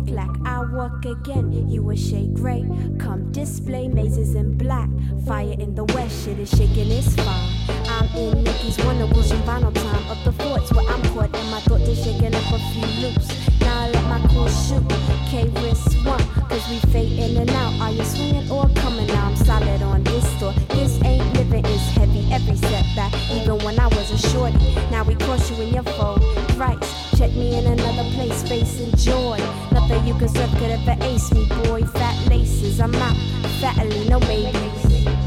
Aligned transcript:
The 0.00 0.12
glack, 0.12 0.46
I 0.46 0.64
walk 0.72 1.04
again. 1.04 1.68
You 1.68 1.90
a 1.90 1.96
shade 1.96 2.34
gray, 2.34 2.64
come 2.98 3.30
display 3.32 3.86
mazes 3.86 4.34
in 4.34 4.56
black. 4.56 4.88
Fire 5.26 5.54
in 5.58 5.74
the 5.74 5.84
west, 5.84 6.24
shit 6.24 6.38
is 6.38 6.48
shaking, 6.48 6.90
it's 6.90 7.14
fine. 7.16 7.50
I'm 7.86 8.06
in 8.16 8.44
Nicky's 8.44 8.78
Wonder 8.84 9.06
Wilson 9.06 9.38
vinyl 9.42 9.74
time 9.74 10.08
of 10.08 10.24
the 10.24 10.32
forts 10.32 10.72
where 10.72 10.88
I'm 10.88 11.02
caught, 11.12 11.34
and 11.36 11.50
my 11.50 11.60
thoughts 11.60 11.88
is 11.88 12.02
shaking 12.02 12.34
up 12.34 12.44
a 12.50 12.58
few 12.72 12.86
loops. 13.02 13.28
Now 13.60 13.82
I 13.82 13.90
let 13.90 14.04
my 14.04 14.20
crew 14.28 14.48
shoot. 14.48 14.88
K 15.28 15.50
risk 15.60 15.92
one, 16.06 16.24
cause 16.48 16.66
we 16.70 16.78
fade 16.92 17.18
in 17.18 17.36
and 17.36 17.50
out. 17.50 17.74
Are 17.80 17.92
you 17.92 18.04
swinging 18.04 18.50
or 18.50 18.68
coming 18.76 19.06
now? 19.08 19.26
I'm 19.26 19.36
solid 19.36 19.82
on 19.82 20.02
this 20.04 20.26
store. 20.38 20.54
This 20.70 20.98
ain't 21.04 21.30
living, 21.34 21.64
it's 21.66 21.88
heavy. 21.90 22.26
Every 22.32 22.56
setback, 22.56 23.12
even 23.32 23.58
when 23.64 23.78
I 23.78 23.88
was 23.88 24.10
a 24.12 24.28
shorty. 24.30 24.74
Now 24.90 25.04
we 25.04 25.14
cross 25.16 25.50
you 25.50 25.60
in 25.62 25.74
your 25.74 25.82
foe. 25.82 26.16
Rights, 26.56 26.88
check 27.18 27.32
me 27.32 27.58
in 27.58 27.66
another 27.66 28.08
place, 28.14 28.40
and 28.80 28.96
joy. 28.98 29.38
Nothing 29.90 30.06
you 30.06 30.14
can 30.14 30.28
serve 30.28 30.50
could 30.52 30.70
ever 30.70 30.96
ace 31.02 31.32
me, 31.32 31.46
boy. 31.64 31.82
Fat 31.82 32.28
laces, 32.28 32.80
I'm 32.80 32.94
out. 32.94 33.16
Fatly, 33.60 34.08
no 34.08 34.20
babies. 34.20 35.19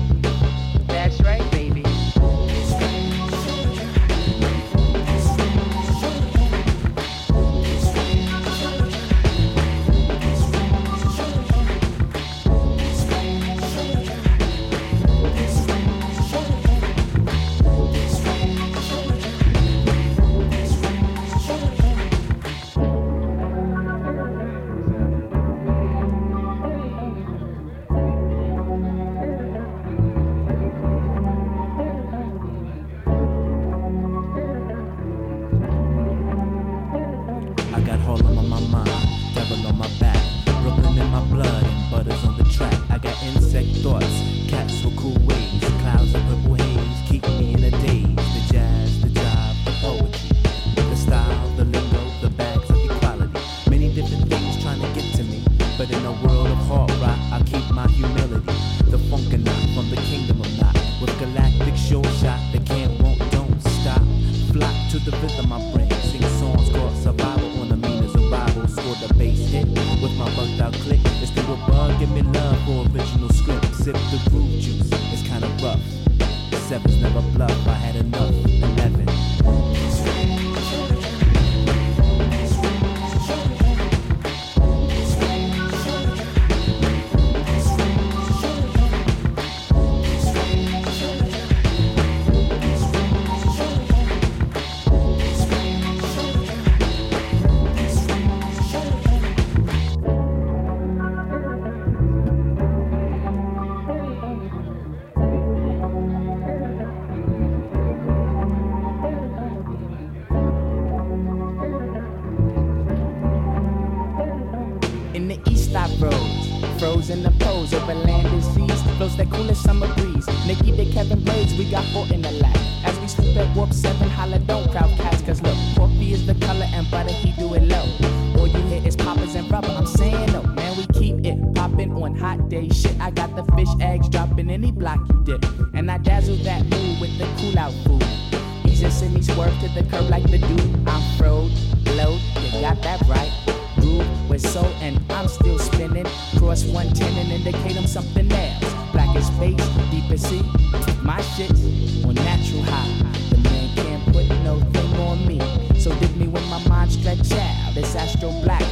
We 121.58 121.66
got 121.69 121.86
four 121.94 122.08
in 122.08 122.24
the 122.24 122.31
lap. 122.31 122.58
As 122.84 123.00
we 123.00 123.08
swoop 123.08 123.38
at 123.38 123.56
warp 123.56 123.74
seven, 123.74 124.09
holla 124.09 124.40
don't 124.40 124.72
crowd 124.72 124.90
cats. 124.97 125.22
Cause 125.22 125.40
look, 125.44 125.56
coffee 125.75 126.14
is 126.14 126.25
the 126.25 126.34
color 126.36 126.66
and 126.74 126.90
butter, 126.90 127.14
he 127.14 127.31
do 127.34 127.53
it 127.53 127.64
low. 127.64 127.86
All 128.40 128.47
you 128.47 128.59
hear 128.69 128.81
is 128.88 128.96
poppers 128.96 129.36
and 129.36 129.50
rubber. 129.52 129.68
I'm 129.69 129.86
saying 129.86 130.31
no, 130.31 130.41
man, 130.41 130.78
we 130.78 130.88
keep 130.88 131.24
it 131.24 131.38
popping 131.53 131.91
on 131.91 132.16
hot 132.16 132.50
days. 132.50 132.81
Shit, 132.81 133.00
I 133.00 133.12
got 133.12 133.36
the 133.36 133.44
fish 133.53 133.69
eggs 133.81 134.09
dropping 134.09 134.50
any 134.50 134.72
block 134.72 135.00
you 135.09 135.24
dip. 135.24 135.46
And 135.75 135.91
I 135.91 136.00
dazzle 136.00 136.38
that 136.38 136.64
mood 136.64 137.00
with 137.00 137.16
the 137.19 137.28
cool 137.38 137.59
out 137.59 137.74
food. 137.85 138.03
Ease 138.66 138.81
and 138.81 138.91
send 138.91 139.14
me 139.14 139.22
swerve 139.22 139.53
to 139.59 139.68
the 139.70 139.88
curb 139.91 140.09
like 140.09 140.24
the 140.24 140.40
dude. 140.40 140.88
I'm 140.88 141.18
froze, 141.18 141.53
load, 141.85 142.20
you 142.41 142.62
got 142.62 142.81
that 142.81 143.00
right. 143.08 143.31
Groove 143.75 144.30
with 144.30 144.41
soul 144.41 144.74
and 144.81 145.00
I'm 145.12 145.28
still 145.28 145.59
spinning. 145.59 146.06
Cross 146.38 146.66
110 146.66 147.14
and 147.16 147.31
indicate 147.31 147.78
I'm 147.78 147.85
something 147.85 148.31
else. 148.31 148.72
As 149.16 149.28
space, 149.28 149.68
deep 149.91 150.09
as 150.12 150.24
sea. 150.24 150.41
My 151.03 151.22
shit's 151.22 152.03
on 152.03 152.16
natural 152.16 152.63
high. 152.63 152.90
The 153.29 153.38
man 153.38 153.76
can't 153.76 154.03
put 154.05 154.28
no 154.43 154.59
thing 154.72 154.93
on 154.99 155.28
me. 155.28 155.40
So 155.79 155.93
dig 155.99 156.16
me 156.17 156.28
when 156.28 156.43
my 156.49 156.59
mind 156.67 156.91
stretch 156.91 157.32
out. 157.32 157.78
It's 157.78 157.96
astro 157.96 158.32
black, 158.43 158.64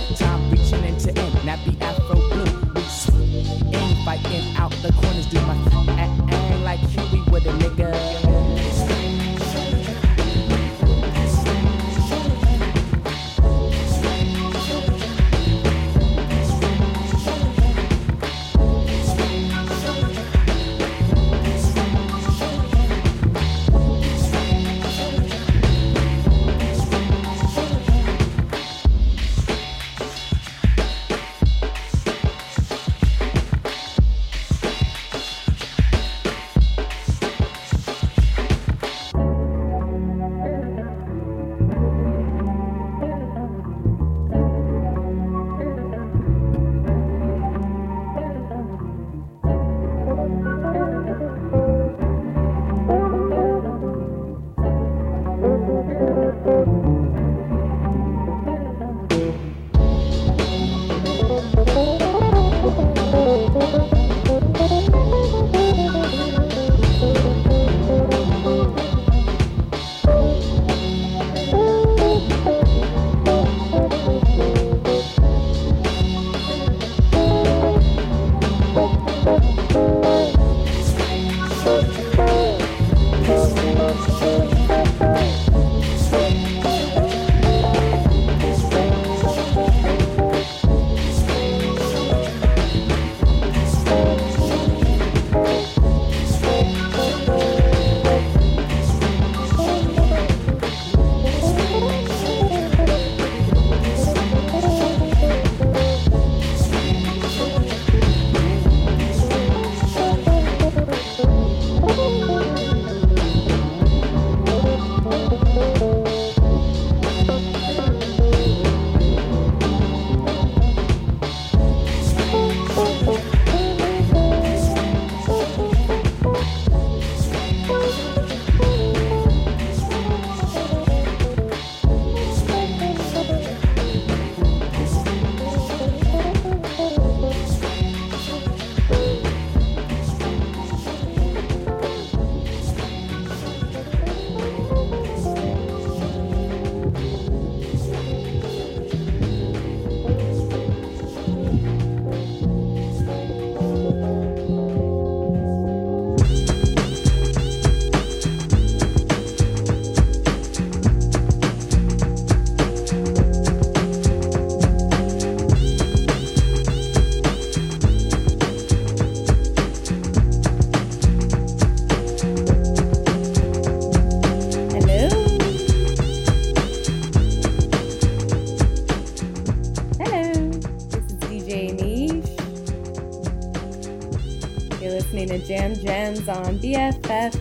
to 185.31 185.39
Jam 185.47 185.73
Gemz 185.75 186.27
on 186.27 186.59
BFF.FM. 186.59 187.31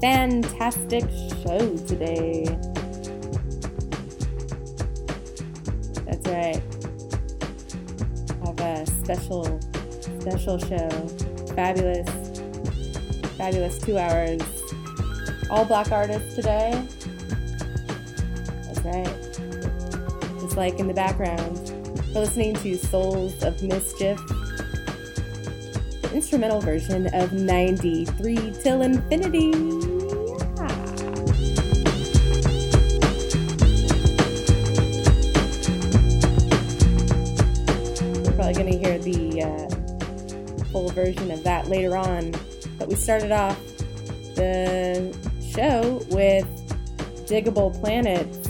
Fantastic 0.00 1.04
show 1.42 1.76
today. 1.86 2.44
That's 6.06 6.26
right. 6.26 6.62
Have 8.46 8.60
a 8.60 8.86
special, 8.86 9.60
special 10.20 10.58
show. 10.58 10.88
Fabulous, 11.54 12.08
fabulous 13.36 13.78
two 13.78 13.98
hours. 13.98 14.49
All 15.50 15.64
black 15.64 15.90
artists 15.90 16.36
today. 16.36 16.80
That's 18.62 18.80
right. 18.82 20.40
Just 20.40 20.56
like 20.56 20.78
in 20.78 20.86
the 20.86 20.94
background, 20.94 21.58
we're 22.14 22.20
listening 22.20 22.54
to 22.54 22.78
Souls 22.78 23.42
of 23.42 23.60
Mischief, 23.60 24.16
the 26.02 26.10
instrumental 26.14 26.60
version 26.60 27.12
of 27.14 27.32
93 27.32 28.52
Til 28.62 28.82
Infinity. 28.82 29.50
We're 38.20 38.32
probably 38.36 38.54
going 38.54 38.70
to 38.70 38.78
hear 38.78 38.98
the 39.00 39.42
uh, 39.42 40.64
full 40.66 40.90
version 40.90 41.32
of 41.32 41.42
that 41.42 41.66
later 41.66 41.96
on. 41.96 42.36
But 42.78 42.88
we 42.88 42.94
started 42.94 43.32
off 43.32 43.58
the 44.36 45.12
show 45.60 46.02
with 46.08 46.46
Digable 47.28 47.78
Planets, 47.80 48.48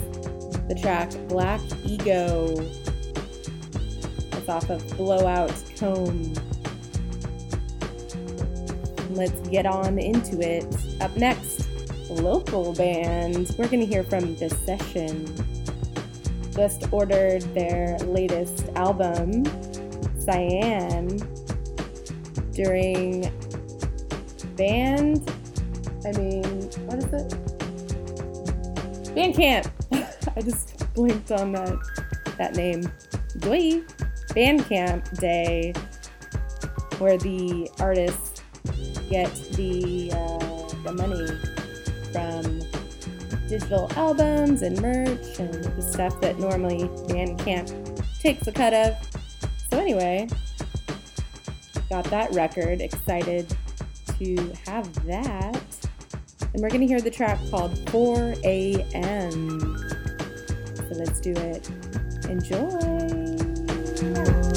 the 0.69 0.75
track 0.79 1.11
Black 1.27 1.59
Ego. 1.83 2.55
That's 4.29 4.47
off 4.47 4.69
of 4.69 4.87
Blowout 4.95 5.53
Comb. 5.77 6.33
Let's 9.09 9.49
get 9.49 9.65
on 9.65 9.99
into 9.99 10.39
it. 10.39 10.65
Up 11.01 11.15
next, 11.17 11.67
local 12.09 12.73
band. 12.73 13.53
We're 13.57 13.67
going 13.67 13.81
to 13.81 13.85
hear 13.85 14.05
from 14.05 14.35
The 14.35 14.45
Seshen 14.47 15.27
just 16.55 16.91
ordered 16.93 17.41
their 17.53 17.97
latest 17.99 18.69
album, 18.75 19.43
Cyan, 20.17 21.17
during 22.53 23.29
band. 24.55 25.29
I 26.05 26.11
mean, 26.17 26.43
what 26.85 26.97
is 26.97 27.05
it? 27.13 27.29
Bandcamp. 29.15 29.71
I 30.37 30.41
just 30.41 30.93
blinked 30.93 31.31
on 31.31 31.51
that 31.53 31.77
that 32.37 32.55
name. 32.55 32.91
Doi. 33.39 33.83
Bandcamp 34.33 35.19
Day, 35.19 35.73
where 36.99 37.17
the 37.17 37.69
artists 37.81 38.41
get 39.09 39.33
the 39.57 40.09
uh, 40.13 40.83
the 40.83 40.93
money 40.93 41.27
from 42.13 42.59
digital 43.49 43.91
albums 43.97 44.61
and 44.61 44.81
merch 44.81 45.39
and 45.39 45.53
the 45.53 45.81
stuff 45.81 46.21
that 46.21 46.39
normally 46.39 46.87
Bandcamp 47.09 48.01
takes 48.21 48.47
a 48.47 48.53
cut 48.53 48.73
of. 48.73 48.95
So 49.69 49.79
anyway, 49.79 50.29
got 51.89 52.05
that 52.05 52.31
record, 52.31 52.79
excited 52.79 53.53
to 54.17 54.53
have 54.65 55.05
that. 55.07 55.61
And 56.53 56.61
we're 56.61 56.69
gonna 56.69 56.85
hear 56.85 57.01
the 57.01 57.11
track 57.11 57.39
called 57.49 57.89
4 57.89 58.35
a.m. 58.43 59.77
So 60.75 60.95
let's 60.95 61.21
do 61.21 61.31
it. 61.31 61.69
Enjoy. 62.27 64.50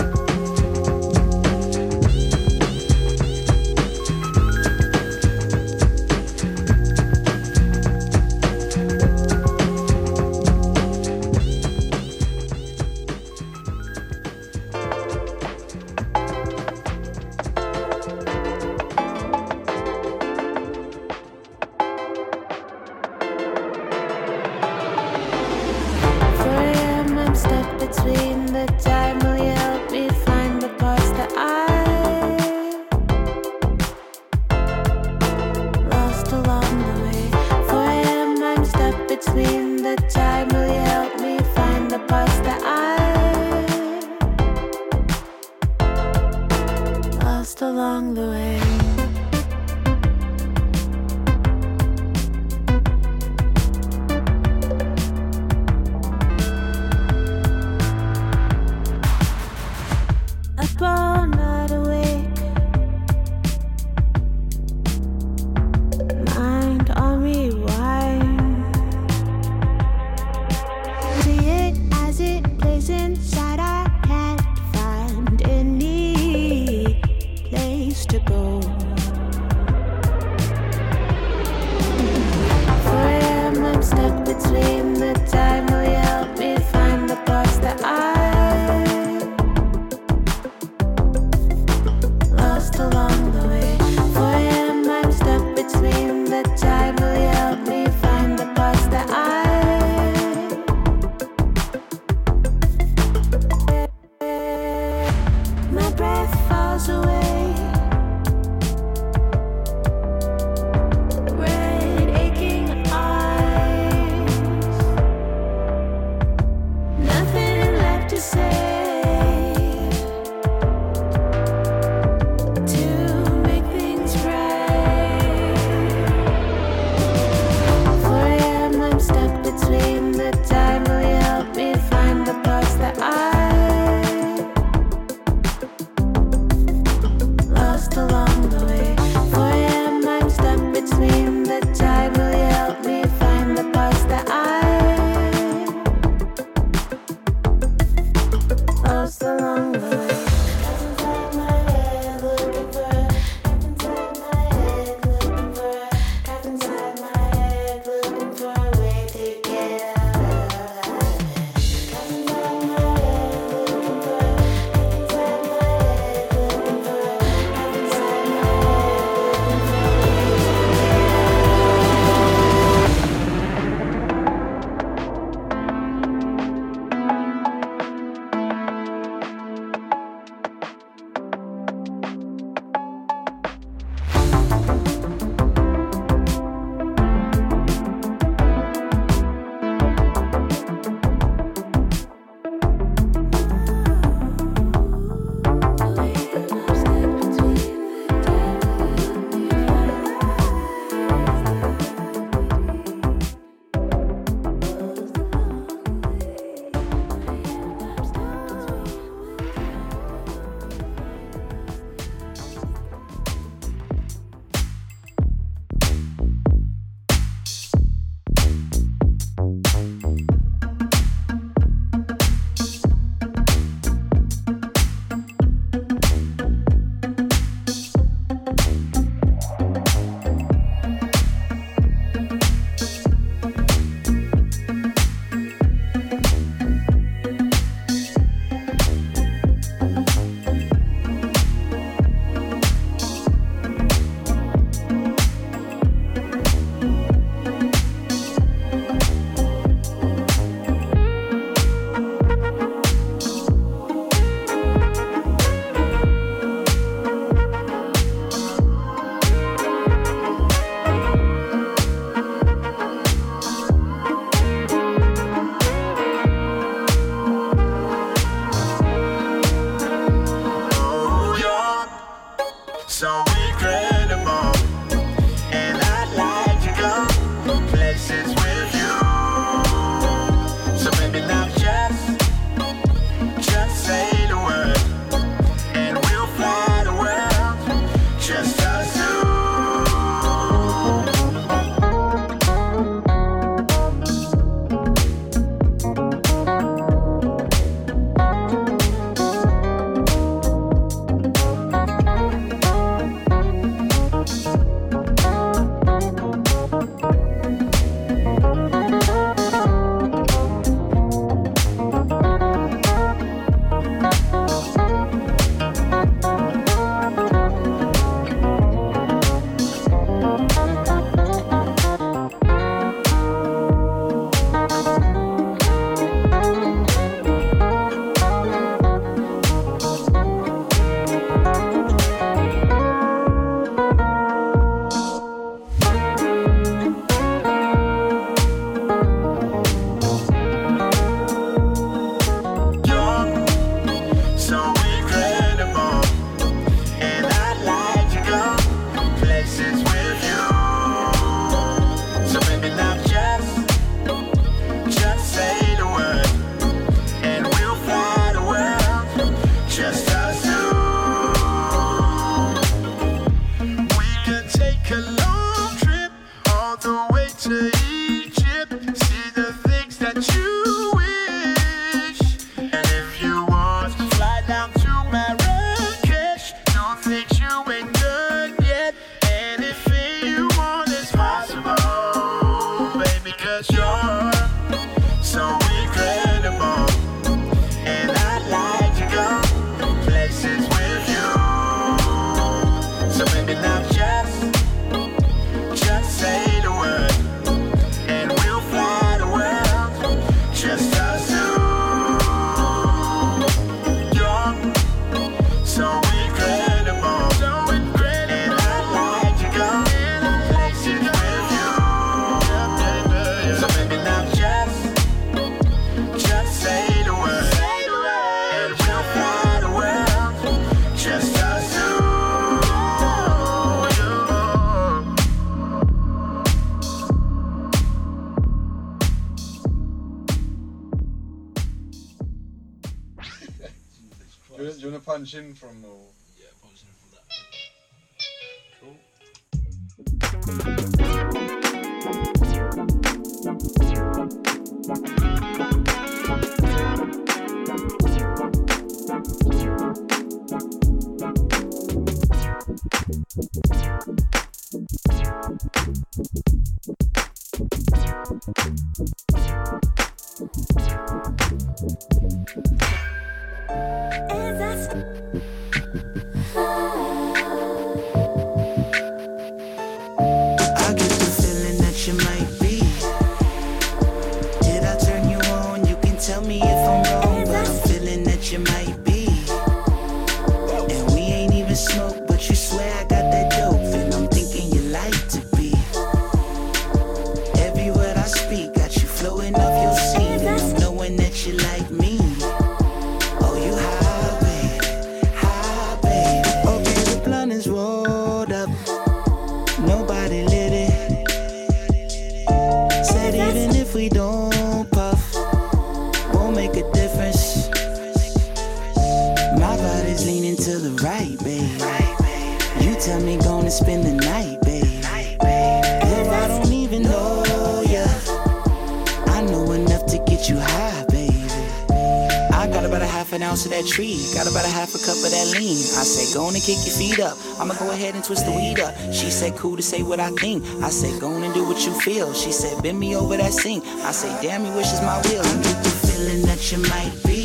kick 526.65 526.79
your 526.87 526.97
feet 526.97 527.21
up. 527.21 527.37
I'ma 527.61 527.75
go 527.75 527.91
ahead 527.91 528.15
and 528.15 528.25
twist 528.25 528.47
the 528.47 528.53
weed 528.53 528.81
up. 528.81 528.95
She 529.13 529.29
said, 529.31 529.55
cool 529.57 529.77
to 529.77 529.83
say 529.83 530.03
what 530.03 530.19
I 530.19 530.31
think. 530.31 530.65
I 530.83 530.89
said, 530.89 531.21
go 531.21 531.29
on 531.29 531.43
and 531.43 531.53
do 531.53 531.63
what 531.69 531.85
you 531.85 531.93
feel. 532.01 532.33
She 532.33 532.53
said, 532.53 532.83
bend 532.83 532.99
me 532.99 533.15
over 533.15 533.37
that 533.37 533.53
sink. 533.53 533.85
I 533.87 534.13
say, 534.13 534.31
damn, 534.41 534.65
you 534.65 534.73
wish 534.73 534.91
is 534.91 535.03
my 535.03 535.21
will. 535.29 535.45
I 535.45 535.63
get 535.63 535.85
the 535.85 535.91
feeling 536.07 536.43
that 536.49 536.73
you 536.73 536.79
might 536.89 537.13
be. 537.27 537.43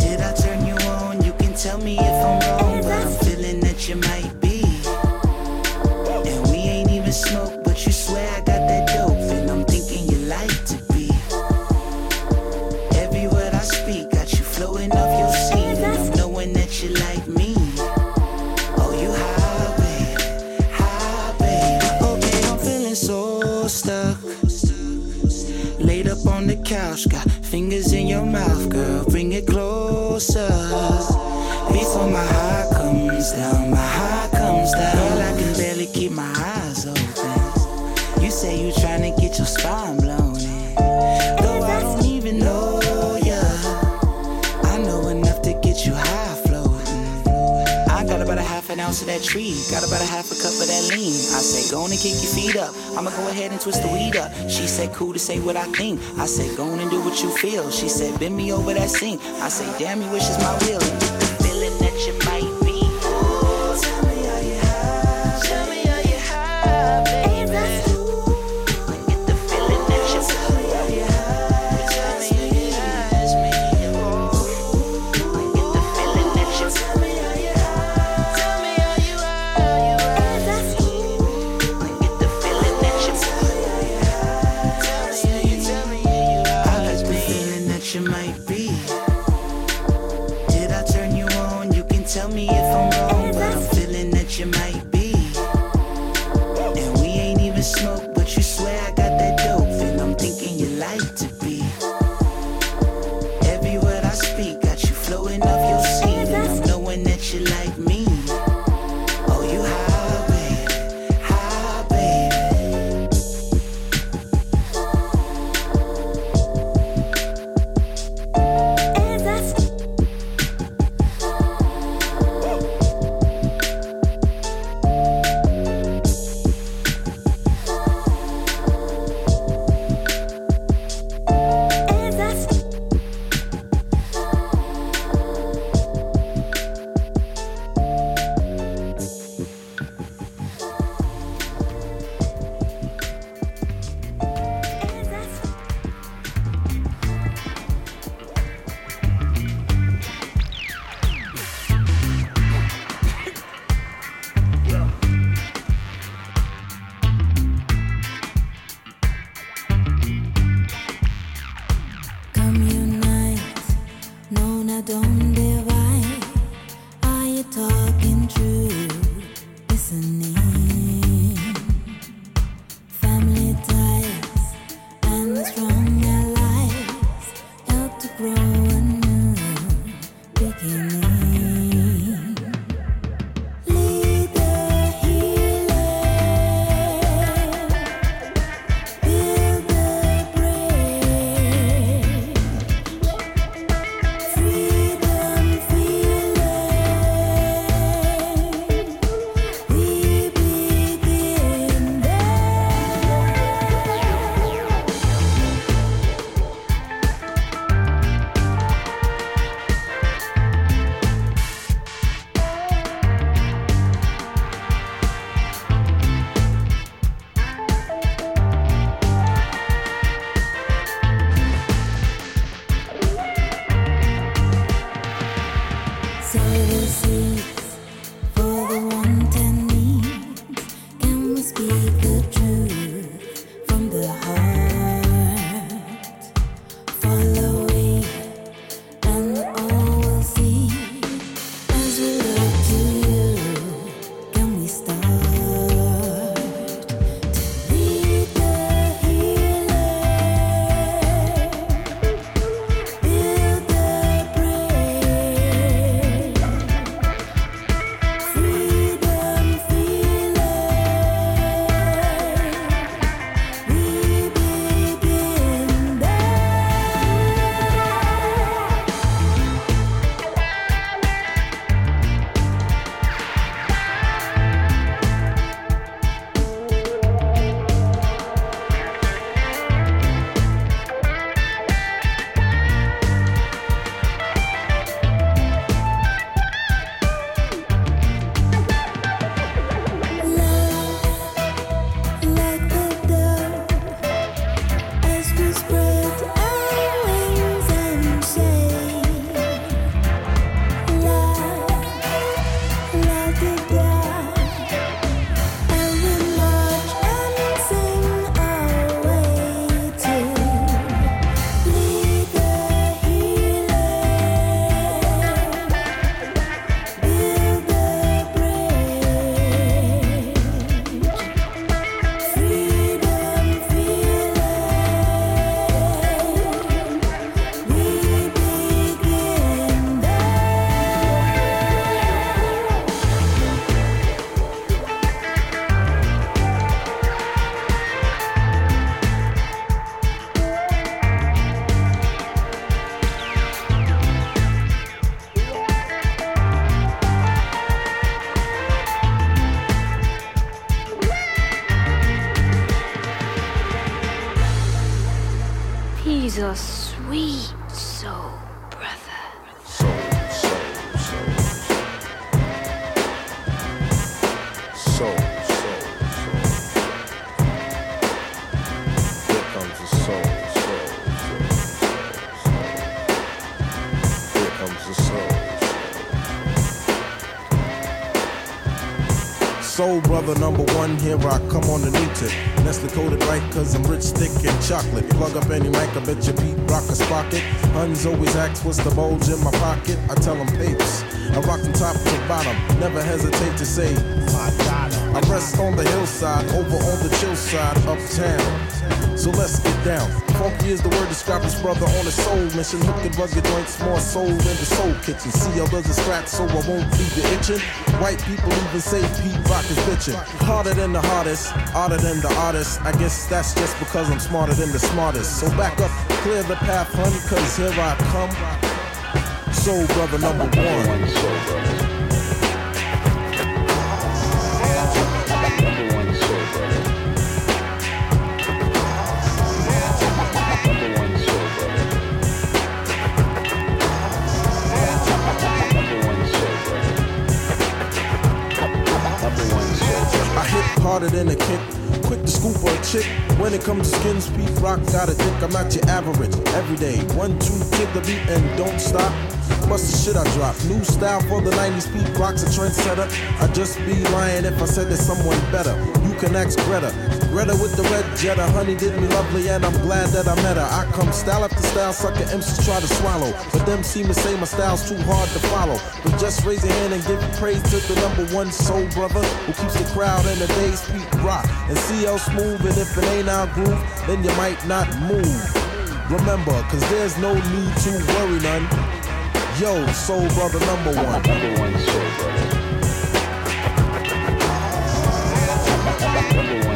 Did 0.00 0.20
I 0.22 0.32
turn 0.32 0.64
you 0.64 0.76
on? 0.88 1.22
You 1.22 1.32
can 1.34 1.52
tell 1.52 1.78
me 1.78 1.98
knowing 16.46 16.52
that 16.54 16.82
you 16.82 16.90
like 16.90 17.26
me. 17.28 17.54
Oh, 18.78 18.92
you 19.00 19.10
high, 19.10 19.76
baby, 19.76 20.62
high, 20.72 21.32
baby. 21.38 21.86
Okay, 22.04 22.40
oh, 22.44 22.52
I'm 22.52 22.58
feeling 22.58 22.94
so 22.94 23.66
stuck. 23.68 24.18
Laid 25.78 26.08
up 26.08 26.26
on 26.26 26.46
the 26.46 26.56
couch, 26.64 27.08
got 27.08 27.30
fingers 27.30 27.92
in 27.92 28.06
your 28.06 28.24
mouth, 28.24 28.68
girl. 28.68 29.04
Bring 29.04 29.32
it 29.32 29.46
closer. 29.46 30.48
Before 31.72 32.10
my 32.10 32.24
heart 32.24 32.72
comes 32.74 33.32
down, 33.32 33.70
my 33.70 33.76
heart 33.76 34.32
comes 34.32 34.72
down. 34.72 34.96
Girl, 34.96 35.22
I 35.22 35.40
can 35.40 35.52
barely 35.54 35.86
keep 35.86 36.12
my 36.12 36.32
eyes 36.36 36.86
open. 36.86 38.22
You 38.22 38.30
say 38.30 38.66
you 38.66 38.72
ounce 48.86 49.00
of 49.00 49.08
that 49.08 49.22
tree. 49.22 49.58
Got 49.70 49.82
about 49.86 50.00
a 50.00 50.06
half 50.06 50.30
a 50.30 50.36
cup 50.36 50.54
of 50.54 50.66
that 50.70 50.94
lean. 50.94 51.10
I 51.10 51.42
say, 51.42 51.70
go 51.70 51.82
on 51.82 51.90
and 51.90 51.98
kick 51.98 52.14
your 52.22 52.32
feet 52.32 52.56
up. 52.56 52.72
I'ma 52.96 53.10
go 53.10 53.28
ahead 53.28 53.50
and 53.50 53.60
twist 53.60 53.82
the 53.82 53.88
weed 53.88 54.16
up. 54.16 54.30
She 54.48 54.66
said, 54.68 54.94
cool 54.94 55.12
to 55.12 55.18
say 55.18 55.40
what 55.40 55.56
I 55.56 55.64
think. 55.72 56.00
I 56.18 56.26
said, 56.26 56.56
go 56.56 56.64
on 56.64 56.78
and 56.78 56.90
do 56.90 57.00
what 57.02 57.20
you 57.22 57.30
feel. 57.36 57.70
She 57.70 57.88
said, 57.88 58.18
bend 58.20 58.36
me 58.36 58.52
over 58.52 58.72
that 58.74 58.90
sink. 58.90 59.20
I 59.42 59.48
say, 59.48 59.66
damn, 59.78 60.00
you 60.00 60.10
wishes 60.10 60.38
my 60.38 60.56
will. 60.62 61.25
Soul 379.86 380.00
brother 380.00 380.34
number 380.40 380.64
one, 380.74 380.98
here 380.98 381.16
I 381.16 381.38
come 381.46 381.62
on 381.70 381.80
the 381.80 381.92
new 381.94 382.08
tip. 382.18 382.34
Nestle 382.64 382.88
coated 382.88 383.22
right, 383.30 383.42
cause 383.52 383.72
I'm 383.76 383.84
rich, 383.84 384.06
thick, 384.18 384.34
and 384.42 384.58
chocolate. 384.60 385.08
Plug 385.10 385.36
up 385.36 385.48
any 385.48 385.68
mic, 385.68 385.94
I 385.94 386.02
bet 386.04 386.26
your 386.26 386.34
beat 386.42 386.58
rock 386.66 386.82
a 386.90 386.96
sprocket. 386.96 387.40
Huns 387.70 388.04
always 388.04 388.34
ask 388.34 388.64
what's 388.64 388.82
the 388.82 388.90
bulge 388.90 389.28
in 389.28 389.38
my 389.44 389.52
pocket. 389.52 389.96
I 390.10 390.16
tell 390.16 390.34
them 390.34 390.48
papes. 390.58 391.04
I 391.30 391.38
rock 391.46 391.60
from 391.60 391.72
top 391.74 391.94
to 391.94 392.18
bottom, 392.26 392.56
never 392.80 393.00
hesitate 393.00 393.56
to 393.58 393.64
say, 393.64 393.94
my 394.34 394.50
God. 394.66 394.90
I 395.14 395.20
rest 395.30 395.60
on 395.60 395.76
the 395.76 395.84
hillside, 395.84 396.46
over 396.50 396.78
on 396.90 396.98
the 397.06 397.16
chill 397.20 397.36
side, 397.36 397.78
uptown. 397.86 399.16
So 399.16 399.30
let's 399.30 399.60
get 399.60 399.84
down. 399.84 400.10
Funky 400.46 400.70
is 400.70 400.80
the 400.80 400.88
word 400.90 401.08
describe 401.08 401.42
this 401.42 401.60
brother 401.60 401.86
on 401.86 402.06
a 402.06 402.10
soul 402.12 402.44
mission. 402.54 402.78
Looking 402.86 403.10
rugged 403.18 403.44
joints, 403.44 403.82
more 403.82 403.98
soul 403.98 404.28
in 404.28 404.36
the 404.38 404.68
soul 404.78 404.94
kitchen. 405.02 405.32
See 405.32 405.60
others 405.60 405.90
are 405.90 405.92
scratch, 405.92 406.28
so 406.28 406.44
I 406.46 406.54
won't 406.68 406.88
leave 406.96 407.16
you 407.16 407.24
itching. 407.34 407.58
White 407.98 408.22
people 408.22 408.52
even 408.52 408.80
say 408.80 409.02
Pete 409.20 409.42
Rock 409.50 409.68
is 409.68 409.78
bitching. 409.88 410.14
Harder 410.46 410.72
than 410.72 410.92
the 410.92 411.00
hardest, 411.00 411.50
harder 411.74 411.96
than 411.96 412.20
the 412.20 412.32
artist. 412.38 412.80
I 412.82 412.92
guess 412.92 413.26
that's 413.26 413.54
just 413.54 413.76
because 413.80 414.08
I'm 414.08 414.20
smarter 414.20 414.54
than 414.54 414.70
the 414.70 414.78
smartest. 414.78 415.40
So 415.40 415.48
back 415.56 415.80
up, 415.80 415.90
clear 416.22 416.44
the 416.44 416.54
path, 416.54 416.94
honey, 416.94 417.18
cause 417.26 417.56
here 417.56 417.74
I 417.82 417.96
come. 418.14 419.52
Soul 419.52 419.84
brother 419.98 420.18
number 420.20 420.44
one. 420.44 421.65
Harder 440.96 441.14
than 441.14 441.28
a 441.28 441.36
kick. 441.36 441.60
Quick 442.06 442.22
to 442.22 442.28
scoop 442.28 442.56
or 442.64 442.72
a 442.72 442.82
chick. 442.82 443.04
When 443.38 443.52
it 443.52 443.62
comes 443.62 443.90
to 443.90 443.98
skins, 443.98 444.30
Pete 444.30 444.48
Rock 444.62 444.80
got 444.86 445.10
a 445.10 445.14
dick. 445.14 445.42
I'm 445.42 445.50
not 445.50 445.74
your 445.74 445.84
average. 445.90 446.34
Every 446.54 446.76
day, 446.76 446.96
one, 447.14 447.38
two, 447.38 447.60
kick 447.76 447.92
the 447.92 448.00
beat 448.00 448.24
and 448.32 448.42
don't 448.56 448.80
stop. 448.80 449.12
Bust 449.68 449.92
the 449.92 449.96
shit 449.98 450.16
I 450.16 450.24
drop. 450.36 450.56
New 450.64 450.82
style 450.84 451.20
for 451.28 451.42
the 451.42 451.50
90s. 451.50 451.92
Pete 451.92 452.16
Rock's 452.16 452.44
a 452.44 452.46
trendsetter. 452.46 453.06
I'd 453.42 453.54
just 453.54 453.76
be 453.80 453.92
lying 454.08 454.46
if 454.46 454.62
I 454.62 454.64
said 454.64 454.88
there's 454.88 455.00
someone 455.00 455.38
better. 455.52 455.76
You 456.08 456.14
can 456.14 456.34
ask 456.34 456.58
Greta. 456.64 457.15
Greta 457.36 457.52
with 457.60 457.76
the 457.76 457.82
red 457.92 458.16
Jetta. 458.16 458.46
Honey 458.52 458.74
did 458.74 458.98
me 458.98 459.06
lovely 459.08 459.50
and 459.50 459.62
I'm 459.62 459.78
glad 459.82 460.08
that 460.16 460.26
I 460.26 460.34
met 460.36 460.56
her. 460.56 460.62
I 460.72 460.90
come 460.92 461.12
style 461.12 461.44
after 461.44 461.60
style, 461.60 461.92
sucker 461.92 462.24
MCs 462.32 462.64
try 462.64 462.80
to 462.80 462.86
swallow. 462.86 463.30
But 463.52 463.66
them 463.66 463.82
seem 463.82 464.06
to 464.06 464.14
say 464.14 464.34
my 464.40 464.46
style's 464.46 464.88
too 464.88 464.96
hard 465.02 465.28
to 465.28 465.38
follow. 465.52 465.78
But 466.02 466.18
just 466.18 466.46
raise 466.46 466.64
your 466.64 466.72
hand 466.72 466.94
and 466.94 467.04
give 467.04 467.20
praise 467.36 467.60
to 467.64 467.76
the 467.92 468.00
number 468.00 468.24
one 468.34 468.50
soul 468.50 468.88
brother 468.96 469.20
who 469.44 469.52
keeps 469.52 469.76
the 469.76 469.84
crowd 469.92 470.24
in 470.24 470.38
the 470.38 470.46
days 470.46 470.80
Pete 470.88 471.12
Rock. 471.20 471.44
And 471.68 471.76
CL 471.76 472.16
smooth, 472.20 472.64
and 472.64 472.78
if 472.78 472.96
it 472.96 473.04
ain't 473.04 473.28
our 473.28 473.48
groove, 473.48 473.84
then 474.06 474.24
you 474.24 474.32
might 474.40 474.56
not 474.66 474.88
move. 475.00 475.36
Remember, 476.08 476.56
cause 476.72 476.88
there's 476.88 477.18
no 477.18 477.34
need 477.34 477.72
to 477.84 477.92
worry 478.16 478.40
none. 478.40 478.64
Yo, 479.60 479.84
soul 479.92 480.26
brother 480.32 480.60
number 480.64 480.94
one. 481.04 481.20
Number 481.20 481.52
one 481.60 481.76
soul 481.84 482.08
brother. 482.16 482.56
Number 486.32 486.68
one 486.68 486.75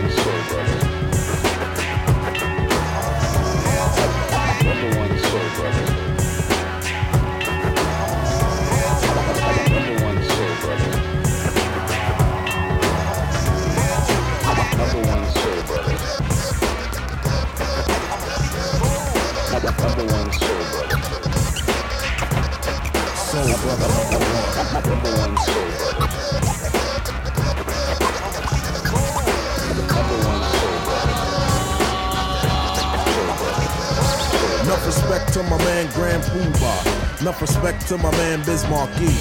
Number 20.00 20.14
one 20.14 20.32
soul 20.32 20.64
brother. 20.72 20.96
Soul 23.16 23.52
brother 23.60 23.88
number 23.92 24.16
one. 24.16 24.48
Number 24.88 25.12
one 25.18 25.36
soul 25.36 25.68
brother. 25.76 26.08
Number 29.92 30.18
one 30.24 30.42
soul 30.56 30.78
brother. 30.88 31.20
Enough 34.62 34.84
respect 34.86 35.26
to 35.34 35.42
my 35.42 35.58
man 35.58 35.84
Grand 35.92 36.22
Puba. 36.22 37.20
Enough 37.20 37.42
respect 37.42 37.86
to 37.88 37.98
my 37.98 38.10
man 38.12 38.42
Bismarck 38.46 38.90
E. 39.02 39.14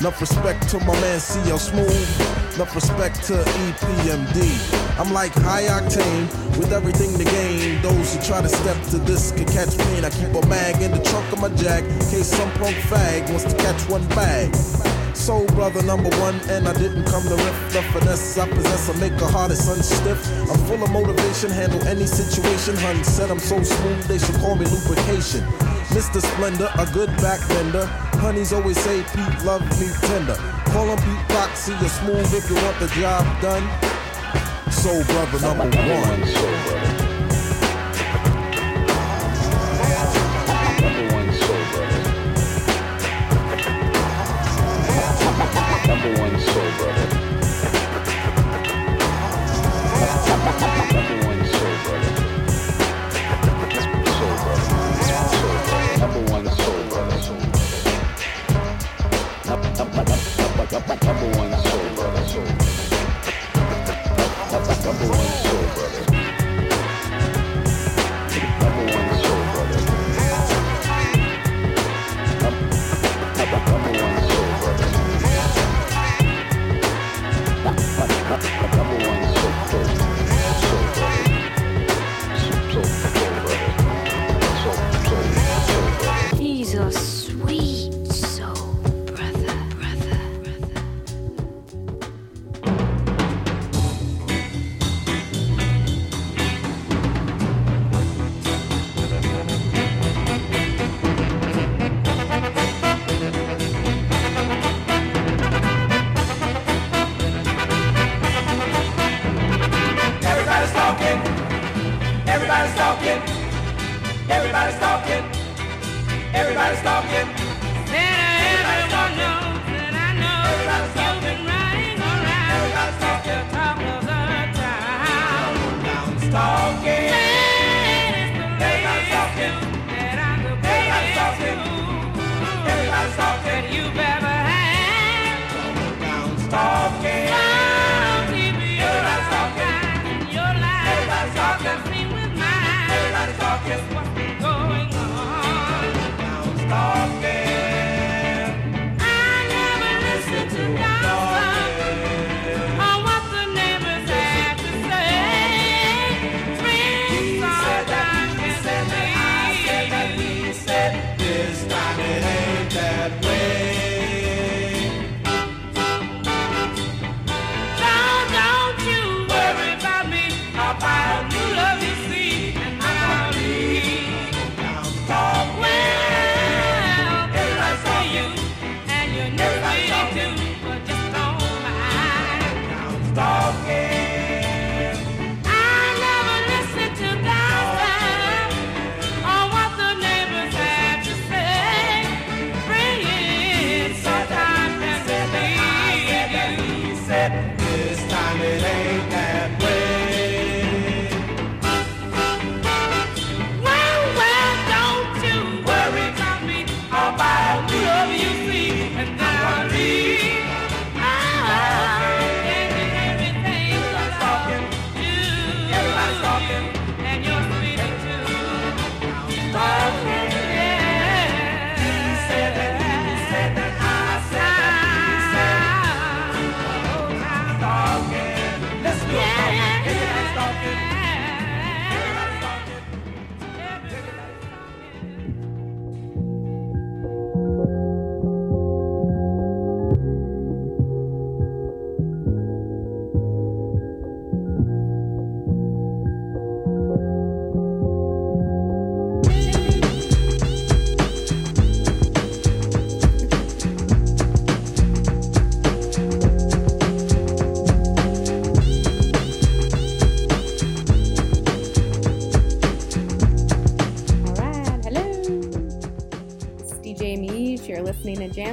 Enough 0.00 0.20
respect 0.20 0.68
to 0.68 0.78
my 0.80 1.00
man 1.00 1.20
CL 1.20 1.58
Smooth. 1.58 2.54
Enough 2.56 2.74
respect 2.74 3.22
to 3.24 3.32
EPMD. 3.32 4.87
I'm 4.98 5.12
like 5.12 5.32
high 5.32 5.62
octane 5.62 6.26
with 6.58 6.72
everything 6.72 7.16
to 7.18 7.24
gain. 7.24 7.80
Those 7.82 8.16
who 8.16 8.22
try 8.22 8.42
to 8.42 8.48
step 8.48 8.82
to 8.90 8.98
this 8.98 9.30
can 9.30 9.46
catch 9.46 9.78
pain. 9.78 10.04
I 10.04 10.10
keep 10.10 10.34
a 10.34 10.44
mag 10.48 10.82
in 10.82 10.90
the 10.90 10.98
trunk 10.98 11.32
of 11.32 11.40
my 11.40 11.50
jack 11.54 11.84
in 11.84 11.98
case 12.10 12.26
some 12.26 12.50
punk 12.58 12.74
fag 12.90 13.30
wants 13.30 13.44
to 13.44 13.56
catch 13.62 13.80
one 13.88 14.04
bag. 14.08 14.52
Soul 15.14 15.46
brother 15.54 15.84
number 15.84 16.10
one, 16.18 16.34
and 16.50 16.66
I 16.66 16.72
didn't 16.72 17.04
come 17.04 17.22
to 17.22 17.36
rip 17.38 17.54
the 17.70 17.82
finesse 17.94 18.38
I 18.38 18.48
possess. 18.48 18.90
I 18.90 18.98
make 18.98 19.14
a 19.22 19.26
and 19.26 19.54
sun 19.54 19.82
stiff. 19.82 20.18
I'm 20.50 20.58
full 20.66 20.82
of 20.82 20.90
motivation, 20.90 21.50
handle 21.50 21.82
any 21.86 22.06
situation. 22.06 22.76
Hun 22.78 23.04
said 23.04 23.30
I'm 23.30 23.38
so 23.38 23.62
smooth, 23.62 24.02
they 24.10 24.18
should 24.18 24.34
call 24.42 24.56
me 24.56 24.66
lubrication. 24.66 25.42
Mr. 25.94 26.20
Splendor, 26.20 26.70
a 26.76 26.86
good 26.90 27.10
backbender. 27.22 27.86
Honeys 28.18 28.52
always 28.52 28.78
say 28.80 29.04
Pete 29.14 29.44
love 29.44 29.62
me 29.78 29.94
tender. 30.08 30.34
Call 30.74 30.90
him 30.90 30.98
Pete 30.98 31.30
Foxy, 31.30 31.70
you're 31.78 31.88
smooth 31.88 32.34
if 32.34 32.50
you 32.50 32.56
want 32.56 32.80
the 32.80 32.88
job 32.98 33.22
done. 33.40 33.97
Soul 34.78 35.02
brother 35.02 35.40
number 35.40 35.64
one. 35.64 36.20
Number 40.80 41.04
one 41.12 41.32
soul 41.32 41.64
brother. 41.72 42.02
Number 45.88 46.10
one 46.20 46.38
soul 46.40 46.70
brother. 46.78 47.28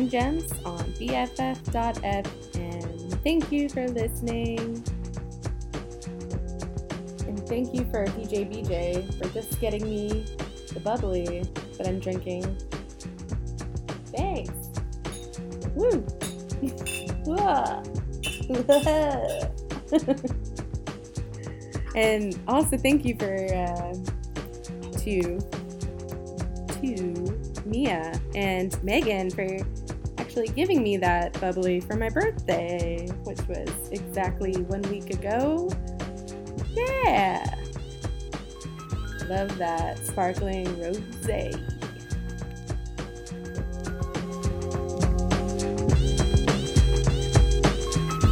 Jam 0.09 0.37
Gemz 0.39 0.65
on 0.65 0.83
BFF.FM. 0.93 2.23
Thank 3.23 3.51
you 3.51 3.69
for 3.69 3.87
listening. 3.87 4.83
And 7.27 7.47
thank 7.47 7.73
you 7.73 7.85
for 7.85 8.05
DJ 8.05 8.45
BJ 8.49 9.17
for 9.17 9.27
just 9.33 9.59
getting 9.59 9.83
me 9.83 10.25
the 10.73 10.79
bubbly 10.79 11.43
that 11.77 11.87
I'm 11.87 11.99
drinking. 11.99 12.43
Thanks. 14.11 14.53
Woo! 15.75 16.05
And 21.95 22.37
also 22.45 22.77
thank 22.77 23.05
you 23.05 23.15
for 23.15 23.33
uh, 23.55 23.93
to 24.99 25.39
to 26.81 27.63
Mia 27.65 28.19
and 28.35 28.83
Megan 28.83 29.31
for 29.31 29.47
actually 30.35 30.53
giving 30.53 30.83
me 30.83 30.97
that 30.97 31.31
bubbly 31.39 31.79
for 31.79 31.95
my 31.95 32.09
birthday, 32.09 33.07
which 33.23 33.39
was 33.47 33.69
exactly 33.91 34.51
one 34.63 34.81
week 34.83 35.09
ago. 35.11 35.69
Yeah. 36.73 37.55
Love 39.29 39.57
that 39.57 39.97
sparkling 39.99 40.65
rosé. 40.75 41.53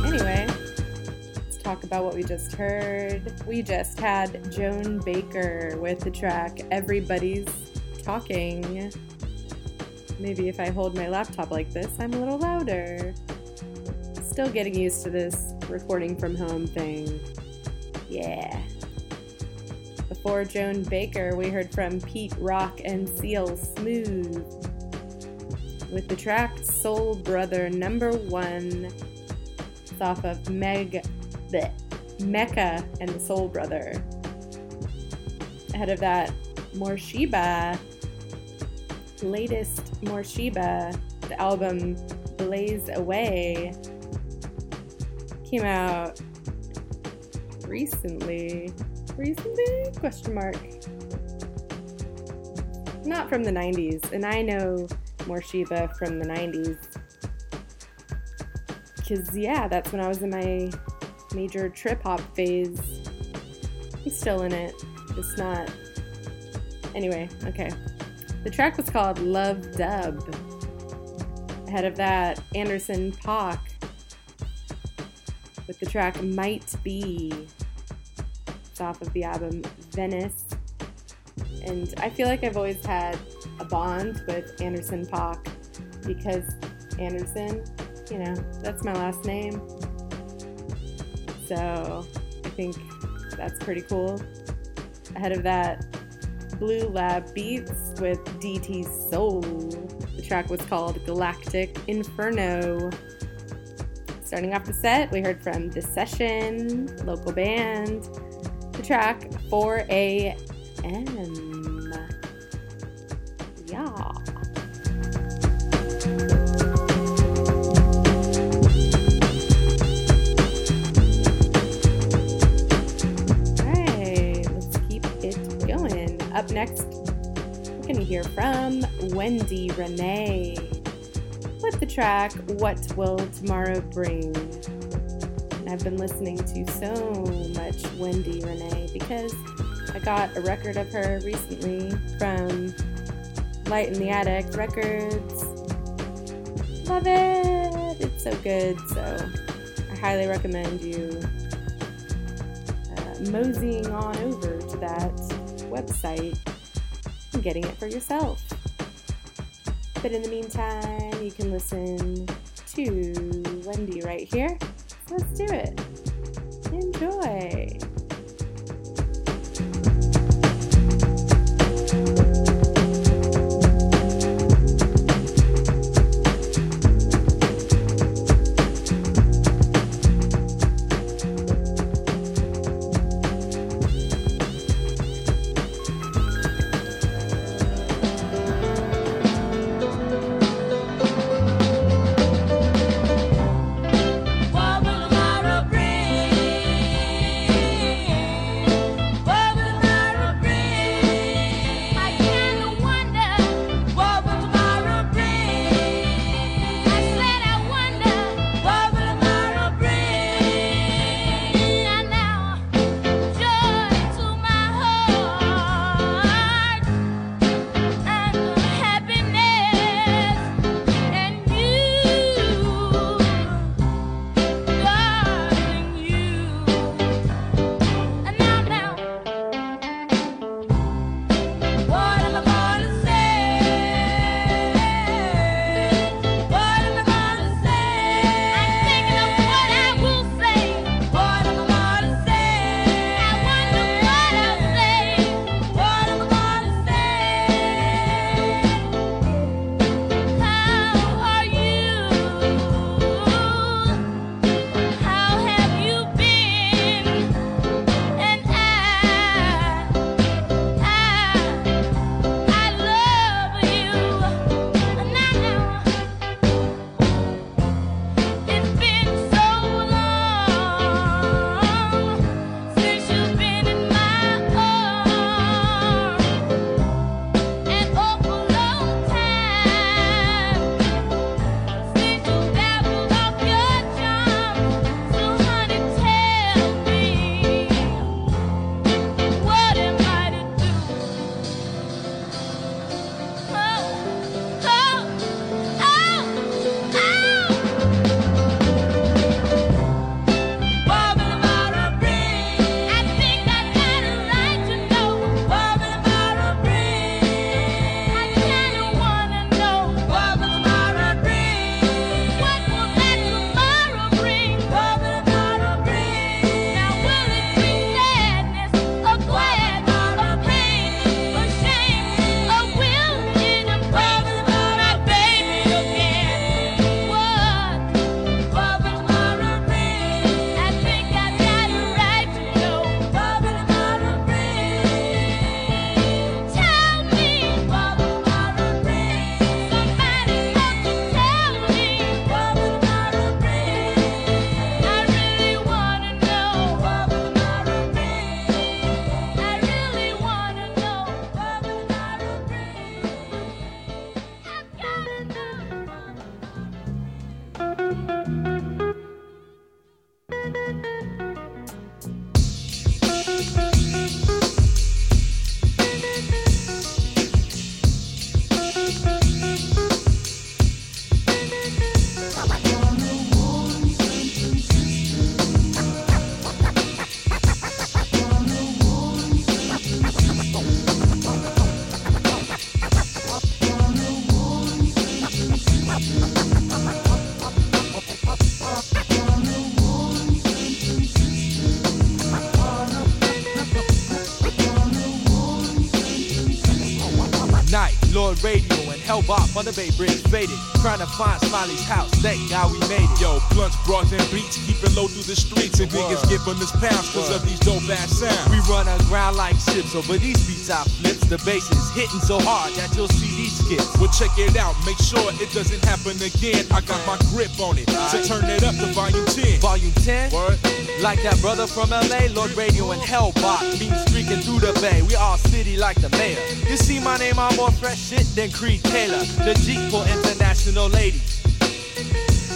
Anyway, 0.06 0.46
let's 1.36 1.58
talk 1.58 1.86
about 1.86 2.04
what 2.04 2.16
we 2.16 2.24
just 2.26 2.54
heard. 2.56 3.32
We 3.48 3.62
just 3.62 3.98
had 3.98 4.52
Joan 4.52 5.00
Baker 5.06 5.78
with 5.80 6.02
the 6.02 6.12
track 6.12 6.60
Everybody's 6.70 7.48
Talking. 8.04 8.92
Maybe 10.24 10.48
if 10.48 10.58
I 10.58 10.70
hold 10.70 10.96
my 10.96 11.10
laptop 11.10 11.52
like 11.52 11.70
this, 11.74 12.00
I'm 12.00 12.14
a 12.14 12.18
little 12.18 12.38
louder. 12.38 13.14
Still 14.24 14.50
getting 14.50 14.74
used 14.74 15.04
to 15.04 15.10
this 15.10 15.54
recording 15.68 16.16
from 16.16 16.34
home 16.34 16.66
thing. 16.66 17.20
Yeah. 18.10 18.64
Before 20.08 20.46
Joan 20.46 20.84
Baker, 20.84 21.36
we 21.36 21.50
heard 21.50 21.74
from 21.74 22.00
Pete 22.00 22.34
Rock 22.40 22.80
and 22.86 23.10
C.L. 23.10 23.58
Smooth 23.58 24.38
with 25.92 26.08
the 26.08 26.16
track 26.16 26.58
Soul 26.60 27.16
Brother 27.16 27.70
number 27.70 28.14
one. 28.14 28.94
It's 29.82 30.00
off 30.00 30.24
of 30.24 30.50
Meg 30.50 31.06
bleh, 31.50 32.22
Mecca 32.22 32.88
and 33.02 33.10
the 33.10 33.20
Soul 33.20 33.50
Brother. 33.50 34.02
Ahead 35.74 35.90
of 35.90 36.00
that, 36.00 36.32
Morcheeba, 36.76 37.78
latest 39.24 40.02
Morcheeba, 40.02 40.98
the 41.22 41.40
album 41.40 41.96
Blaze 42.38 42.90
Away, 42.94 43.74
came 45.50 45.64
out 45.64 46.20
recently. 47.68 48.74
Recently? 49.18 49.92
Question 50.00 50.34
mark. 50.34 50.56
Not 53.06 53.30
from 53.30 53.44
the 53.44 53.52
90s, 53.52 54.12
and 54.12 54.26
I 54.26 54.42
know 54.42 54.88
Morcheeba 55.20 55.96
from 55.98 56.20
the 56.20 56.26
90s. 56.26 56.78
Because, 58.96 59.38
yeah, 59.38 59.68
that's 59.68 59.92
when 59.92 60.02
I 60.02 60.08
was 60.08 60.22
in 60.22 60.30
my 60.30 60.72
major 61.36 61.70
trip 61.70 62.04
hop 62.04 62.22
phase. 62.36 62.80
I'm 63.94 64.10
still 64.10 64.44
in 64.44 64.54
it, 64.54 64.74
just 65.16 65.38
not. 65.38 65.70
Anyway, 66.96 67.30
okay. 67.46 67.70
The 68.44 68.50
track 68.50 68.76
was 68.76 68.90
called 68.90 69.20
Love 69.20 69.78
Dub. 69.78 70.22
Ahead 71.68 71.86
of 71.86 71.96
that, 71.96 72.42
Anderson 72.54 73.14
.Paak 73.14 73.60
with 75.66 75.80
the 75.80 75.86
track 75.86 76.22
Might 76.22 76.76
Be. 76.84 77.32
It's 78.70 78.82
off 78.82 79.02
of 79.02 79.14
the 79.14 79.24
album 79.24 79.62
Venice. 79.92 80.44
And 81.66 81.94
I 81.98 82.10
feel 82.10 82.28
like 82.28 82.44
I've 82.44 82.58
always 82.58 82.86
had 82.86 83.18
a 83.62 83.66
bond 83.66 84.22
with 84.28 84.60
Anderson 84.62 85.06
.Paak 85.06 85.48
because 86.06 86.44
Anderson, 87.00 87.64
you 88.12 88.20
know, 88.20 88.36
that's 88.62 88.84
my 88.84 88.94
last 88.94 89.24
name. 89.24 89.62
So 91.48 92.06
I 92.44 92.50
think 92.50 92.76
that's 93.38 93.58
pretty 93.64 93.84
cool. 93.84 94.22
Ahead 95.16 95.32
of 95.32 95.44
that, 95.44 95.86
Blue 96.60 96.90
Lab 96.90 97.34
Beats 97.34 97.83
with 98.04 98.24
DT 98.42 98.84
Soul. 99.10 99.40
The 100.18 100.22
track 100.22 100.50
was 100.50 100.60
called 100.64 100.98
Galacto 101.06 101.74
Inferno. 101.88 102.90
Starting 104.26 104.54
off 104.54 104.66
the 104.66 104.74
set, 104.74 105.10
we 105.10 105.22
heard 105.22 105.42
from 105.42 105.70
The 105.70 105.80
Seshen, 105.80 107.06
local 107.06 107.32
band. 107.32 108.04
The 108.74 108.84
track 108.84 109.32
4 109.50 109.86
from 128.34 128.84
Wendy 129.16 129.70
Rene 129.78 130.56
with 131.62 131.80
the 131.80 131.86
track 131.86 132.34
What 132.60 132.80
Will 132.98 133.18
Tomorrow 133.18 133.82
Bring? 133.82 134.36
I've 135.68 135.84
been 135.84 135.98
listening 135.98 136.38
to 136.38 136.72
so 136.72 137.14
much 137.54 137.86
Wendy 137.98 138.42
Rene 138.42 138.90
because 138.92 139.36
I 139.94 140.00
got 140.00 140.36
a 140.36 140.42
record 140.42 140.78
of 140.78 140.92
her 140.92 141.22
recently 141.24 141.92
from 142.18 142.74
Light 143.68 143.90
in 143.90 144.00
the 144.00 144.10
Attic 144.10 144.56
Records. 144.58 145.44
Love 146.90 147.06
it! 147.06 148.02
It's 148.02 148.24
so 148.24 148.36
good, 148.38 148.80
so 148.90 149.30
I 149.92 149.96
highly 149.98 150.28
recommend 150.28 150.82
you 150.82 151.22
uh, 152.98 153.32
moseying 153.32 153.92
on 153.92 154.18
over 154.18 154.60
to 154.60 154.78
that 154.78 155.16
website 155.70 156.38
getting 157.44 157.64
it 157.66 157.78
for 157.78 157.88
yourself. 157.88 158.42
But 160.02 160.12
in 160.12 160.22
the 160.22 160.30
meantime, 160.30 161.22
you 161.22 161.32
can 161.32 161.52
listen 161.52 162.28
to 162.76 163.64
Wendy 163.66 164.02
right 164.02 164.28
here. 164.34 164.58
Let's 165.12 165.38
do 165.38 165.46
it. 165.46 165.80
Enjoy. 166.72 167.83
On 399.56 399.66
the 399.66 399.74
Bay 399.74 399.92
Bridge 399.96 400.22
faded. 400.30 400.58
Trying 400.82 401.00
to 401.00 401.06
find 401.06 401.40
Smiley's 401.42 401.84
house. 401.86 402.10
Thank 402.22 402.50
God 402.50 402.72
we 402.72 402.80
made 402.90 403.06
it. 403.06 403.22
Yo, 403.22 403.40
blunts, 403.52 403.78
broads, 403.86 404.12
and 404.12 404.24
beats, 404.32 404.58
keep 404.66 404.82
it 404.82 404.94
low 404.96 405.08
through 405.08 405.28
the 405.30 405.36
streets, 405.36 405.80
and 405.80 405.92
niggas 405.92 406.24
giving 406.30 406.58
us 406.62 406.72
pounds 406.78 407.10
cause 407.14 407.30
of 407.34 407.46
these 407.46 407.60
dope 407.60 407.84
ass 407.90 408.20
sounds. 408.20 408.50
We 408.50 408.60
run 408.70 408.88
aground 408.88 409.38
like 409.38 409.56
ships 409.60 409.96
over 409.96 410.18
these 410.18 410.40
beats 410.48 410.70
I 410.70 410.84
flips. 410.84 411.26
The 411.30 411.38
bass 411.46 411.70
is 411.72 411.90
hitting 411.92 412.22
so 412.22 412.40
hard 412.42 412.74
that 412.76 412.96
you'll 412.96 413.08
see 413.08 413.32
these 413.38 413.54
skips. 413.54 413.98
Well, 413.98 414.12
check 414.12 414.32
it 414.38 414.58
out, 414.58 414.76
make 414.86 414.98
sure 414.98 415.24
it 415.40 415.52
doesn't 415.54 415.84
happen 415.86 416.18
again. 416.22 416.66
I 416.72 416.82
got 416.82 417.00
my 417.06 417.18
grip 417.32 417.54
on 417.60 417.78
it, 417.78 417.90
so 418.10 418.22
turn 418.24 418.50
it 418.50 418.64
up 418.64 418.76
to 418.76 418.88
volume 418.94 419.26
10. 419.26 419.60
Volume 419.60 419.94
10? 420.04 420.32
Word. 420.32 420.60
Like 421.04 421.22
that 421.24 421.38
brother 421.42 421.68
from 421.68 421.90
LA, 421.90 422.32
Lord 422.34 422.56
Radio 422.56 422.92
and 422.92 423.02
Hellbot. 423.02 423.60
Me 423.78 423.92
streaking 424.08 424.40
through 424.40 424.60
the 424.60 424.72
bay. 424.80 425.02
We 425.02 425.16
all 425.16 425.38
city 425.38 425.76
like 425.76 426.00
the 426.00 426.10
mayor. 426.12 426.40
You 426.70 426.78
see 426.78 426.98
my 427.04 427.18
name, 427.18 427.38
I'm 427.38 427.54
more 427.58 427.72
fresh 427.72 428.00
shit 428.00 428.26
than 428.36 428.50
Creed 428.52 428.82
Taylor. 428.86 429.20
The 429.44 429.54
Jeep 429.66 429.92
for 429.92 430.08
international 430.08 430.88
ladies. 430.88 431.44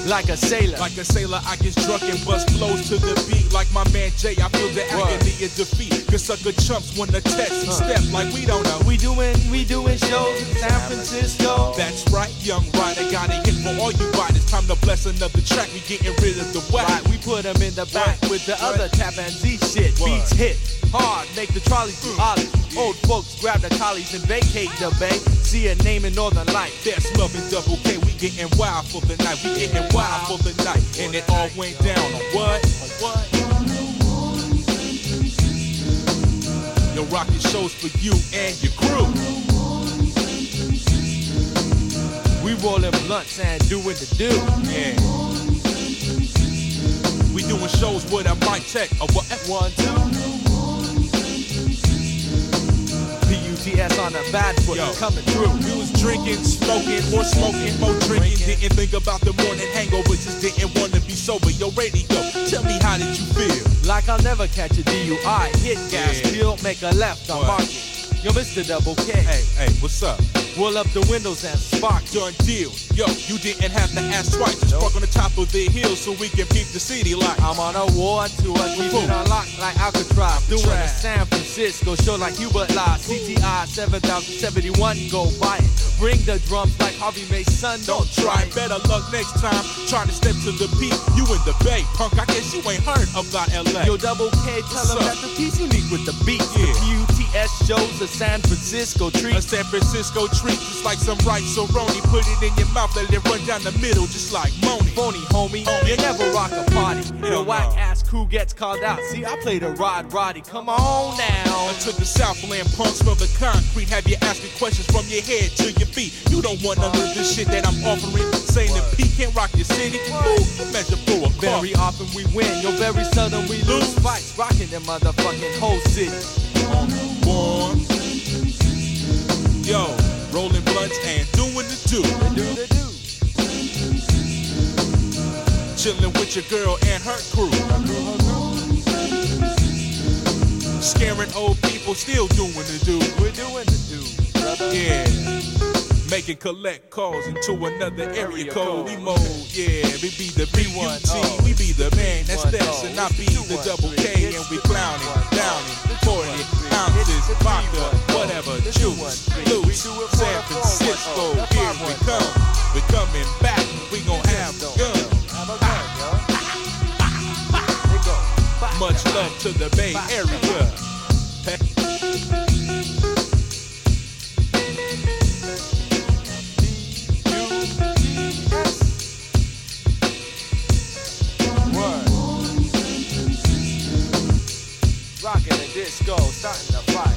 Like 0.07 0.29
a 0.29 0.37
sailor. 0.37 0.77
Like 0.77 0.95
a 0.95 1.03
sailor, 1.03 1.41
I 1.45 1.57
get 1.57 1.75
drunk 1.75 2.03
and 2.03 2.23
bust 2.25 2.49
flows 2.51 2.87
to 2.87 2.95
the 2.95 3.19
beat. 3.27 3.51
Like 3.51 3.67
my 3.73 3.83
man 3.91 4.11
Jay, 4.15 4.35
I 4.39 4.47
feel 4.55 4.69
the 4.71 4.87
Word. 4.95 5.11
agony 5.11 5.43
of 5.43 5.51
defeat. 5.59 6.07
Cause 6.07 6.23
sucker 6.23 6.53
chumps 6.53 6.97
wanna 6.97 7.19
test 7.19 7.51
and 7.51 7.67
Huh. 7.67 7.83
step 7.83 8.13
like 8.13 8.31
we 8.33 8.45
don't 8.45 8.63
know. 8.63 8.79
We 8.87 8.95
doing, 8.95 9.35
we 9.51 9.65
doing 9.65 9.97
shows 9.97 10.39
in 10.39 10.55
San 10.55 10.79
Francisco. 10.87 11.73
That's 11.75 12.07
right, 12.15 12.31
young 12.39 12.63
rider, 12.79 13.03
got 13.11 13.27
a 13.29 13.43
hit 13.43 13.55
for 13.59 13.75
all 13.81 13.91
you 13.91 14.07
riders. 14.15 14.36
Time 14.47 14.63
to 14.67 14.75
bless 14.79 15.05
another 15.05 15.41
track, 15.41 15.67
we 15.73 15.81
getting 15.91 16.15
rid 16.23 16.39
of 16.39 16.53
the 16.55 16.63
whack. 16.71 16.87
Right, 16.87 17.07
we 17.09 17.17
put 17.17 17.43
them 17.43 17.61
in 17.61 17.75
the 17.75 17.85
back 17.91 18.15
with 18.31 18.45
the 18.45 18.55
other 18.63 18.87
tap 18.87 19.17
and 19.19 19.29
Z 19.29 19.59
shit. 19.59 19.99
Word. 19.99 20.07
Beats 20.07 20.31
hit 20.31 20.55
hard, 20.87 21.27
make 21.35 21.51
the 21.53 21.59
trolleys 21.59 21.99
mm. 21.99 22.15
do 22.15 22.21
ollies. 22.23 22.77
Old 22.77 22.95
folks 23.03 23.35
grab 23.41 23.59
the 23.59 23.69
collies 23.75 24.13
and 24.15 24.23
vacate 24.23 24.71
the 24.79 24.95
bay. 24.99 25.19
See 25.43 25.67
a 25.67 25.75
name 25.83 26.05
in 26.05 26.15
Northern 26.15 26.47
Light. 26.53 26.71
That's 26.85 27.11
love 27.17 27.35
and 27.35 27.43
double 27.51 27.75
K, 27.83 27.97
we 27.99 28.15
getting 28.15 28.47
wild 28.57 28.87
for 28.87 29.01
the 29.01 29.17
night. 29.21 29.35
We 29.43 29.67
getting 29.67 29.83
wild 29.91 30.31
for 30.31 30.39
the 30.39 30.55
night. 30.63 30.79
And 30.95 31.13
it 31.13 31.27
all 31.29 31.49
went 31.57 31.77
down 31.83 31.99
on 31.99 32.23
what? 32.31 32.63
On 32.63 32.91
what? 33.03 33.27
Yo, 36.95 37.03
rocking 37.11 37.43
shows 37.51 37.75
for 37.75 37.91
you 37.99 38.15
and 38.31 38.55
your 38.63 38.71
crew. 38.79 39.46
Rolling 42.63 42.91
blunts 43.05 43.39
and 43.39 43.67
doing 43.69 43.83
the 43.95 44.15
do. 44.17 44.29
What 44.29 44.53
to 44.55 44.65
do. 44.65 44.71
Yeah. 44.71 44.95
We 47.33 47.41
doing 47.43 47.67
shows 47.67 48.03
with 48.11 48.25
a 48.27 48.35
mic 48.49 48.63
check. 48.65 48.89
A 49.01 49.05
what? 49.13 49.25
One, 49.47 49.71
two. 49.77 49.93
PUTS 53.27 53.99
on 53.99 54.13
the 54.13 54.23
bad 54.31 54.55
foot, 54.63 54.77
Yo. 54.77 54.93
coming 54.93 55.23
through. 55.25 55.51
We 55.67 55.77
was 55.77 55.91
drinking, 55.93 56.43
smoking, 56.43 57.03
more 57.11 57.23
smoking, 57.25 57.77
more 57.79 57.93
drinking. 58.07 58.37
Didn't 58.47 58.75
think 58.75 58.93
about 58.93 59.21
the 59.21 59.33
morning 59.43 59.67
hangover, 59.73 60.15
just 60.15 60.41
didn't 60.41 60.73
want 60.79 60.93
to 60.93 61.01
be 61.01 61.13
sober. 61.13 61.49
Yo, 61.51 61.69
radio, 61.71 62.05
tell 62.47 62.63
me 62.63 62.79
how 62.81 62.97
did 62.97 63.17
you 63.17 63.25
feel? 63.35 63.65
Like 63.87 64.07
I'll 64.09 64.21
never 64.23 64.47
catch 64.47 64.77
a 64.77 64.83
DUI. 64.83 65.49
Hit 65.59 65.77
gas, 65.91 66.21
Yeah. 66.23 66.31
peel, 66.31 66.57
make 66.63 66.81
a 66.81 66.91
left 66.95 67.29
on 67.29 67.39
What? 67.39 67.47
market. 67.47 68.23
Yo, 68.23 68.31
Mr. 68.31 68.65
Double 68.65 68.95
K. 68.95 69.11
Hey, 69.21 69.43
hey, 69.57 69.73
what's 69.81 70.01
up? 70.01 70.19
Roll 70.57 70.75
up 70.75 70.89
the 70.89 71.05
windows 71.05 71.45
and 71.45 71.53
spark. 71.59 72.01
your 72.13 72.31
deal. 72.41 72.73
Yo, 72.97 73.05
you 73.29 73.37
didn't 73.37 73.69
have 73.69 73.93
to 73.93 74.01
ask 74.17 74.33
twice. 74.33 74.57
Just 74.57 74.73
park 74.73 74.95
on 74.95 75.01
the 75.01 75.13
top 75.13 75.37
of 75.37 75.51
the 75.51 75.69
hill 75.69 75.93
so 75.95 76.17
we 76.17 76.29
can 76.33 76.49
peep 76.49 76.65
the 76.73 76.81
city 76.81 77.13
lights. 77.13 77.37
I'm 77.45 77.59
on 77.61 77.77
a 77.77 77.85
war 77.93 78.25
tour, 78.41 78.57
keep 78.73 78.89
it 78.89 79.05
unlocked 79.05 79.53
like 79.61 79.77
Alcatraz. 79.77 80.49
Doing 80.49 80.65
a. 80.65 80.87
San 80.87 81.25
Francisco 81.27 81.93
show 81.95 82.15
like 82.15 82.33
Hubert 82.41 82.73
Law. 82.73 82.97
CTI 82.97 83.67
7071, 83.69 84.73
go 85.13 85.29
buy 85.37 85.61
it. 85.61 85.69
Bring 86.01 86.17
the 86.25 86.41
drums 86.49 86.73
like 86.81 86.97
Harvey 86.97 87.25
Mason, 87.29 87.77
Don't 87.85 88.09
try, 88.17 88.49
better 88.57 88.81
luck 88.89 89.05
next 89.13 89.37
time. 89.37 89.61
Trying 89.85 90.09
to 90.09 90.15
step 90.17 90.33
to 90.41 90.57
the 90.57 90.69
beat, 90.81 90.97
you 91.13 91.25
in 91.29 91.41
the 91.45 91.53
bay. 91.61 91.85
Punk, 91.93 92.17
I 92.17 92.25
guess 92.33 92.49
you 92.53 92.65
ain't 92.65 92.81
heard 92.81 93.05
about 93.13 93.53
LA. 93.53 93.85
Yo, 93.85 93.97
Double 93.97 94.33
K, 94.41 94.61
tell 94.73 94.89
them 94.89 95.05
that 95.05 95.21
the 95.21 95.29
piece 95.37 95.61
unique 95.61 95.85
with 95.93 96.05
the 96.09 96.17
beat. 96.25 96.41
Yeah. 96.57 96.73
The 96.73 97.16
PUTS 97.38 97.67
shows 97.67 98.01
a 98.01 98.07
San 98.07 98.41
Francisco 98.41 99.11
treat. 99.11 99.35
A 99.35 99.41
San 99.41 99.63
Francisco 99.65 100.25
treat, 100.27 100.57
just 100.57 100.83
like 100.83 100.97
some 100.97 101.17
Rice-A-Roni. 101.19 102.01
Put 102.09 102.25
it 102.25 102.41
in 102.41 102.53
your 102.57 102.67
mouth, 102.73 102.95
let 102.95 103.13
it 103.13 103.23
run 103.29 103.45
down 103.45 103.61
the 103.61 103.73
middle, 103.77 104.07
just 104.09 104.33
like 104.33 104.51
Moni. 104.65 104.89
Phony 104.97 105.19
homie, 105.29 105.63
Homie. 105.63 105.88
you 105.89 105.97
never 105.97 106.25
rock 106.33 106.51
a 106.51 106.65
party. 106.71 107.05
Hell 107.21 107.29
Your 107.29 107.43
whack 107.45 107.69
no. 107.69 107.77
ass 107.77 108.01
crew 108.01 108.25
gets 108.25 108.53
called 108.53 108.81
out. 108.81 108.99
See, 109.11 109.23
I 109.23 109.38
play 109.41 109.59
the 109.59 109.69
Rod 109.73 110.11
Roddy. 110.11 110.41
Come 110.41 110.67
on 110.67 111.17
now. 111.17 111.71
To 111.85 111.91
the 111.93 112.05
Southland 112.05 112.67
punks 112.75 113.03
from 113.03 113.17
the 113.21 113.29
concrete, 113.38 113.89
have 113.89 114.07
you 114.07 114.15
asking 114.23 114.49
questions 114.57 114.88
from 114.88 115.05
your 115.05 115.21
head 115.21 115.51
to 115.61 115.71
your 115.77 115.88
feet. 115.93 116.17
You 116.31 116.41
don't 116.41 116.61
want 116.63 116.79
none 116.79 116.89
of 116.89 117.13
this 117.13 117.35
shit 117.35 117.47
that 117.49 117.67
I'm 117.67 117.77
offering. 117.85 118.25
Saying 118.33 118.73
that 118.73 118.97
P 118.97 119.09
can't 119.13 119.33
rock 119.35 119.53
your 119.53 119.65
city, 119.65 119.99
ooh, 120.09 120.41
you 120.57 120.65
measure 120.73 120.97
for 121.05 121.27
a 121.27 121.29
Very 121.38 121.75
often 121.75 122.07
we 122.17 122.25
win, 122.33 122.49
yo, 122.63 122.71
very 122.81 123.03
seldom 123.13 123.43
we 123.47 123.61
lose 123.69 123.93
Lose. 123.93 123.99
fights. 123.99 124.35
Rocking 124.39 124.69
the 124.73 124.81
motherfucking 124.89 125.59
whole 125.59 125.79
city. 125.93 127.06
Born. 127.22 127.80
Yo, 129.63 129.95
rolling 130.32 130.63
blunts 130.63 130.97
and 131.05 131.30
doing 131.34 131.68
the 131.68 131.78
do. 131.88 132.01
The 132.01 132.30
do 132.36 132.43
the 132.55 132.68
do. 132.68 132.86
Chilling 135.78 136.13
with 136.13 136.36
your 136.36 136.45
girl 136.49 136.78
and 136.88 137.03
her 137.03 137.20
crew. 137.32 137.51
Scaring 140.82 141.34
old 141.34 141.61
people, 141.63 141.93
still 141.93 142.28
doing 142.28 142.53
the 142.53 142.80
do. 142.86 142.97
We're 143.22 143.32
doing 143.32 143.65
the 143.65 143.78
do, 143.89 144.01
brother. 144.39 144.74
Yeah. 144.74 145.66
Making 146.09 146.37
collect 146.37 146.89
calls 146.89 147.27
into 147.27 147.51
another 147.65 148.09
area 148.15 148.49
code. 148.49 148.85
We 148.85 148.95
mode, 148.95 149.19
yeah. 149.51 149.83
We 149.99 150.07
be 150.15 150.31
the 150.31 150.47
one, 150.71 151.03
B-U-T, 151.03 151.11
oh. 151.11 151.43
we 151.43 151.51
be 151.51 151.75
the 151.75 151.91
man. 151.99 152.23
That's 152.23 152.47
this, 152.47 152.63
oh. 152.63 152.87
and 152.87 152.95
I 152.95 153.11
be 153.19 153.27
the 153.27 153.43
two, 153.43 153.43
the 153.43 153.59
one, 153.59 153.67
double. 153.67 153.91
K, 153.99 154.31
and 154.31 154.45
we 154.47 154.55
clowning, 154.63 155.03
downing, 155.35 155.75
two, 155.99 156.07
40 156.07 156.31
ounces, 156.79 157.27
vodka, 157.43 157.91
whatever, 158.15 158.55
juice, 158.71 158.95
one, 158.95 159.11
three. 159.35 159.51
We 159.51 159.67
loose, 159.67 159.83
it 159.83 159.91
San 160.15 160.31
the 160.47 160.55
four, 160.55 160.63
one, 160.63 160.79
Francisco. 160.79 161.43
Here 161.51 161.75
we 161.75 161.91
come, 162.07 162.31
we 162.71 162.79
coming 162.87 163.27
back. 163.43 163.67
We 163.91 163.99
gon' 164.07 164.23
have 164.31 164.55
a 164.63 164.79
gun, 165.59 165.83
yo. 165.99 166.15
They 167.91 167.99
go. 168.07 168.15
Back 168.63 168.79
Much 168.79 169.03
love 169.11 169.35
to 169.43 169.51
the 169.51 169.67
Bay 169.75 169.91
Area. 170.15 170.71
Rockin' 185.38 185.57
the 185.59 185.71
disco, 185.71 186.17
starting 186.17 186.73
to 186.73 186.91
fight. 186.91 187.16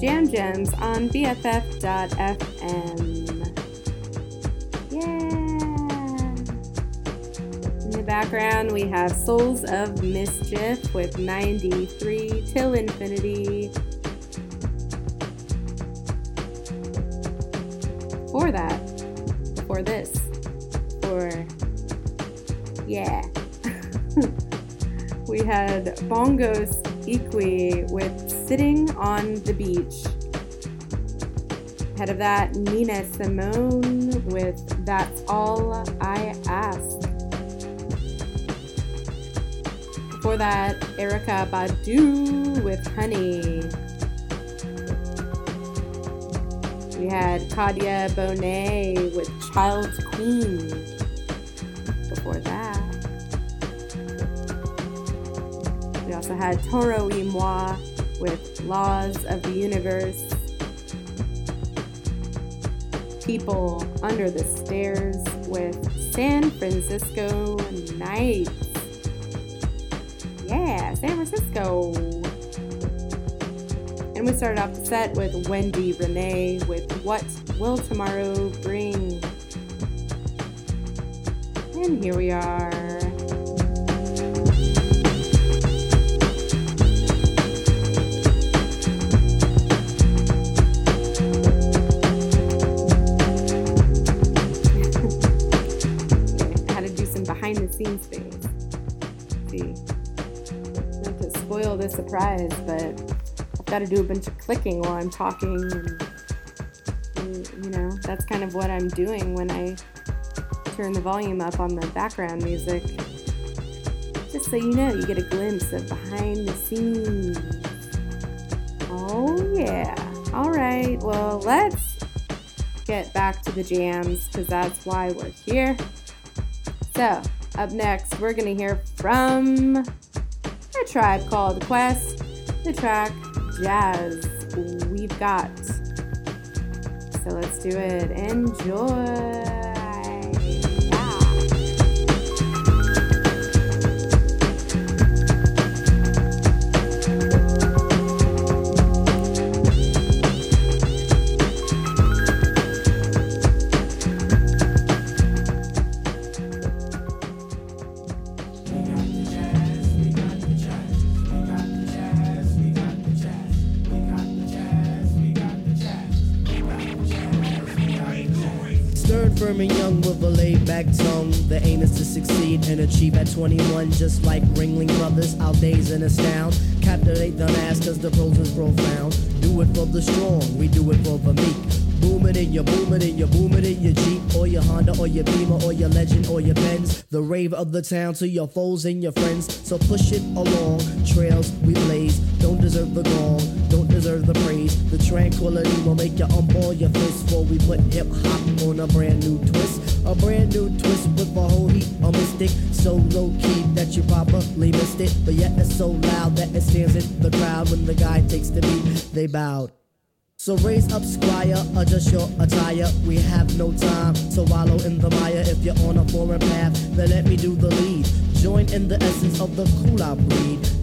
Jam 0.00 0.28
Gemz 0.28 0.78
on 0.82 1.08
BFF.fm. 1.08 1.76
Yeah. 4.90 5.06
In 7.82 7.90
the 7.90 8.02
background, 8.02 8.72
we 8.72 8.82
have 8.82 9.10
Souls 9.10 9.64
of 9.64 10.02
Mischief 10.02 10.92
with 10.92 11.18
93 11.18 12.44
Til 12.46 12.74
Infinity. 12.74 13.70
For 18.30 18.52
that, 18.52 18.80
for 19.66 19.82
this, 19.82 20.20
for 21.00 21.30
yeah. 22.86 23.22
we 25.26 25.38
had 25.38 25.96
Bongos 26.10 26.82
Ikwue 27.06 27.55
Ahead 32.06 32.14
of 32.14 32.18
that, 32.20 32.54
Nina 32.54 33.04
Simone 33.14 34.24
with 34.26 34.86
That's 34.86 35.24
All 35.26 35.72
I 36.00 36.36
Ask. 36.46 37.00
Before 40.10 40.36
that, 40.36 40.78
Erykah 40.98 41.50
Badu 41.50 42.62
with 42.62 42.86
Honey. 42.94 43.58
We 46.96 47.08
had 47.08 47.40
Kadhja 47.50 48.08
Bonet 48.10 49.12
with 49.16 49.28
Child's 49.52 49.98
Queen. 50.04 50.68
Before 52.08 52.38
that, 52.38 52.80
we 56.06 56.12
also 56.12 56.36
had 56.36 56.62
Toro 56.70 57.08
y 57.08 57.24
Moi 57.24 57.74
with 58.20 58.60
Laws 58.60 59.24
of 59.24 59.42
the 59.42 59.50
Universe. 59.50 60.25
People 63.26 63.84
Under 64.04 64.30
the 64.30 64.44
Stairs 64.44 65.16
with 65.48 65.90
San 66.12 66.48
Francisco 66.48 67.56
Knights. 67.96 68.52
Yeah, 70.44 70.94
San 70.94 71.16
Francisco. 71.16 71.92
And 74.14 74.24
we 74.24 74.32
started 74.32 74.60
off 74.60 74.74
the 74.74 74.84
set 74.86 75.16
with 75.16 75.48
Wendy 75.48 75.92
Rene 75.94 76.60
with 76.68 76.88
What 77.02 77.24
Will 77.58 77.76
Tomorrow 77.76 78.48
Bring? 78.62 79.20
And 81.74 82.04
here 82.04 82.16
we 82.16 82.30
are. 82.30 82.75
But 102.66 102.82
I've 103.58 103.66
got 103.66 103.78
to 103.80 103.86
do 103.86 104.00
a 104.00 104.04
bunch 104.04 104.26
of 104.26 104.36
clicking 104.38 104.80
while 104.80 104.94
I'm 104.94 105.10
talking. 105.10 105.54
And, 105.54 106.02
and, 107.16 107.64
you 107.64 107.70
know, 107.70 107.90
that's 108.02 108.24
kind 108.24 108.42
of 108.42 108.54
what 108.54 108.70
I'm 108.70 108.88
doing 108.88 109.34
when 109.34 109.50
I 109.50 109.76
turn 110.76 110.92
the 110.92 111.00
volume 111.00 111.40
up 111.40 111.58
on 111.58 111.74
the 111.74 111.86
background 111.88 112.42
music. 112.44 112.82
Just 114.30 114.50
so 114.50 114.56
you 114.56 114.72
know, 114.72 114.92
you 114.92 115.06
get 115.06 115.18
a 115.18 115.22
glimpse 115.22 115.72
of 115.72 115.88
behind 115.88 116.46
the 116.46 116.52
scenes. 116.52 117.38
Oh, 118.90 119.54
yeah. 119.54 119.94
All 120.34 120.50
right, 120.50 120.98
well, 121.02 121.40
let's 121.44 121.96
get 122.84 123.12
back 123.14 123.42
to 123.42 123.52
the 123.52 123.64
jams 123.64 124.26
because 124.28 124.46
that's 124.46 124.84
why 124.84 125.12
we're 125.12 125.30
here. 125.30 125.76
So, 126.94 127.22
up 127.56 127.70
next, 127.70 128.20
we're 128.20 128.32
going 128.32 128.54
to 128.54 128.62
hear 128.62 128.76
from 128.96 129.76
a 129.76 130.84
tribe 130.86 131.26
called 131.28 131.64
Quest, 131.64 132.22
the 132.66 132.72
track 132.72 133.12
Jazz 133.62 134.26
We've 134.90 135.16
Got. 135.20 135.56
So, 135.64 137.30
let's 137.30 137.60
do 137.60 137.68
it. 137.68 138.10
Enjoy. 138.10 139.55
Tongue. 170.84 171.30
The 171.48 171.58
aim 171.64 171.80
is 171.80 171.96
to 171.96 172.04
succeed 172.04 172.66
and 172.68 172.80
achieve 172.80 173.16
at 173.16 173.32
21, 173.32 173.92
just 173.92 174.24
like 174.24 174.42
Ringling 174.54 174.88
Brothers. 174.98 175.38
Our 175.40 175.54
days 175.54 175.90
in 175.90 176.02
astound. 176.02 176.60
Captivate 176.82 177.38
the 177.38 177.46
mass 177.46 177.78
cause 177.82 177.98
the 177.98 178.10
prose 178.10 178.38
is 178.38 178.52
profound. 178.52 179.16
Do 179.40 179.62
it 179.62 179.68
for 179.74 179.86
the 179.86 180.02
strong, 180.02 180.58
we 180.58 180.68
do 180.68 180.90
it 180.90 180.96
for 180.98 181.16
the 181.18 181.32
meek. 181.32 182.00
Boom 182.00 182.26
it 182.26 182.36
in 182.36 182.52
your 182.52 182.64
boom 182.64 182.92
it 182.92 183.02
in 183.02 183.16
your 183.16 183.28
boom 183.28 183.54
it 183.54 183.64
in 183.64 183.80
your 183.80 183.94
Jeep 183.94 184.36
or 184.36 184.46
your 184.46 184.62
Honda 184.62 184.98
or 184.98 185.06
your 185.06 185.24
Beamer 185.24 185.58
or 185.64 185.72
your 185.72 185.88
Legend 185.88 186.26
or 186.26 186.40
your 186.42 186.54
Benz. 186.54 187.02
The 187.04 187.22
rave 187.22 187.54
of 187.54 187.72
the 187.72 187.80
town 187.80 188.14
to 188.14 188.28
your 188.28 188.46
foes 188.46 188.84
and 188.84 189.02
your 189.02 189.12
friends. 189.12 189.66
So 189.66 189.78
push 189.78 190.12
it 190.12 190.22
along. 190.36 190.80
Trails 191.06 191.52
we 191.64 191.72
blaze. 191.72 192.18
Don't 192.38 192.60
deserve 192.60 192.94
the 192.94 193.02
gong. 193.02 193.68
Don't 193.70 193.88
deserve 193.88 194.26
the 194.26 194.34
praise. 194.44 194.76
The 194.90 194.98
tranquility 194.98 195.82
will 195.82 195.94
make 195.94 196.18
you 196.18 196.26
unball 196.26 196.78
your 196.78 196.90
fist 196.90 197.26
before 197.26 197.44
we 197.44 197.58
put 197.60 197.80
hip 197.92 198.06
hop 198.10 198.62
on 198.68 198.80
a 198.80 198.86
brand 198.88 199.26
new 199.26 199.38
twist. 199.46 199.85
A 200.06 200.14
brand 200.14 200.54
new 200.54 200.68
twist 200.78 201.08
with 201.10 201.36
a 201.36 201.40
whole 201.40 201.68
heap 201.68 201.84
of 202.02 202.12
mystic. 202.12 202.50
So 202.72 202.94
low 203.10 203.30
key 203.42 203.62
that 203.74 203.96
you 203.96 204.04
probably 204.04 204.70
missed 204.70 205.00
it. 205.00 205.12
But 205.24 205.34
yet 205.34 205.52
it's 205.58 205.74
so 205.74 205.88
loud 205.88 206.36
that 206.36 206.54
it 206.54 206.60
stands 206.62 206.94
in 206.94 207.20
the 207.20 207.36
crowd 207.36 207.70
when 207.70 207.84
the 207.84 207.94
guy 207.94 208.20
takes 208.28 208.50
the 208.50 208.60
beat. 208.60 209.12
They 209.12 209.26
bowed. 209.26 209.72
So 210.38 210.56
raise 210.58 210.92
up, 210.92 211.02
squire, 211.02 211.56
adjust 211.76 212.12
your 212.12 212.28
attire. 212.38 212.88
We 213.04 213.16
have 213.16 213.58
no 213.58 213.72
time 213.72 214.14
to 214.34 214.44
wallow 214.44 214.78
in 214.84 214.98
the 214.98 215.10
mire. 215.10 215.42
If 215.44 215.64
you're 215.64 215.78
on 215.88 215.98
a 215.98 216.04
foreign 216.04 216.40
path, 216.40 216.74
then 216.94 217.10
let 217.10 217.24
me 217.24 217.36
do 217.36 217.56
the 217.56 217.68
lead. 217.68 218.06
Join 218.34 218.68
in 218.72 218.86
the 218.86 219.02
essence 219.02 219.40
of 219.40 219.56
the 219.56 219.64
cool 219.82 220.02
out 220.02 220.18
breed. 220.28 220.65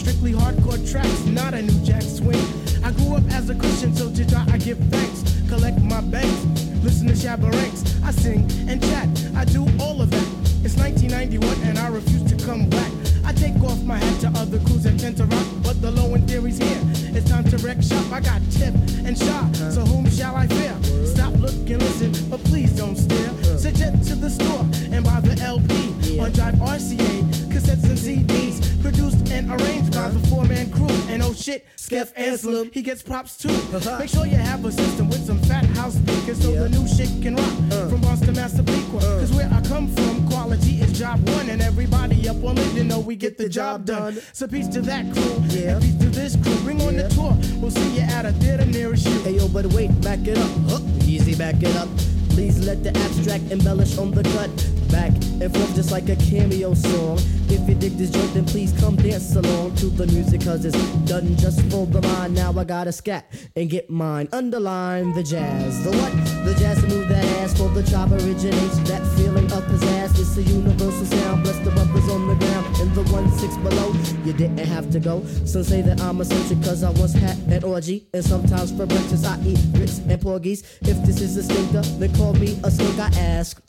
Strictly 0.00 0.32
hardcore 0.32 0.80
tracks, 0.90 1.24
not 1.26 1.52
a 1.52 1.60
new 1.60 1.78
jack 1.84 2.00
swing. 2.00 2.42
I 2.82 2.90
grew 2.92 3.16
up 3.16 3.22
as 3.32 3.50
a 3.50 3.54
Christian, 3.54 3.94
so 3.94 4.10
to 4.10 4.24
Jah 4.24 4.46
I 4.50 4.56
give 4.56 4.78
thanks. 4.88 5.22
Collect 5.46 5.78
my 5.82 6.00
banks, 6.00 6.46
listen 6.82 7.06
to 7.08 7.12
Shabba 7.12 7.52
Ranks. 7.52 8.02
I 8.02 8.10
sing 8.10 8.50
and 8.66 8.80
chat, 8.80 9.08
I 9.36 9.44
do 9.44 9.66
all 9.78 10.00
of 10.00 10.10
that. 10.10 10.28
It's 10.64 10.76
1991 10.78 11.68
and 11.68 11.78
I 11.78 11.88
refuse 11.88 12.24
to 12.32 12.46
come 12.46 12.70
back. 12.70 12.90
I 13.24 13.30
I 13.30 13.32
take 13.32 13.62
off 13.62 13.80
my 13.84 13.96
hat 13.96 14.20
to 14.22 14.40
other 14.40 14.58
crews 14.58 14.82
that 14.82 14.98
tend 14.98 15.16
to 15.18 15.24
rock, 15.24 15.46
but 15.62 15.80
the 15.80 15.92
low 15.92 16.14
end 16.14 16.28
theory's 16.28 16.58
here. 16.58 16.80
It's 17.14 17.30
time 17.30 17.44
to 17.44 17.58
wreck 17.58 17.80
shop. 17.80 18.10
I 18.10 18.18
got 18.18 18.42
tip 18.50 18.74
and 19.06 19.16
shot, 19.16 19.54
so 19.54 19.82
whom 19.82 20.10
shall 20.10 20.34
I 20.34 20.48
fear? 20.48 20.74
Stop, 21.06 21.34
look, 21.38 21.54
and 21.70 21.80
listen, 21.80 22.10
but 22.28 22.42
please 22.42 22.72
don't 22.72 22.96
stare. 22.96 23.30
Suggest 23.56 24.08
to 24.08 24.16
the 24.16 24.28
store 24.28 24.66
and 24.90 25.04
buy 25.04 25.20
the 25.20 25.40
LP 25.40 26.18
on 26.18 26.32
Jive 26.32 26.58
RCA, 26.58 27.22
cassettes 27.52 27.84
and 27.84 27.96
CDs, 27.96 28.82
produced 28.82 29.19
and 29.30 29.50
arranged 29.50 29.92
by 29.92 30.08
the 30.08 30.18
four-man 30.28 30.70
crew. 30.70 30.88
And 31.08 31.22
oh 31.22 31.32
shit, 31.32 31.66
Skeff 31.76 32.12
Anselm, 32.16 32.70
he 32.72 32.82
gets 32.82 33.02
props 33.02 33.36
too. 33.36 33.48
Uh-huh. 33.48 33.98
Make 33.98 34.08
sure 34.08 34.26
you 34.26 34.36
have 34.36 34.64
a 34.64 34.72
system 34.72 35.08
with 35.08 35.24
some 35.24 35.38
fat 35.42 35.64
house 35.76 35.94
speakers 35.94 36.42
so 36.42 36.52
the 36.52 36.68
new 36.68 36.86
shit 36.88 37.10
can 37.22 37.36
rock. 37.36 37.52
Uh. 37.70 37.88
From 37.88 38.00
Boston, 38.00 38.34
Massapequa, 38.34 38.98
uh. 38.98 39.20
cause 39.20 39.32
where 39.32 39.48
I 39.52 39.60
come 39.62 39.88
from, 39.88 40.28
quality 40.28 40.80
is 40.80 40.98
job 40.98 41.26
one, 41.28 41.48
and 41.48 41.62
everybody 41.62 42.28
up 42.28 42.42
on 42.44 42.58
it, 42.58 42.72
you 42.74 42.84
know 42.84 43.00
we 43.00 43.16
get 43.16 43.38
the 43.38 43.48
job 43.48 43.84
done. 43.84 44.18
So 44.32 44.46
peace 44.46 44.68
to 44.68 44.80
that 44.82 45.12
crew, 45.12 45.34
and 45.34 45.82
peace 45.82 45.98
to 45.98 46.08
this 46.08 46.36
crew. 46.36 46.56
Bring 46.64 46.80
on 46.82 46.96
the 46.96 47.08
tour, 47.08 47.36
we'll 47.60 47.70
see 47.70 47.96
you 47.96 48.02
at 48.02 48.26
a 48.26 48.32
theater 48.32 48.66
nearest 48.66 49.06
you. 49.06 49.18
Hey 49.20 49.36
yo, 49.36 49.48
but 49.48 49.66
wait, 49.66 49.90
back 50.00 50.26
it 50.26 50.38
up. 50.38 50.50
Huh? 50.68 50.80
Easy, 51.04 51.34
back 51.34 51.62
it 51.62 51.74
up. 51.76 51.88
Please 52.30 52.64
let 52.64 52.82
the 52.82 52.96
abstract 52.96 53.50
embellish 53.50 53.98
on 53.98 54.12
the 54.12 54.22
cut. 54.22 54.79
Back 54.90 55.12
and 55.40 55.54
forth 55.54 55.74
just 55.74 55.90
like 55.92 56.08
a 56.08 56.16
cameo 56.16 56.74
song. 56.74 57.18
If 57.48 57.68
you 57.68 57.74
dig 57.74 57.96
this 57.96 58.10
joint, 58.10 58.34
then 58.34 58.44
please 58.44 58.72
come 58.78 58.96
dance 58.96 59.34
along 59.34 59.74
to 59.76 59.86
the 59.86 60.06
music, 60.06 60.42
cause 60.42 60.64
it's 60.64 60.76
done 61.08 61.36
just 61.36 61.60
for 61.70 61.86
the 61.86 62.00
mind. 62.02 62.34
Now 62.34 62.52
I 62.56 62.64
gotta 62.64 62.92
scat 62.92 63.26
and 63.56 63.68
get 63.70 63.90
mine. 63.90 64.28
Underline 64.32 65.12
the 65.14 65.22
jazz. 65.22 65.82
The 65.84 65.90
what? 65.90 66.12
The 66.44 66.54
jazz 66.58 66.82
move 66.82 67.08
that 67.08 67.24
ass 67.40 67.56
for 67.56 67.68
the 67.68 67.82
chop 67.82 68.10
originates. 68.10 68.78
That 68.88 69.04
feeling 69.16 69.44
of 69.52 69.64
pizzazz. 69.64 70.18
It's 70.18 70.36
a 70.36 70.42
universal 70.42 71.06
sound. 71.06 71.44
Bless 71.44 71.58
the 71.58 71.70
brothers 71.70 72.08
on 72.08 72.28
the 72.28 72.34
ground 72.34 72.76
and 72.80 72.94
the 72.94 73.02
one 73.12 73.30
six 73.38 73.56
below. 73.58 73.92
You 74.24 74.32
didn't 74.32 74.58
have 74.58 74.90
to 74.90 75.00
go. 75.00 75.24
Some 75.44 75.64
say 75.64 75.82
that 75.82 76.00
I'm 76.00 76.20
eccentric 76.20 76.62
cause 76.62 76.82
I 76.82 76.90
once 76.90 77.12
had 77.12 77.38
an 77.48 77.64
orgy. 77.64 78.06
And 78.14 78.24
sometimes 78.24 78.70
for 78.72 78.86
breakfast 78.86 79.24
I 79.24 79.40
eat 79.42 79.60
grits 79.72 79.98
and 79.98 80.20
porgies. 80.20 80.62
If 80.82 81.04
this 81.04 81.20
is 81.20 81.36
a 81.36 81.42
stinker, 81.42 81.82
then 81.98 82.14
call 82.16 82.34
me 82.34 82.58
a 82.64 82.70
skunk. 82.70 82.98
I 82.98 83.08
ask. 83.18 83.60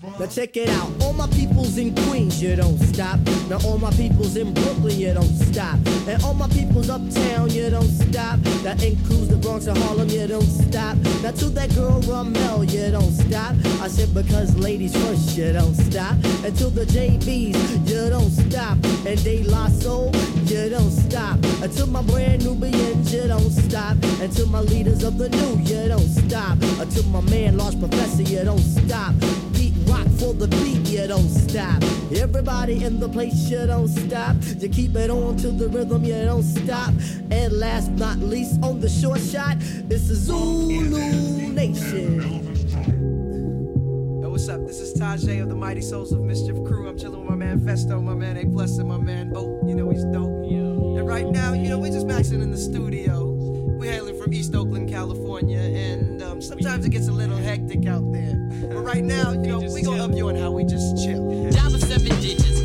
Now 0.00 0.26
check 0.26 0.56
it 0.56 0.68
out, 0.68 0.92
all 1.02 1.12
my 1.12 1.26
peoples 1.26 1.76
in 1.76 1.92
Queens, 1.92 2.40
you 2.40 2.54
don't 2.54 2.78
stop. 2.78 3.18
Now 3.50 3.58
all 3.64 3.78
my 3.78 3.90
peoples 3.90 4.36
in 4.36 4.54
Brooklyn, 4.54 4.96
you 4.96 5.12
don't 5.12 5.24
stop. 5.24 5.74
And 6.06 6.22
all 6.22 6.34
my 6.34 6.46
peoples 6.50 6.88
uptown, 6.88 7.50
you 7.50 7.68
don't 7.68 7.88
stop. 7.88 8.38
That 8.62 8.80
includes 8.80 9.26
the 9.26 9.34
Bronx 9.38 9.66
and 9.66 9.76
Harlem, 9.78 10.08
you 10.08 10.28
don't 10.28 10.46
stop. 10.46 10.98
Now 11.20 11.32
to 11.32 11.46
that 11.46 11.74
girl 11.74 12.00
Ramel, 12.02 12.62
you 12.62 12.92
don't 12.92 13.10
stop. 13.10 13.56
I 13.82 13.88
said 13.88 14.14
because 14.14 14.56
ladies 14.56 14.94
first, 14.94 15.36
you 15.36 15.52
don't 15.52 15.74
stop. 15.74 16.12
And 16.44 16.56
to 16.58 16.70
the 16.70 16.84
JBs, 16.84 17.90
you 17.90 18.08
don't 18.08 18.30
stop. 18.30 18.78
And 19.04 19.24
De 19.24 19.42
La 19.50 19.66
Soul, 19.66 20.12
you 20.44 20.68
don't 20.68 20.92
stop. 20.92 21.42
And 21.60 21.72
to 21.72 21.86
my 21.86 22.02
brand 22.02 22.44
Nubians, 22.44 23.12
you 23.12 23.26
don't 23.26 23.50
stop. 23.50 23.96
And 24.22 24.32
to 24.36 24.46
my 24.46 24.60
leaders 24.60 25.02
of 25.02 25.18
the 25.18 25.28
new, 25.28 25.58
you 25.64 25.88
don't 25.88 26.06
stop. 26.06 26.56
And 26.78 26.88
to 26.88 27.02
my 27.08 27.20
man, 27.22 27.56
Large 27.56 27.80
Professor, 27.80 28.22
you 28.22 28.44
don't 28.44 28.60
stop. 28.60 29.12
For 30.18 30.34
the 30.34 30.48
beat, 30.48 30.88
you 30.88 31.06
don't 31.06 31.28
stop. 31.28 31.82
Everybody 32.12 32.84
in 32.84 32.98
the 32.98 33.08
place, 33.08 33.48
you 33.50 33.66
don't 33.66 33.88
stop. 33.88 34.36
You 34.58 34.68
keep 34.68 34.96
it 34.96 35.10
on 35.10 35.36
to 35.38 35.50
the 35.50 35.68
rhythm, 35.68 36.04
you 36.04 36.24
don't 36.24 36.42
stop. 36.42 36.92
And 37.30 37.52
last 37.52 37.90
not 37.92 38.18
least, 38.18 38.62
on 38.62 38.80
the 38.80 38.88
short 38.88 39.20
shot, 39.20 39.56
it's 39.58 40.08
the 40.08 40.14
Zulu 40.14 41.52
Nation. 41.52 42.20
Yo, 44.22 44.30
what's 44.30 44.48
up? 44.48 44.66
This 44.66 44.80
is 44.80 44.98
Tajai 44.98 45.42
of 45.42 45.48
the 45.48 45.54
Mighty 45.54 45.80
Souls 45.80 46.12
of 46.12 46.20
Mischief 46.20 46.56
Crew. 46.64 46.88
I'm 46.88 46.98
chilling 46.98 47.20
with 47.20 47.28
my 47.28 47.36
man 47.36 47.60
Phesto, 47.60 48.02
my 48.02 48.14
man 48.14 48.36
A 48.36 48.46
Plus, 48.46 48.78
and 48.78 48.88
my 48.88 48.98
man 48.98 49.32
Oak. 49.36 49.62
You 49.68 49.74
know 49.74 49.90
he's 49.90 50.04
dope. 50.06 50.38
And 50.98 51.06
right 51.06 51.26
now, 51.26 51.52
you 51.52 51.68
know, 51.68 51.78
we're 51.78 51.92
just 51.92 52.08
maxing 52.08 52.42
in 52.42 52.50
the 52.50 52.58
studio. 52.58 53.30
We're 53.78 53.92
hailing 53.92 54.20
from 54.20 54.34
East 54.34 54.52
Oakland, 54.56 54.88
California, 54.88 55.60
and 55.60 56.07
um, 56.38 56.42
sometimes 56.42 56.84
it 56.84 56.90
gets 56.90 57.08
a 57.08 57.12
little 57.12 57.36
hectic 57.36 57.86
out 57.86 58.12
there. 58.12 58.34
But 58.68 58.84
right 58.84 59.02
now, 59.02 59.32
you 59.32 59.48
know, 59.48 59.58
we 59.58 59.82
gonna 59.82 60.04
up 60.04 60.12
you 60.12 60.28
on 60.28 60.36
how 60.36 60.50
we 60.52 60.64
just 60.64 61.04
chill. 61.04 61.50
Dial 61.50 61.70
seven 61.70 62.20
digits, 62.20 62.57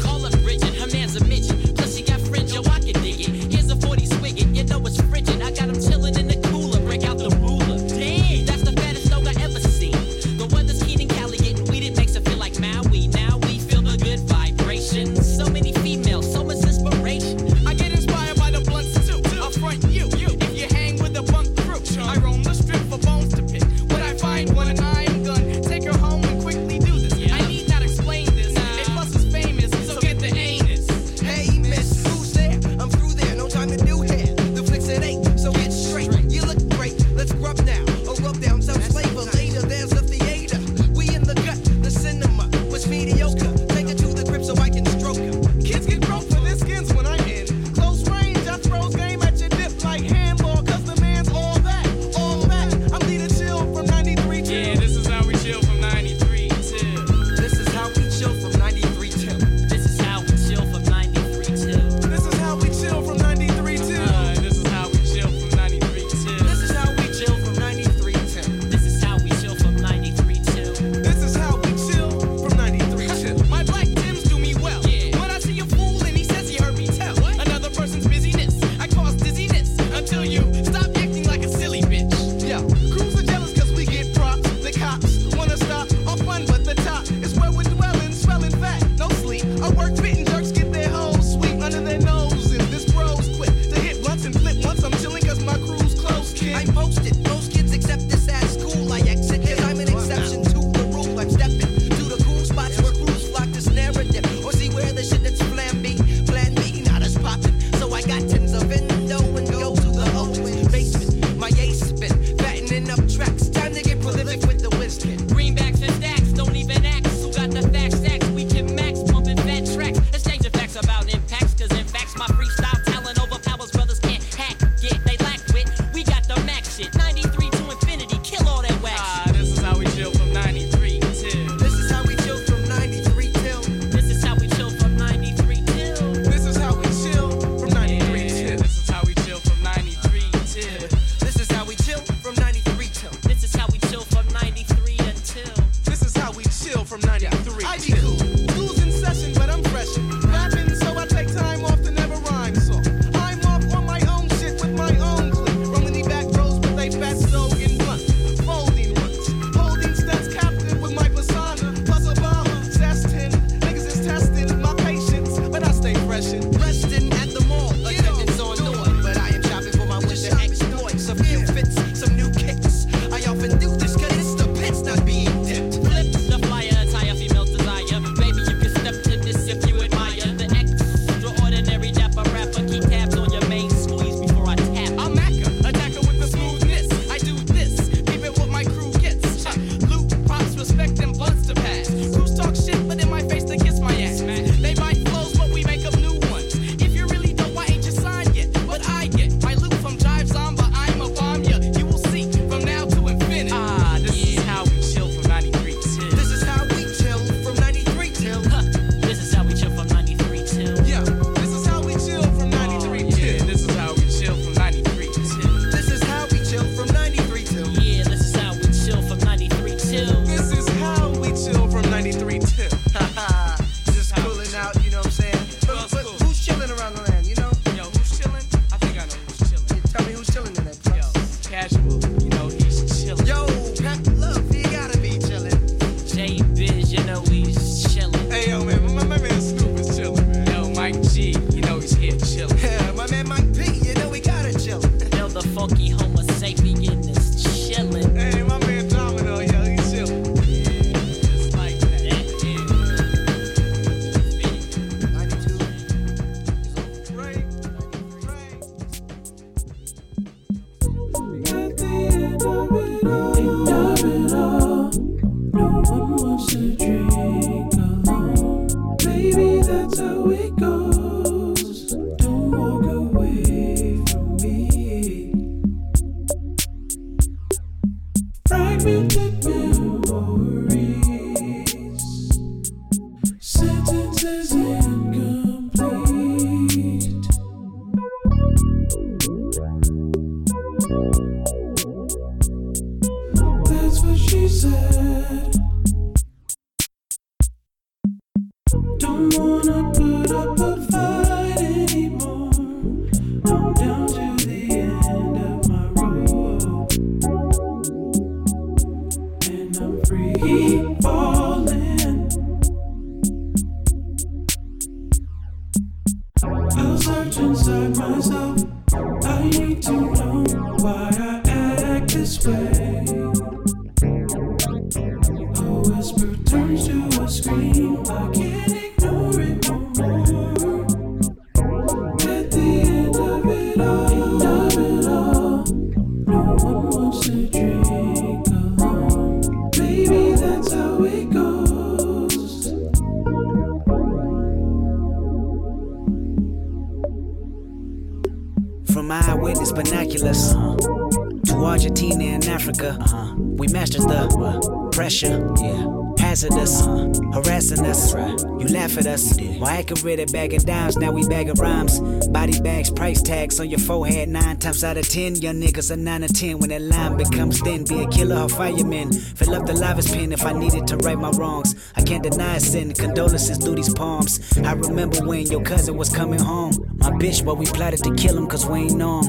While 360.14 360.20
acting 360.20 360.42
rid 360.42 360.54
of 360.54 360.66
dimes, 360.66 360.98
now 360.98 361.12
we 361.12 361.28
bagging 361.28 361.56
rhymes. 361.56 362.00
Body 362.28 362.60
bags, 362.62 362.92
price 362.92 363.20
tags 363.22 363.60
on 363.60 363.68
your 363.68 363.80
forehead. 363.80 364.30
Nine 364.30 364.58
times 364.58 364.84
out 364.84 364.96
of 364.96 365.10
ten, 365.10 365.34
young 365.36 365.60
niggas 365.60 365.90
are 365.90 365.96
nine 365.96 366.24
or 366.24 366.28
ten. 366.28 366.60
When 366.60 366.70
that 366.70 366.84
line 366.84 367.18
becomes 367.18 367.60
thin, 367.62 367.84
be 367.84 368.04
a 368.04 368.08
killer 368.10 368.44
or 368.44 368.50
fireman. 368.50 369.12
Fill 369.12 369.56
up 369.56 369.66
the 369.66 369.74
lava's 369.74 370.12
pen 370.12 370.32
if 370.32 370.46
I 370.46 370.54
needed 370.54 370.86
to 370.88 370.98
right 370.98 371.18
my 371.18 371.32
wrongs. 371.32 371.74
I 371.96 372.04
can't 372.04 372.22
deny 372.22 372.60
sin. 372.60 372.94
Condolences 372.94 373.58
through 373.58 373.76
these 373.76 373.92
palms. 373.92 374.40
I 374.60 374.74
remember 374.74 375.26
when 375.26 375.48
your 375.48 375.64
cousin 375.64 375.98
was 375.98 376.10
coming 376.10 376.40
home. 376.40 376.74
My 376.98 377.10
bitch, 377.10 377.44
but 377.44 377.58
we 377.58 377.66
plotted 377.66 378.04
to 378.04 378.14
kill 378.14 378.38
him 378.38 378.46
cause 378.46 378.68
we 378.68 378.82
ain't 378.82 378.96
know. 378.96 379.24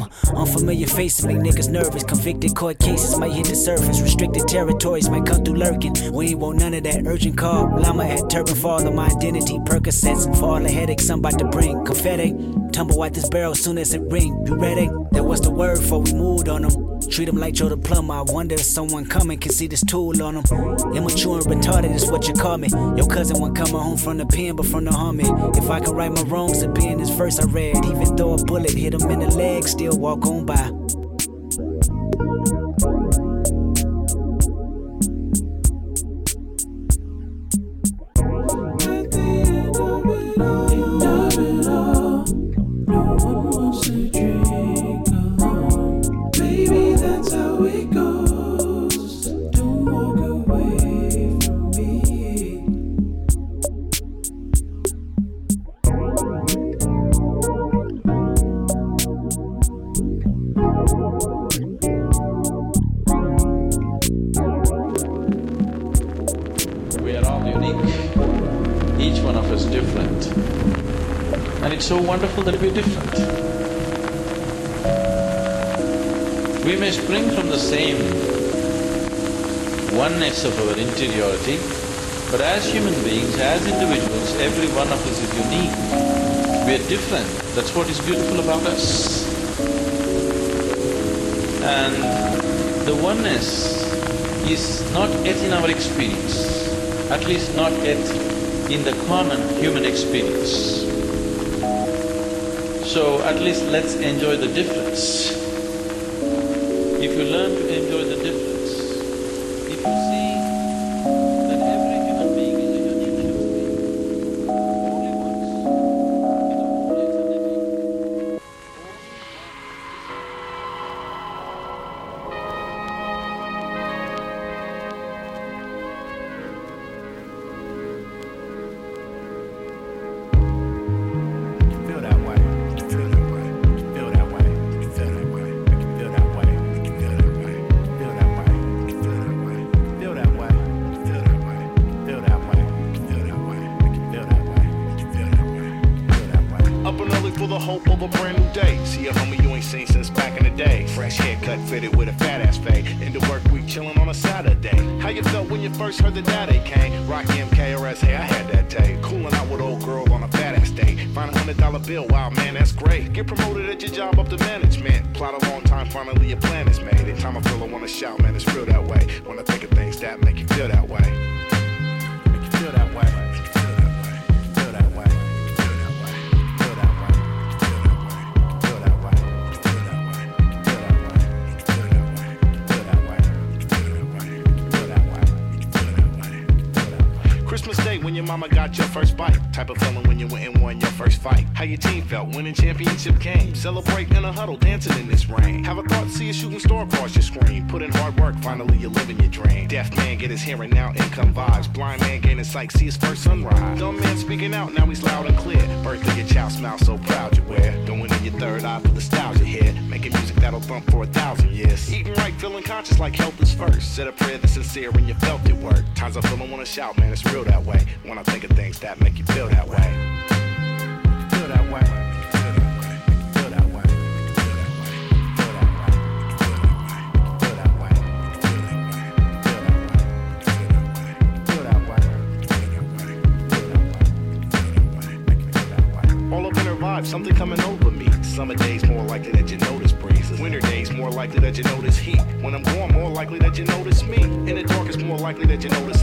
Unfamiliar 0.45 0.87
faces 0.87 1.25
make 1.25 1.39
niggas 1.39 1.71
nervous. 1.71 2.05
Convicted 2.05 2.55
court 2.55 2.79
cases 2.79 3.19
might 3.19 3.33
hit 3.33 3.47
the 3.47 3.57
surface. 3.57 4.03
Restricted 4.03 4.47
territories 4.47 5.09
might 5.09 5.25
come 5.25 5.43
through 5.43 5.57
lurking. 5.57 5.95
We 6.13 6.29
ain't 6.29 6.39
want 6.39 6.59
none 6.59 6.75
of 6.75 6.83
that 6.83 7.07
urgent 7.07 7.39
call. 7.39 7.81
Llama 7.81 8.05
at 8.05 8.29
turban 8.29 8.55
fall 8.55 8.87
on 8.87 8.95
my 8.95 9.07
identity. 9.07 9.59
Percocets 9.61 10.25
for 10.39 10.45
all 10.45 10.61
the 10.61 10.71
headaches 10.71 11.09
I'm 11.09 11.21
about 11.21 11.39
to 11.39 11.47
bring. 11.47 11.83
Confetti, 11.87 12.33
tumble 12.75 13.01
out 13.03 13.15
this 13.15 13.29
barrel 13.29 13.55
soon 13.55 13.79
as 13.79 13.95
it 13.95 14.03
ring. 14.03 14.45
You 14.47 14.57
ready? 14.57 14.89
That 15.13 15.25
was 15.25 15.41
the 15.41 15.51
word 15.51 15.79
for 15.79 16.01
we 16.01 16.13
moved 16.13 16.49
on 16.49 16.63
them. 16.63 17.01
Treat 17.09 17.29
him 17.29 17.37
like 17.37 17.55
Joe 17.55 17.69
the 17.69 17.77
plumber. 17.77 18.15
I 18.15 18.23
wonder 18.23 18.57
if 18.57 18.63
someone 18.63 19.07
coming 19.07 19.39
can 19.39 19.53
see 19.53 19.69
this 19.69 19.85
tool 19.85 20.21
on 20.21 20.35
him. 20.35 20.45
Immature 20.93 21.39
and 21.39 21.47
retarded 21.47 21.95
is 21.95 22.11
what 22.11 22.27
you 22.27 22.35
call 22.35 22.59
me. 22.59 22.69
Your 22.97 23.07
cousin 23.07 23.39
won't 23.41 23.57
coming 23.57 23.75
home 23.75 23.97
from 23.97 24.19
the 24.19 24.27
pen, 24.27 24.57
but 24.57 24.67
from 24.67 24.87
the 24.87 24.91
army. 24.91 25.25
If 25.57 25.71
I 25.71 25.79
can 25.79 25.95
right 25.95 26.11
my 26.11 26.23
wrongs, 26.23 26.67
be 26.67 26.89
in 26.89 26.99
this 26.99 27.11
verse 27.11 27.39
I 27.39 27.45
read. 27.45 27.77
Even 27.85 28.17
though 28.17 28.35
a 28.35 28.45
bullet 28.45 28.73
hit 28.73 28.95
him 28.95 29.09
in 29.09 29.21
the 29.21 29.29
leg, 29.29 29.69
still 29.69 29.97
walk 29.97 30.27
on 30.27 30.45
by. 30.45 31.04
So 72.45 72.51
wonderful 72.51 72.53
that 72.53 72.61
we're 72.61 72.75
different. 72.75 73.15
We 76.65 76.77
may 76.77 76.91
spring 76.91 77.31
from 77.31 77.49
the 77.49 77.59
same 77.59 77.99
oneness 79.97 80.45
of 80.45 80.59
our 80.61 80.77
interiority, 80.77 81.59
but 82.31 82.41
as 82.41 82.71
human 82.71 82.95
beings, 83.05 83.39
as 83.39 83.67
individuals, 83.67 84.35
every 84.37 84.69
one 84.75 84.89
of 84.89 85.01
us 85.07 85.21
is 85.21 85.33
unique. 85.45 85.77
We 86.67 86.75
are 86.75 86.89
different, 86.89 87.29
that's 87.55 87.75
what 87.75 87.89
is 87.89 88.01
beautiful 88.01 88.41
about 88.41 88.63
us. 88.67 89.25
And 91.63 91.95
the 92.87 92.95
oneness 93.03 93.83
is 94.49 94.83
not 94.93 95.11
yet 95.25 95.37
in 95.37 95.53
our 95.53 95.71
experience, 95.71 96.69
at 97.11 97.27
least 97.27 97.55
not 97.57 97.73
yet 97.85 98.05
in 98.71 98.83
the 98.85 98.93
common 99.07 99.41
human 99.61 99.85
experience. 99.85 100.84
So 102.95 103.21
at 103.25 103.43
least 103.43 103.65
let's 103.75 103.97
enjoy 103.97 104.37
the 104.37 104.47
difference. 104.47 105.33
If 107.03 107.11
you 107.19 107.25
learn 107.25 107.51
to 107.51 107.67
enjoy 107.75 108.04
galaxies 202.65 203.04
likely 243.35 243.49
that 243.49 243.59
you 243.59 243.65
notice 243.65 244.03
me. 244.05 244.23
In 244.23 244.55
the 244.55 244.63
dark, 244.63 244.89
it's 244.89 244.99
more 244.99 245.19
likely 245.19 245.47
that 245.47 245.65
you 245.65 245.71
notice. 245.71 245.94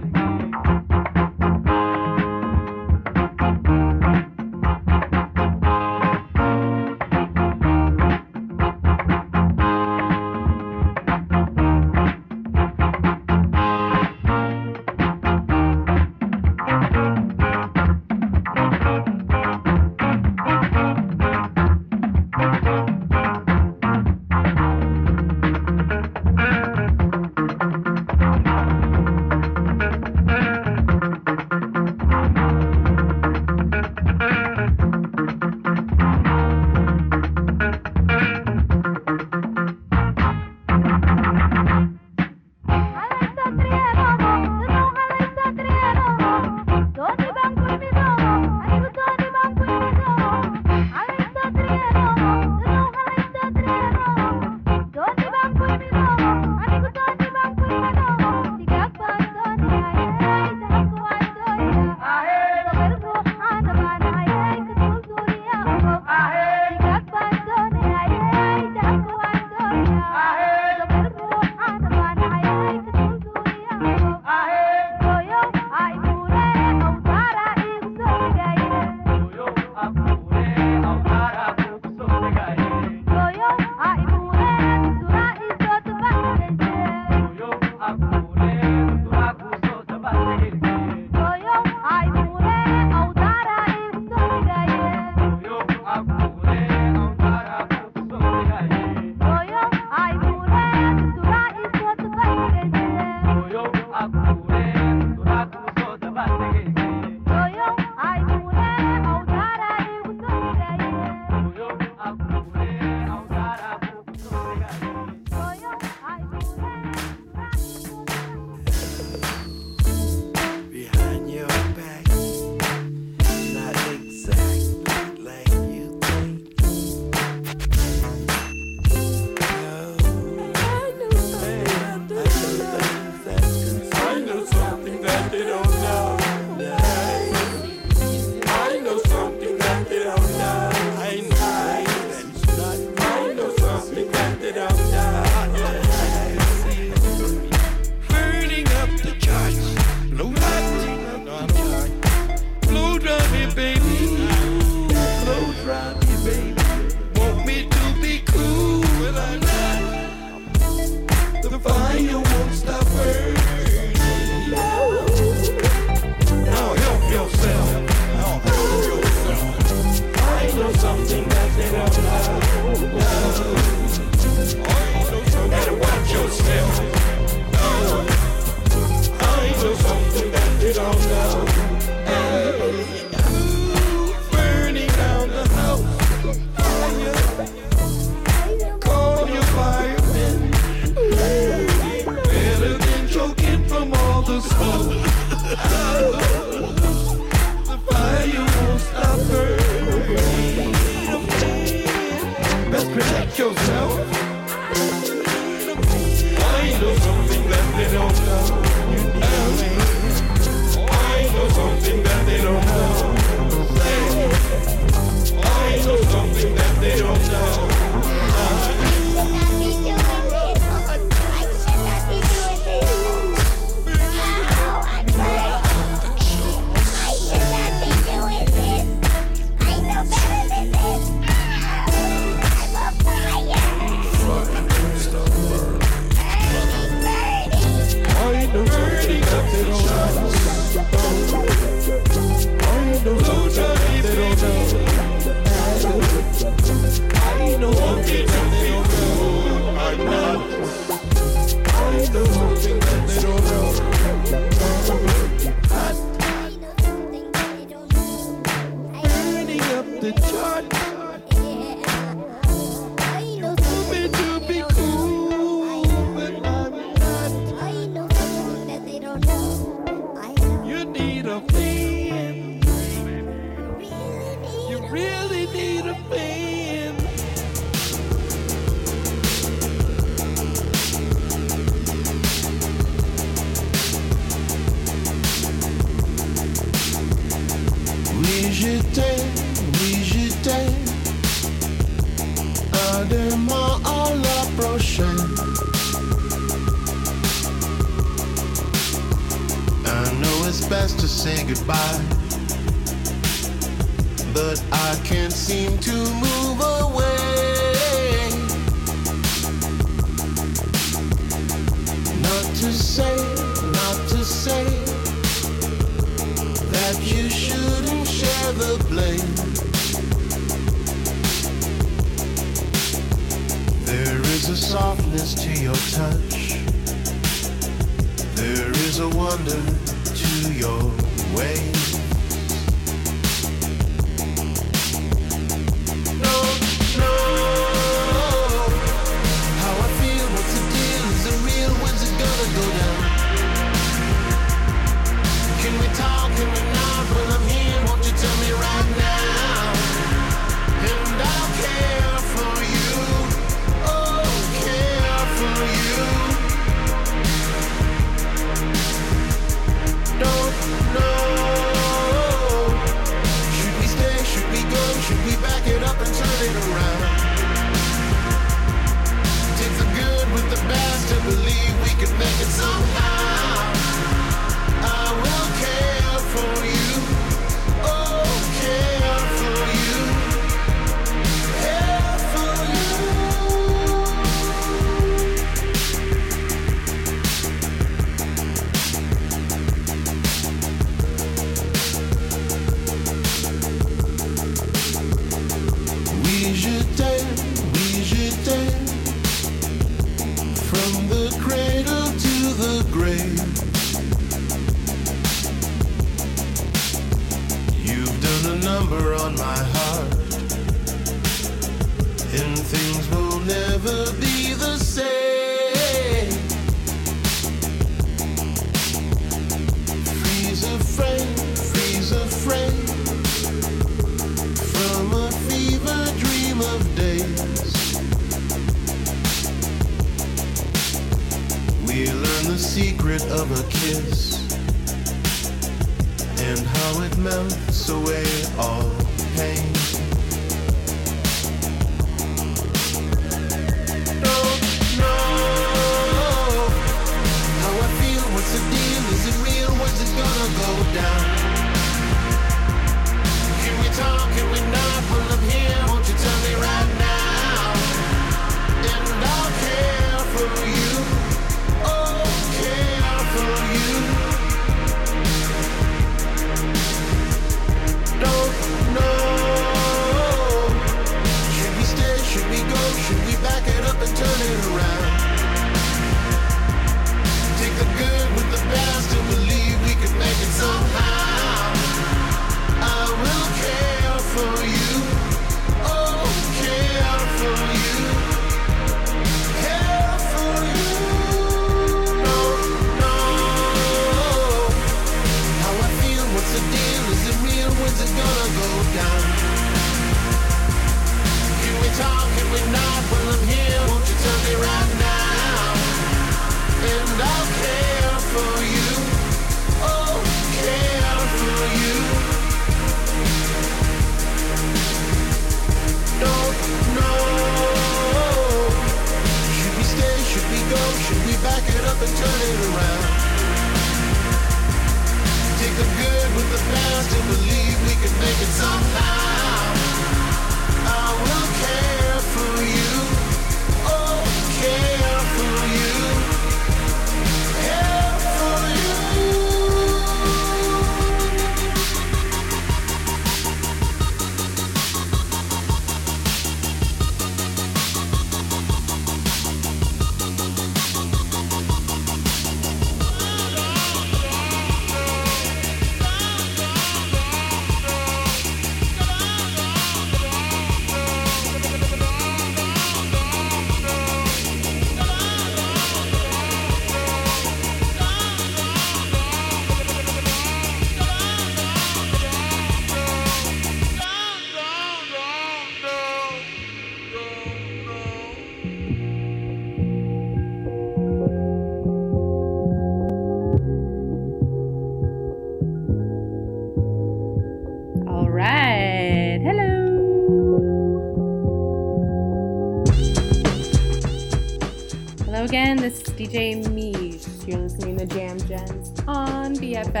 DJ 596.24 596.64
Mish. 596.72 597.26
You're 597.46 597.58
listening 597.58 597.98
to 597.98 598.06
Jam 598.06 598.38
Gemz 598.38 599.06
on 599.06 599.54
BFF.FM. 599.56 600.00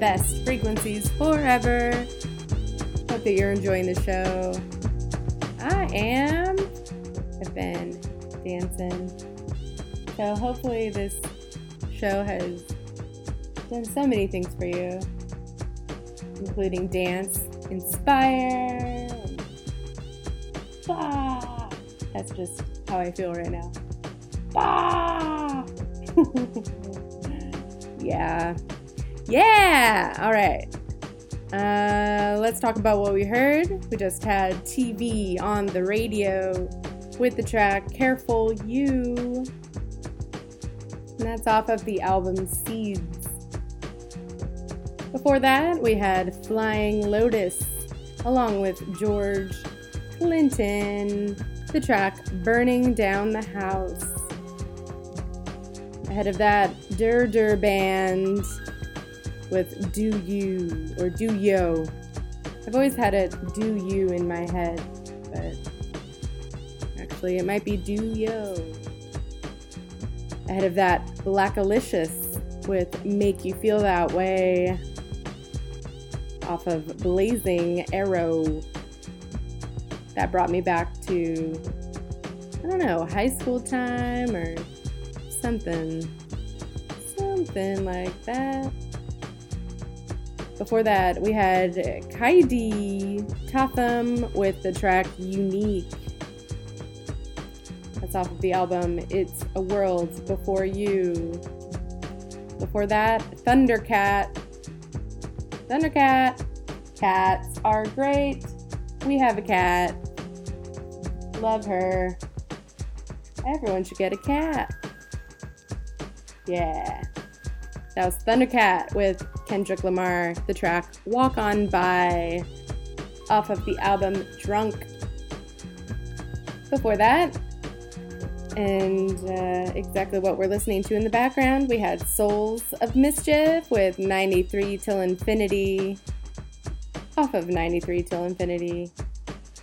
Best 0.00 0.42
frequencies 0.46 1.10
forever. 1.10 1.92
Hope 3.10 3.22
that 3.22 3.34
you're 3.36 3.52
enjoying 3.52 3.92
the 3.92 4.00
show. 4.00 4.54
I 5.60 5.84
am. 5.94 6.56
I've 7.38 7.54
been 7.54 8.00
dancing. 8.42 9.12
So 10.16 10.34
hopefully 10.36 10.88
this 10.88 11.20
show 11.94 12.24
has 12.24 12.62
done 13.68 13.84
so 13.84 14.06
many 14.06 14.26
things 14.26 14.54
for 14.54 14.64
you, 14.64 15.00
including 16.36 16.86
dance, 16.88 17.40
inspire, 17.70 19.06
bah! 20.86 21.68
That's 22.14 22.32
just 22.32 22.62
how 22.88 23.00
I 23.00 23.10
feel 23.10 23.34
right 23.34 23.50
now. 23.50 23.70
Yeah. 28.04 28.54
Yeah! 29.26 30.14
All 30.20 30.32
right. 30.32 30.66
Uh, 31.54 32.38
let's 32.38 32.60
talk 32.60 32.76
about 32.76 32.98
what 32.98 33.14
we 33.14 33.24
heard. 33.24 33.86
We 33.90 33.96
just 33.96 34.22
had 34.22 34.54
TV 34.66 35.40
on 35.40 35.64
the 35.66 35.82
radio 35.82 36.68
with 37.18 37.36
the 37.36 37.42
track 37.42 37.90
Careful 37.94 38.52
You. 38.66 39.44
And 41.18 41.18
that's 41.18 41.46
off 41.46 41.70
of 41.70 41.82
the 41.86 42.02
album 42.02 42.46
Seeds. 42.46 43.28
Before 45.10 45.38
that, 45.38 45.80
we 45.80 45.94
had 45.94 46.44
Flying 46.44 47.08
Lotus 47.08 47.64
along 48.26 48.60
with 48.60 48.98
George 48.98 49.54
Clinton, 50.18 51.36
the 51.72 51.80
track 51.80 52.22
Burning 52.42 52.92
Down 52.92 53.30
the 53.30 53.44
House. 53.44 54.13
Ahead 56.14 56.28
of 56.28 56.38
that, 56.38 56.72
Dur 56.96 57.26
Dur 57.26 57.56
Band 57.56 58.44
with 59.50 59.92
Do 59.92 60.16
You 60.20 60.94
or 61.00 61.10
Do 61.10 61.34
Yo. 61.34 61.84
I've 62.64 62.74
always 62.76 62.94
had 62.94 63.14
it 63.14 63.34
Do 63.52 63.74
You 63.74 64.10
in 64.10 64.28
my 64.28 64.48
head, 64.48 64.80
but 65.32 65.56
actually 67.02 67.38
it 67.38 67.44
might 67.44 67.64
be 67.64 67.76
Do 67.76 67.94
Yo. 67.94 68.54
Ahead 70.48 70.62
of 70.62 70.76
that, 70.76 71.04
Blackalicious 71.24 72.68
with 72.68 73.04
Make 73.04 73.44
You 73.44 73.54
Feel 73.54 73.80
That 73.80 74.12
Way 74.12 74.78
off 76.46 76.68
of 76.68 76.96
Blazing 76.98 77.92
Arrow. 77.92 78.62
That 80.14 80.30
brought 80.30 80.50
me 80.50 80.60
back 80.60 80.96
to, 81.08 81.60
I 82.62 82.68
don't 82.68 82.78
know, 82.78 83.04
high 83.04 83.30
school 83.30 83.58
time 83.58 84.36
or 84.36 84.54
something. 85.44 86.00
Something 87.18 87.84
like 87.84 88.24
that. 88.24 88.72
Before 90.56 90.82
that, 90.82 91.20
we 91.20 91.32
had 91.32 91.74
Kaidi 91.74 93.28
Tatham 93.50 94.32
with 94.32 94.62
the 94.62 94.72
track 94.72 95.06
Unique. 95.18 95.90
That's 97.96 98.14
off 98.14 98.30
of 98.30 98.40
the 98.40 98.52
album 98.52 99.00
It's 99.10 99.44
a 99.54 99.60
World 99.60 100.26
Before 100.26 100.64
You. 100.64 101.12
Before 102.58 102.86
that, 102.86 103.20
Thundercat. 103.44 104.34
Thundercat. 105.68 106.42
Cats 106.98 107.60
are 107.66 107.84
great. 107.88 108.46
We 109.04 109.18
have 109.18 109.36
a 109.36 109.42
cat. 109.42 109.94
Love 111.40 111.66
her. 111.66 112.16
Everyone 113.46 113.84
should 113.84 113.98
get 113.98 114.14
a 114.14 114.16
cat. 114.16 114.74
Yeah. 116.46 117.02
That 117.94 118.06
was 118.06 118.16
Thundercat 118.24 118.94
with 118.94 119.24
Kendrick 119.46 119.84
Lamar, 119.84 120.34
the 120.46 120.54
track 120.54 120.94
Walk 121.04 121.38
On 121.38 121.68
By 121.68 122.44
off 123.30 123.50
of 123.50 123.64
the 123.64 123.78
album 123.78 124.26
Drunk. 124.40 124.74
Before 126.70 126.96
that, 126.96 127.38
and 128.56 129.18
uh, 129.28 129.72
exactly 129.74 130.18
what 130.18 130.38
we're 130.38 130.48
listening 130.48 130.82
to 130.84 130.94
in 130.94 131.04
the 131.04 131.10
background, 131.10 131.68
we 131.68 131.78
had 131.78 132.00
Souls 132.06 132.64
of 132.80 132.96
Mischief 132.96 133.70
with 133.70 133.98
93 133.98 134.78
Til 134.78 135.00
Infinity 135.00 135.98
off 137.16 137.34
of 137.34 137.48
93 137.48 138.02
Til 138.02 138.24
Infinity. 138.24 138.90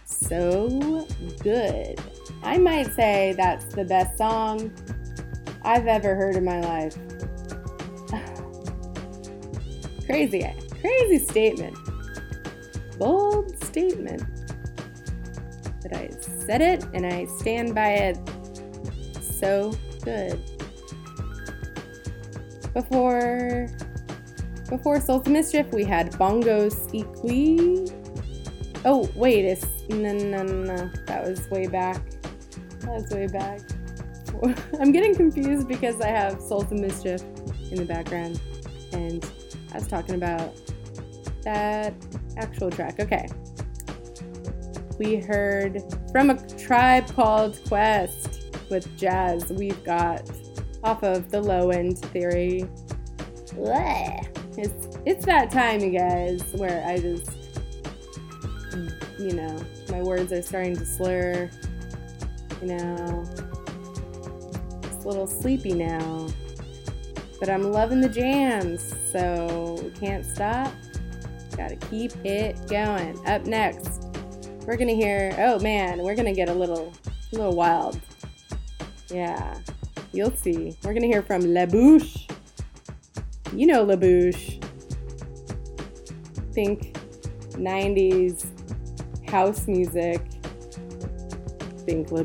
So 0.06 1.08
good. 1.44 2.00
I 2.44 2.58
might 2.58 2.94
say 2.94 3.34
that's 3.38 3.66
the 3.76 3.84
best 3.84 4.18
song 4.18 4.72
I've 5.64 5.88
ever 5.88 6.16
heard 6.16 6.36
in 6.36 6.46
my 6.46 6.60
life. 6.60 6.96
crazy, 10.06 10.46
crazy 10.80 11.20
statement. 11.20 11.78
Bold 12.98 13.64
statement. 13.64 14.24
But 15.82 15.96
I 15.96 16.10
said 16.20 16.62
it 16.62 16.84
and 16.94 17.06
I 17.06 17.26
stand 17.26 17.76
by 17.76 17.90
it. 17.90 18.18
So 19.22 19.74
good. 20.04 20.40
Before 22.74 23.68
before 24.70 25.02
Souls 25.02 25.28
of 25.28 25.34
Mischief, 25.34 25.68
we 25.74 25.84
had 25.84 26.14
Bongos 26.14 26.90
Ikwue. 26.94 27.92
Oh, 28.86 29.10
wait, 29.16 29.44
it's 29.44 29.66
no 29.90 30.14
no 30.14 30.44
no 30.44 30.64
no. 30.64 30.92
That 31.08 31.28
was 31.28 31.50
way 31.50 31.68
back. 31.68 32.02
That 32.80 32.92
was 32.92 33.10
way 33.10 33.28
back. 33.28 33.60
I'm 34.80 34.92
getting 34.92 35.16
confused 35.16 35.68
because 35.68 36.02
I 36.02 36.08
have 36.08 36.42
Souls 36.42 36.72
of 36.72 36.74
Mischief 36.74 37.22
in 37.70 37.78
the 37.78 37.86
background. 37.86 38.42
And 38.92 39.24
I 39.72 39.76
was 39.76 39.88
talking 39.88 40.16
about 40.16 40.54
that 41.44 41.94
actual 42.38 42.70
track. 42.70 43.00
Okay. 43.00 43.28
We 44.98 45.18
heard 45.18 45.82
from 46.12 46.30
a 46.30 46.48
tribe 46.58 47.14
called 47.14 47.60
Quest 47.68 48.56
with 48.70 48.96
Jazz. 48.98 49.52
We've 49.52 49.84
got 49.84 50.30
off 50.84 51.04
of 51.04 51.30
the 51.32 51.42
low 51.42 51.70
end 51.70 52.00
theory. 52.00 52.66
Blech. 53.48 54.28
It's 54.58 54.98
it's 55.06 55.26
that 55.26 55.52
time, 55.52 55.80
you 55.80 55.92
guys, 55.92 56.44
where 56.54 56.86
I 56.86 57.00
just 57.00 57.32
you 59.20 59.34
know, 59.34 59.64
my 59.90 60.02
words 60.02 60.34
are 60.34 60.42
starting 60.42 60.76
to 60.76 60.86
slur. 60.86 61.50
You 62.62 62.68
know, 62.68 63.26
a 65.06 65.08
little 65.08 65.28
sleepy 65.28 65.74
now. 65.74 66.28
But 67.40 67.50
I'm 67.50 67.72
loving 67.72 68.02
the 68.02 68.10
jams, 68.10 68.94
so 69.12 69.80
we 69.84 69.90
can't 69.92 70.26
stop. 70.26 70.72
Gotta 71.58 71.76
keep 71.76 72.14
it 72.26 72.68
going. 72.68 73.18
Up 73.28 73.46
next, 73.46 74.08
we're 74.66 74.78
gonna 74.78 74.94
hear. 74.94 75.34
Oh 75.38 75.60
man, 75.60 76.00
we're 76.04 76.16
gonna 76.16 76.34
get 76.34 76.50
a 76.50 76.54
little, 76.54 76.94
a 77.34 77.36
little 77.36 77.56
wild. 77.56 78.00
Yeah, 79.10 79.58
you'll 80.12 80.36
see. 80.36 80.78
We're 80.84 80.94
gonna 80.94 81.08
hear 81.08 81.24
from 81.24 81.42
La 81.54 81.66
Bouche. 81.66 82.30
You 83.54 83.68
know 83.68 83.84
La 83.84 83.96
Bouche. 83.96 84.60
Think 86.54 86.94
90s 87.54 88.46
house 89.30 89.68
music. 89.68 90.22
Think 91.86 92.12
La 92.12 92.24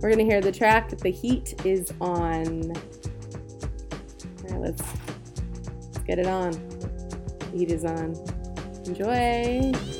We're 0.00 0.08
gonna 0.08 0.24
hear 0.24 0.40
the 0.40 0.50
track 0.50 0.88
The 0.88 1.10
Heat 1.10 1.66
is 1.66 1.92
On. 2.00 2.72
Alright, 4.44 4.60
let's, 4.60 4.82
let's 5.84 5.98
get 6.06 6.18
it 6.18 6.26
on. 6.26 6.52
The 6.52 7.50
heat 7.52 7.70
is 7.70 7.84
on. 7.84 8.16
Enjoy! 8.86 9.99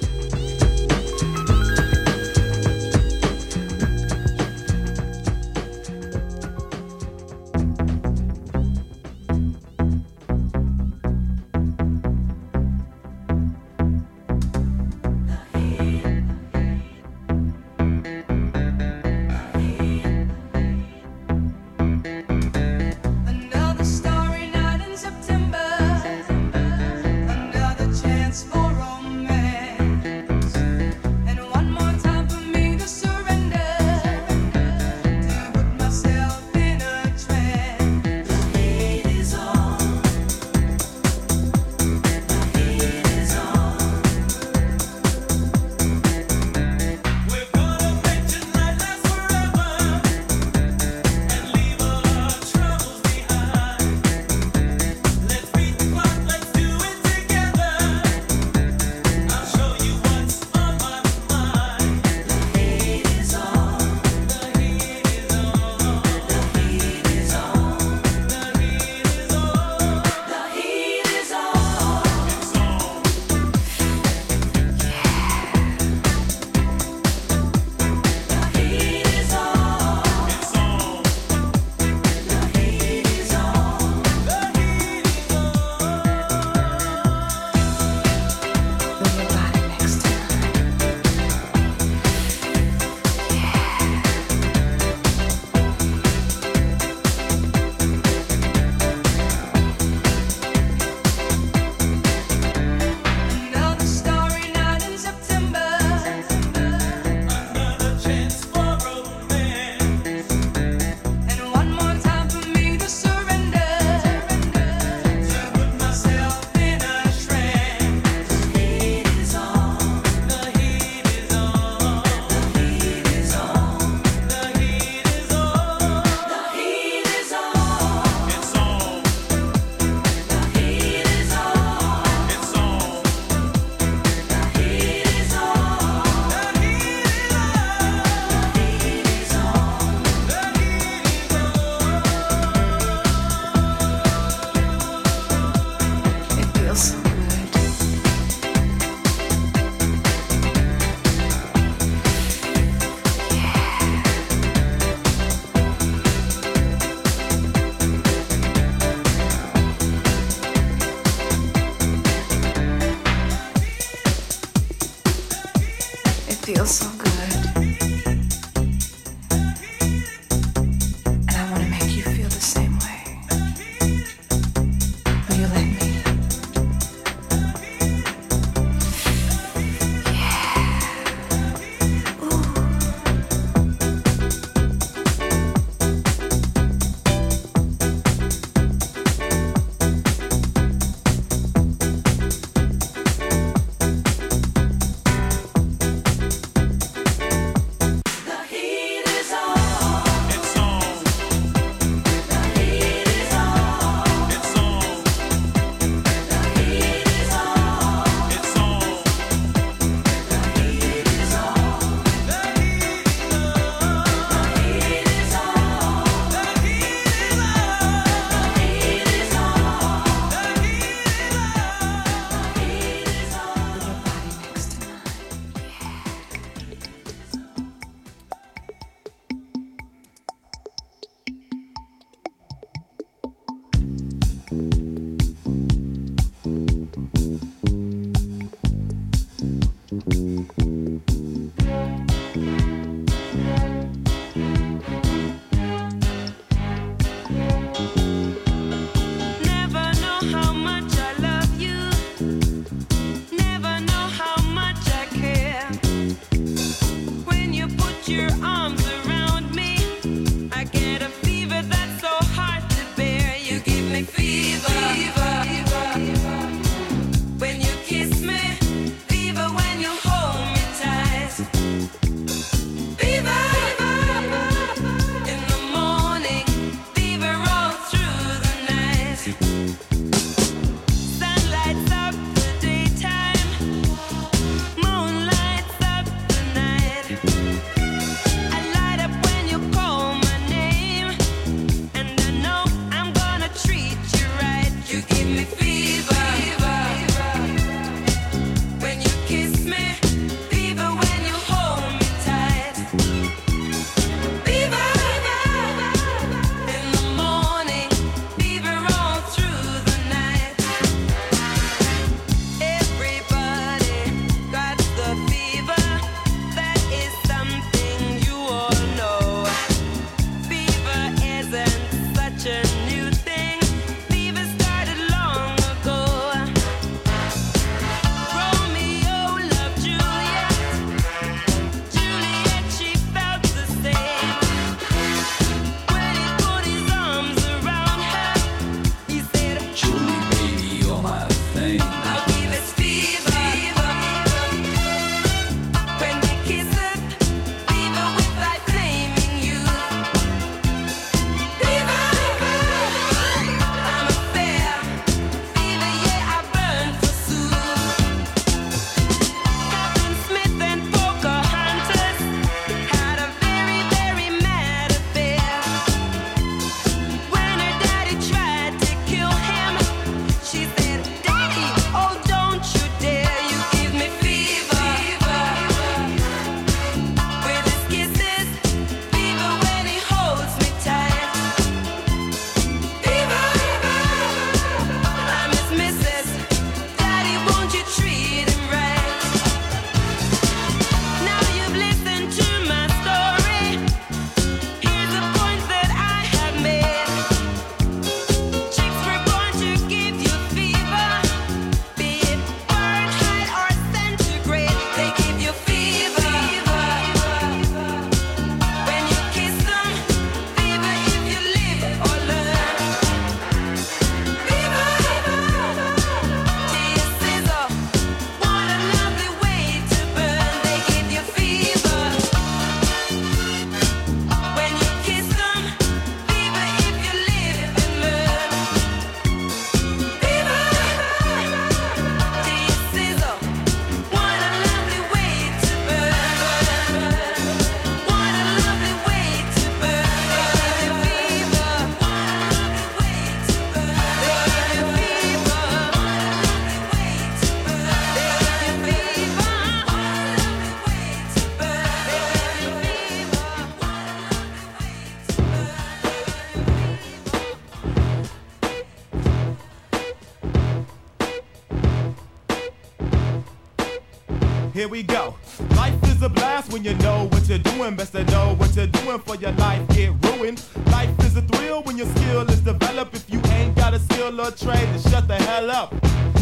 We 464.91 465.03
go. 465.05 465.37
Life 465.77 465.95
is 466.05 466.21
a 466.23 466.29
blast 466.29 466.73
when 466.73 466.83
you 466.83 466.95
know 466.97 467.29
what 467.31 467.49
you're 467.49 467.59
doing. 467.59 467.95
Best 467.95 468.13
to 468.13 468.25
know 468.25 468.55
what 468.57 468.75
you're 468.75 468.89
doing 468.89 469.21
for 469.21 469.37
your 469.37 469.53
life 469.53 469.87
get 469.91 470.13
ruined. 470.27 470.63
Life 470.87 471.17
is 471.21 471.37
a 471.37 471.43
thrill 471.43 471.83
when 471.85 471.97
your 471.97 472.09
skill 472.09 472.43
is 472.51 472.61
developed. 472.61 473.15
If 473.15 473.31
you 473.31 473.41
ain't 473.53 473.77
got 473.77 473.95
a 473.95 474.01
skill 474.01 474.41
or 474.41 474.51
trade, 474.51 474.89
then 474.89 475.01
shut 475.11 475.29
the 475.29 475.37
hell 475.37 475.71
up. 475.71 475.95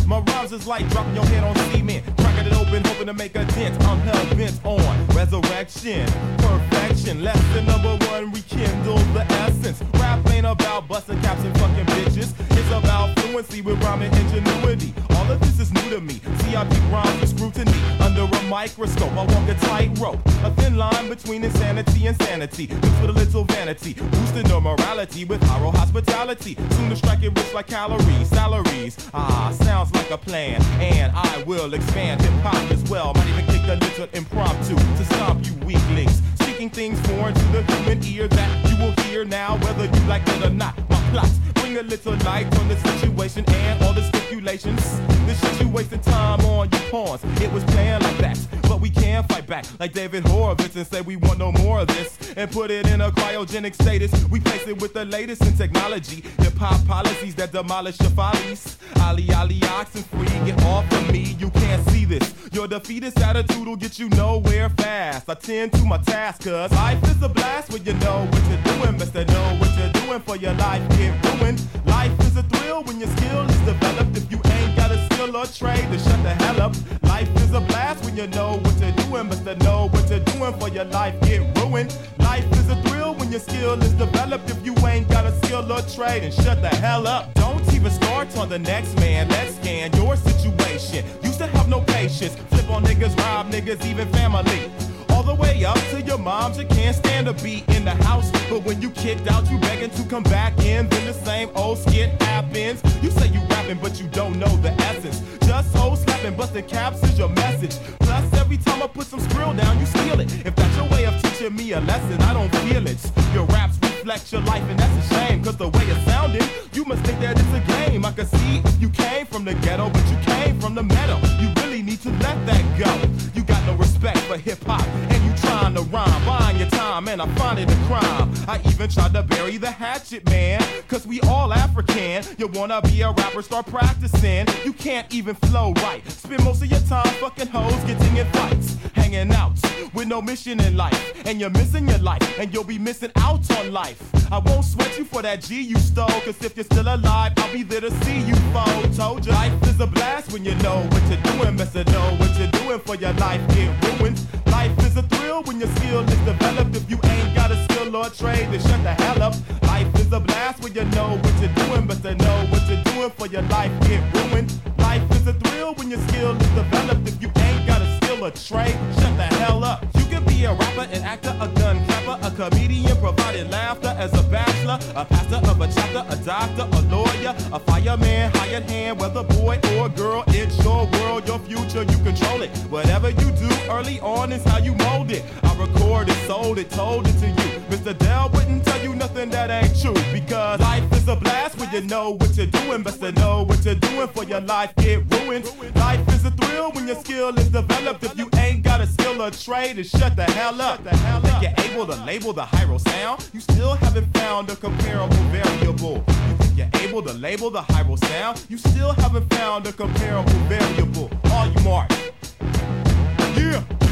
My 0.06 0.20
rhymes 0.20 0.52
is 0.52 0.66
like 0.66 0.88
dropping 0.88 1.14
your 1.14 1.26
head 1.26 1.44
on 1.44 1.54
cement, 1.70 2.02
cracking 2.16 2.46
it 2.46 2.54
open, 2.54 2.82
hoping 2.84 3.06
to 3.06 3.14
make 3.14 3.36
a 3.36 3.44
dent. 3.44 3.80
I'm 3.84 3.98
hell 4.00 4.34
bent 4.34 4.58
on 4.64 5.06
resurrection, 5.08 6.08
perfection. 6.38 7.22
Lesson 7.22 7.66
number 7.66 7.96
one, 8.06 8.32
rekindle 8.32 8.98
the 9.12 9.26
essence. 9.44 9.82
Rap 9.94 10.26
ain't 10.30 10.46
about 10.46 10.88
busting 10.88 11.20
caps 11.20 11.44
and 11.44 11.54
fucking 11.58 11.84
bitches. 11.86 12.32
It's 12.56 12.70
about 12.70 13.18
fluency 13.18 13.60
with 13.60 13.82
rhyming 13.84 14.12
ingenuity. 14.14 14.87
Microscope. 18.68 19.12
I 19.12 19.24
walk 19.24 19.48
a 19.48 19.54
tightrope, 19.54 20.20
a 20.44 20.50
thin 20.56 20.76
line 20.76 21.08
between 21.08 21.44
insanity 21.44 22.06
and 22.06 22.20
sanity, 22.22 22.66
mixed 22.66 23.00
with 23.00 23.10
a 23.10 23.12
little 23.12 23.44
vanity, 23.44 23.94
boosting 23.94 24.48
the 24.48 24.60
morality 24.60 25.24
with 25.24 25.42
high 25.42 25.58
hospitality. 25.70 26.56
Soon 26.72 26.90
to 26.90 26.96
strike 26.96 27.22
it 27.22 27.36
rich 27.36 27.54
like 27.54 27.66
calories, 27.66 28.28
salaries. 28.28 28.96
Ah, 29.14 29.50
sounds 29.62 29.92
like 29.94 30.10
a 30.10 30.18
plan, 30.18 30.62
and 30.80 31.12
I 31.14 31.42
will 31.44 31.72
expand 31.74 32.20
hip 32.20 32.32
hop 32.42 32.70
as 32.70 32.82
well. 32.90 33.14
Might 33.14 33.28
even 33.28 33.46
kick 33.46 33.62
a 33.68 33.76
little 33.76 34.08
impromptu 34.12 34.76
to 34.76 35.04
stomp 35.14 35.46
you 35.46 35.54
weaklings. 35.66 36.22
Speaking 36.40 36.70
things 36.70 37.00
foreign 37.06 37.34
to 37.34 37.44
the 37.52 37.62
human 37.72 38.04
ear 38.04 38.28
that 38.28 38.70
you 38.70 38.76
will 38.84 38.92
hear 39.04 39.24
now, 39.24 39.56
whether 39.58 39.84
you 39.84 40.06
like 40.06 40.22
it 40.26 40.44
or 40.44 40.50
not. 40.50 40.76
My 40.90 41.00
plots 41.10 41.38
bring 41.54 41.78
a 41.78 41.82
little 41.82 42.14
light 42.24 42.46
on 42.58 42.68
the 42.68 42.76
situation 42.76 43.44
and 43.48 43.82
all 43.82 43.92
the 43.92 44.02
stipulations. 44.02 45.00
This 45.26 45.40
shit 45.40 45.60
you 45.60 45.68
wasting 45.68 46.00
time 46.00 46.40
on, 46.46 46.70
you 46.70 46.78
pawns. 46.90 47.22
It 47.42 47.52
was 47.52 47.64
planned 47.64 48.02
like 48.02 48.18
that, 48.18 48.38
we 48.80 48.90
can 48.90 49.24
fight 49.24 49.46
back 49.46 49.64
like 49.78 49.92
David 49.92 50.26
Horowitz 50.26 50.76
and 50.76 50.86
say 50.86 51.00
we 51.00 51.16
want 51.16 51.38
no 51.38 51.52
more 51.52 51.80
of 51.80 51.88
this 51.88 52.18
and 52.36 52.50
put 52.50 52.70
it 52.70 52.86
in 52.88 53.00
a 53.00 53.10
cryogenic 53.10 53.74
status. 53.74 54.12
We 54.28 54.40
place 54.40 54.66
it 54.66 54.80
with 54.80 54.94
the 54.94 55.04
latest 55.04 55.42
in 55.42 55.52
technology, 55.56 56.22
hip 56.38 56.54
hop 56.54 56.86
policies 56.86 57.34
that 57.36 57.52
demolish 57.52 58.00
your 58.00 58.10
follies. 58.10 58.78
Ali 59.00 59.30
Ali 59.32 59.60
oxen 59.64 60.02
free, 60.04 60.26
get 60.44 60.62
off 60.64 60.90
of 60.92 61.12
me. 61.12 61.36
You 61.38 61.50
can't 61.50 61.88
see 61.90 62.04
this. 62.04 62.34
Your 62.52 62.66
defeatist 62.66 63.18
attitude 63.20 63.66
will 63.66 63.76
get 63.76 63.98
you 63.98 64.08
nowhere 64.10 64.68
fast. 64.70 65.28
I 65.28 65.34
tend 65.34 65.72
to 65.72 65.84
my 65.84 65.98
task, 65.98 66.44
cause 66.44 66.72
life 66.72 67.02
is 67.04 67.22
a 67.22 67.28
blast 67.28 67.72
when 67.72 67.84
you 67.84 67.94
know 67.94 68.26
what 68.30 68.42
you're 68.48 68.62
doing. 68.62 68.98
Best 68.98 69.14
know 69.14 69.56
what 69.60 69.70
you're 69.78 69.92
doing 69.92 70.20
for 70.20 70.36
your 70.36 70.54
life 70.54 70.82
get 70.90 71.12
ruined. 71.24 71.62
Life 71.86 72.18
is 72.20 72.36
a 72.36 72.42
thrill 72.44 72.82
when 72.84 72.98
your 73.00 73.08
skill 73.16 73.48
is 73.48 73.60
developed. 73.60 74.16
If 74.16 74.30
you 74.30 74.40
ain't 74.44 74.76
got 74.76 74.90
a 74.90 75.04
skill 75.06 75.36
or 75.36 75.46
trade, 75.46 75.86
then 75.90 75.98
shut 75.98 76.22
the 76.22 76.34
hell 76.44 76.60
up. 76.62 76.74
Life 77.02 77.30
is 77.42 77.52
a 77.52 77.60
blast 77.60 78.04
when 78.04 78.16
you 78.16 78.26
know 78.28 78.60
for 80.52 80.68
your 80.68 80.84
life 80.84 81.18
get 81.22 81.40
ruined. 81.58 81.96
Life 82.18 82.50
is 82.52 82.68
a 82.68 82.76
thrill 82.82 83.14
when 83.14 83.30
your 83.30 83.40
skill 83.40 83.80
is 83.82 83.92
developed. 83.94 84.50
If 84.50 84.64
you 84.64 84.74
ain't 84.86 85.08
got 85.08 85.26
a 85.26 85.32
skill 85.42 85.70
or 85.72 85.82
trade, 85.82 86.22
then 86.22 86.32
shut 86.32 86.62
the 86.62 86.68
hell 86.68 87.06
up. 87.06 87.34
Don't 87.34 87.62
even 87.74 87.90
start 87.90 88.36
on 88.36 88.48
the 88.48 88.58
next 88.58 88.94
man. 88.96 89.28
Let's 89.28 89.56
scan 89.56 89.92
your 89.94 90.16
situation. 90.16 91.04
Used 91.22 91.38
to 91.38 91.46
have 91.46 91.68
no 91.68 91.80
patience. 91.80 92.34
Flip 92.50 92.70
on 92.70 92.84
niggas, 92.84 93.16
rob 93.18 93.50
niggas, 93.50 93.84
even 93.84 94.08
family. 94.12 94.70
The 95.28 95.34
way 95.34 95.62
up 95.62 95.78
to 95.90 96.00
your 96.00 96.16
moms, 96.16 96.56
you 96.56 96.64
can't 96.64 96.96
stand 96.96 97.26
to 97.26 97.34
be 97.44 97.62
in 97.68 97.84
the 97.84 97.94
house. 98.06 98.30
But 98.48 98.64
when 98.64 98.80
you 98.80 98.88
kicked 98.88 99.28
out, 99.28 99.50
you 99.50 99.58
begging 99.58 99.90
to 99.90 100.02
come 100.04 100.22
back 100.22 100.58
in. 100.64 100.88
Then 100.88 101.04
the 101.04 101.12
same 101.12 101.50
old 101.54 101.76
skit 101.76 102.10
happens. 102.22 102.82
You 103.02 103.10
say 103.10 103.28
you 103.28 103.40
rapping, 103.50 103.78
but 103.78 104.00
you 104.00 104.08
don't 104.08 104.38
know 104.38 104.48
the 104.56 104.72
essence. 104.88 105.20
Just 105.46 105.76
hoe 105.76 105.96
slapping, 105.96 106.34
busting 106.34 106.64
caps 106.64 107.02
is 107.02 107.18
your 107.18 107.28
message. 107.28 107.76
Plus, 108.00 108.32
every 108.40 108.56
time 108.56 108.82
I 108.82 108.86
put 108.86 109.06
some 109.06 109.20
skrill 109.20 109.54
down, 109.54 109.78
you 109.78 109.84
steal 109.84 110.18
it. 110.18 110.32
If 110.46 110.56
that's 110.56 110.76
your 110.78 110.88
way 110.88 111.04
of 111.04 111.27
teaching 111.38 111.56
me 111.56 111.72
a 111.72 111.80
lesson, 111.80 112.20
I 112.22 112.32
don't 112.32 112.54
feel 112.62 112.86
it. 112.86 112.98
Your 113.32 113.44
raps 113.46 113.78
reflect 113.82 114.32
your 114.32 114.40
life, 114.42 114.62
and 114.68 114.78
that's 114.78 115.10
a 115.10 115.14
shame. 115.14 115.42
Cause 115.44 115.56
the 115.56 115.68
way 115.68 115.84
it 115.84 116.04
sounded, 116.04 116.44
you 116.72 116.84
must 116.84 117.04
think 117.04 117.20
that 117.20 117.38
it's 117.38 117.52
a 117.52 117.72
game. 117.72 118.04
I 118.04 118.12
can 118.12 118.26
see 118.26 118.62
you 118.80 118.90
came 118.90 119.26
from 119.26 119.44
the 119.44 119.54
ghetto, 119.54 119.90
but 119.90 120.04
you 120.10 120.16
came 120.24 120.60
from 120.60 120.74
the 120.74 120.82
meadow. 120.82 121.18
You 121.40 121.52
really 121.62 121.82
need 121.82 122.00
to 122.02 122.10
let 122.10 122.44
that 122.46 122.64
go. 122.78 122.92
You 123.34 123.44
got 123.44 123.64
no 123.66 123.74
respect 123.74 124.18
for 124.20 124.36
hip 124.36 124.62
hop, 124.64 124.86
and 125.10 125.24
you 125.24 125.32
trying 125.36 125.74
to 125.74 125.82
rhyme, 125.82 126.24
buying 126.24 126.58
your 126.58 126.70
time, 126.70 127.06
and 127.08 127.22
I 127.22 127.26
find 127.36 127.58
it 127.58 127.70
a 127.70 127.76
crime. 127.86 128.32
I 128.48 128.60
even 128.66 128.88
tried 128.88 129.12
to 129.14 129.22
bury 129.22 129.58
the 129.58 129.70
hatchet, 129.70 130.28
man. 130.30 130.62
Cause 130.88 131.06
we 131.06 131.20
all 131.22 131.52
African. 131.52 132.24
You 132.38 132.48
wanna 132.48 132.80
be 132.82 133.02
a 133.02 133.12
rapper, 133.12 133.42
start 133.42 133.66
practicing. 133.66 134.46
You 134.64 134.72
can't 134.72 135.12
even 135.14 135.34
flow 135.36 135.72
right. 135.84 136.02
Spend 136.10 136.42
most 136.44 136.62
of 136.62 136.70
your 136.70 136.80
time 136.80 137.06
fucking 137.20 137.48
hoes, 137.48 137.84
getting 137.84 138.16
in 138.16 138.26
fights, 138.32 138.76
hanging 139.08 139.32
out 139.32 139.52
with 139.94 140.06
no 140.06 140.20
mission 140.20 140.60
in 140.60 140.76
life. 140.76 140.98
And 141.26 141.40
you're 141.40 141.50
missing 141.50 141.88
your 141.88 141.98
life, 141.98 142.22
and 142.38 142.52
you'll 142.52 142.64
be 142.64 142.78
missing 142.78 143.10
out 143.16 143.50
on 143.58 143.72
life. 143.72 144.00
I 144.30 144.38
won't 144.38 144.64
sweat 144.64 144.98
you 144.98 145.04
for 145.04 145.22
that 145.22 145.40
G 145.40 145.62
you 145.62 145.76
stole, 145.76 146.06
cause 146.06 146.42
if 146.42 146.56
you're 146.56 146.64
still 146.64 146.94
alive, 146.94 147.32
I'll 147.36 147.52
be 147.52 147.62
there 147.62 147.80
to 147.80 147.90
see 148.04 148.20
you 148.20 148.34
fall. 148.52 148.82
Told 148.96 149.26
you, 149.26 149.32
life 149.32 149.62
is 149.62 149.80
a 149.80 149.86
blast 149.86 150.32
when 150.32 150.44
you 150.44 150.54
know 150.56 150.86
what 150.90 151.02
you're 151.08 151.22
doing. 151.22 151.56
To 151.58 151.84
know 151.92 152.16
what 152.18 152.38
you're 152.38 152.50
doing 152.62 152.80
for 152.80 152.94
your 152.94 153.12
life 153.14 153.46
get 153.48 153.68
ruined. 153.84 154.18
Life 154.46 154.78
is 154.86 154.96
a 154.96 155.02
thrill 155.02 155.42
when 155.42 155.60
your 155.60 155.68
skill 155.76 156.00
is 156.00 156.20
developed. 156.20 156.74
If 156.74 156.88
you 156.88 156.98
ain't 157.04 157.34
got 157.34 157.50
a 157.50 157.62
skill 157.64 157.94
or 157.94 158.08
trade, 158.08 158.48
then 158.50 158.60
shut 158.60 158.82
the 158.82 158.94
hell 158.94 159.22
up. 159.22 159.34
Life 159.64 159.94
is 160.00 160.10
a 160.12 160.20
blast 160.20 160.62
when 160.62 160.74
you 160.74 160.84
know 160.96 161.18
what 161.22 161.34
you're 161.42 161.52
doing. 161.66 161.86
Best 161.86 162.02
to 162.04 162.14
know 162.14 162.46
what 162.50 162.66
you're 162.68 162.82
doing 162.84 163.10
for 163.10 163.26
your 163.26 163.42
life 163.42 163.72
get 163.82 164.02
ruined. 164.14 164.50
Life 164.78 165.10
is 165.12 165.26
a 165.26 165.34
thrill 165.34 165.74
when 165.74 165.90
your 165.90 166.00
skill 166.08 166.32
is 166.40 166.48
developed. 166.50 167.06
If 167.06 167.20
you 167.20 167.30
ain't 167.36 167.67
a 168.28 168.36
shut 168.36 169.16
the 169.16 169.22
hell 169.40 169.64
up. 169.64 169.86
You 169.96 170.04
can 170.04 170.24
be 170.24 170.44
a 170.44 170.52
rapper, 170.52 170.86
an 170.92 171.02
actor, 171.02 171.34
a 171.40 171.48
gun 171.48 171.84
capper, 171.86 172.18
a 172.22 172.30
comedian, 172.30 172.96
providing 172.98 173.50
laughter 173.50 173.94
as 173.98 174.12
a 174.18 174.22
bachelor, 174.24 174.78
a 174.94 175.04
pastor 175.04 175.36
of 175.48 175.60
a 175.60 175.68
chapter, 175.68 176.04
a 176.08 176.16
doctor, 176.24 176.68
a 176.70 176.80
lawyer, 176.94 177.34
a 177.52 177.58
fireman, 177.58 178.30
hired 178.34 178.64
hand, 178.64 179.00
whether 179.00 179.22
boy 179.22 179.58
or 179.78 179.88
girl, 179.88 180.24
it's 180.28 180.62
your 180.62 180.86
world, 180.92 181.26
your 181.26 181.38
future, 181.38 181.82
you 181.84 181.98
control 182.04 182.42
it. 182.42 182.50
Whatever 182.70 183.10
you 183.10 183.30
do 183.32 183.48
early 183.70 183.98
on 184.00 184.32
is 184.32 184.44
how 184.44 184.58
you 184.58 184.74
mold 184.74 185.10
it. 185.10 185.24
I 185.42 185.56
recorded, 185.56 186.14
sold 186.26 186.58
it, 186.58 186.70
told 186.70 187.06
it 187.06 187.18
to 187.20 187.28
you. 187.28 187.60
Mr. 187.70 187.96
Dell 187.96 188.28
nothing 189.08 189.30
that 189.30 189.50
ain't 189.50 189.80
true 189.80 189.94
because 190.12 190.60
life 190.60 190.92
is 190.92 191.08
a 191.08 191.16
blast 191.16 191.58
when 191.58 191.70
you 191.72 191.80
know 191.82 192.10
what 192.10 192.36
you're 192.36 192.46
doing. 192.46 192.82
Best 192.82 193.00
to 193.00 193.12
know 193.12 193.42
what 193.44 193.64
you're 193.64 193.74
doing 193.74 194.08
for 194.08 194.24
your 194.24 194.40
life 194.40 194.74
get 194.76 194.98
ruined. 195.14 195.44
Life 195.76 196.06
is 196.08 196.24
a 196.24 196.30
thrill 196.30 196.70
when 196.72 196.86
your 196.86 196.96
skill 196.96 197.36
is 197.38 197.48
developed. 197.48 198.04
If 198.04 198.18
you 198.18 198.28
ain't 198.36 198.62
got 198.62 198.80
a 198.80 198.86
skill 198.86 199.22
or 199.22 199.30
trade, 199.30 199.76
then 199.76 199.84
shut 199.84 200.16
the 200.16 200.24
hell 200.24 200.60
up. 200.60 200.84
Think 200.84 201.42
you're 201.42 201.70
able 201.70 201.86
to 201.86 202.04
label 202.04 202.32
the 202.32 202.44
Hiero 202.44 202.78
sound? 202.78 203.28
You 203.32 203.40
still 203.40 203.74
haven't 203.74 204.12
found 204.14 204.50
a 204.50 204.56
comparable 204.56 205.16
variable. 205.30 206.04
You 206.06 206.36
think 206.36 206.58
you're 206.58 206.82
able 206.82 207.02
to 207.02 207.12
label 207.14 207.50
the 207.50 207.62
Hiero 207.62 207.96
sound? 207.96 208.44
You 208.48 208.58
still 208.58 208.92
haven't 208.92 209.32
found 209.32 209.66
a 209.66 209.72
comparable 209.72 210.32
variable. 210.48 211.10
Are 211.32 211.46
you 211.46 211.60
mark? 211.64 211.90
Yeah. 213.36 213.87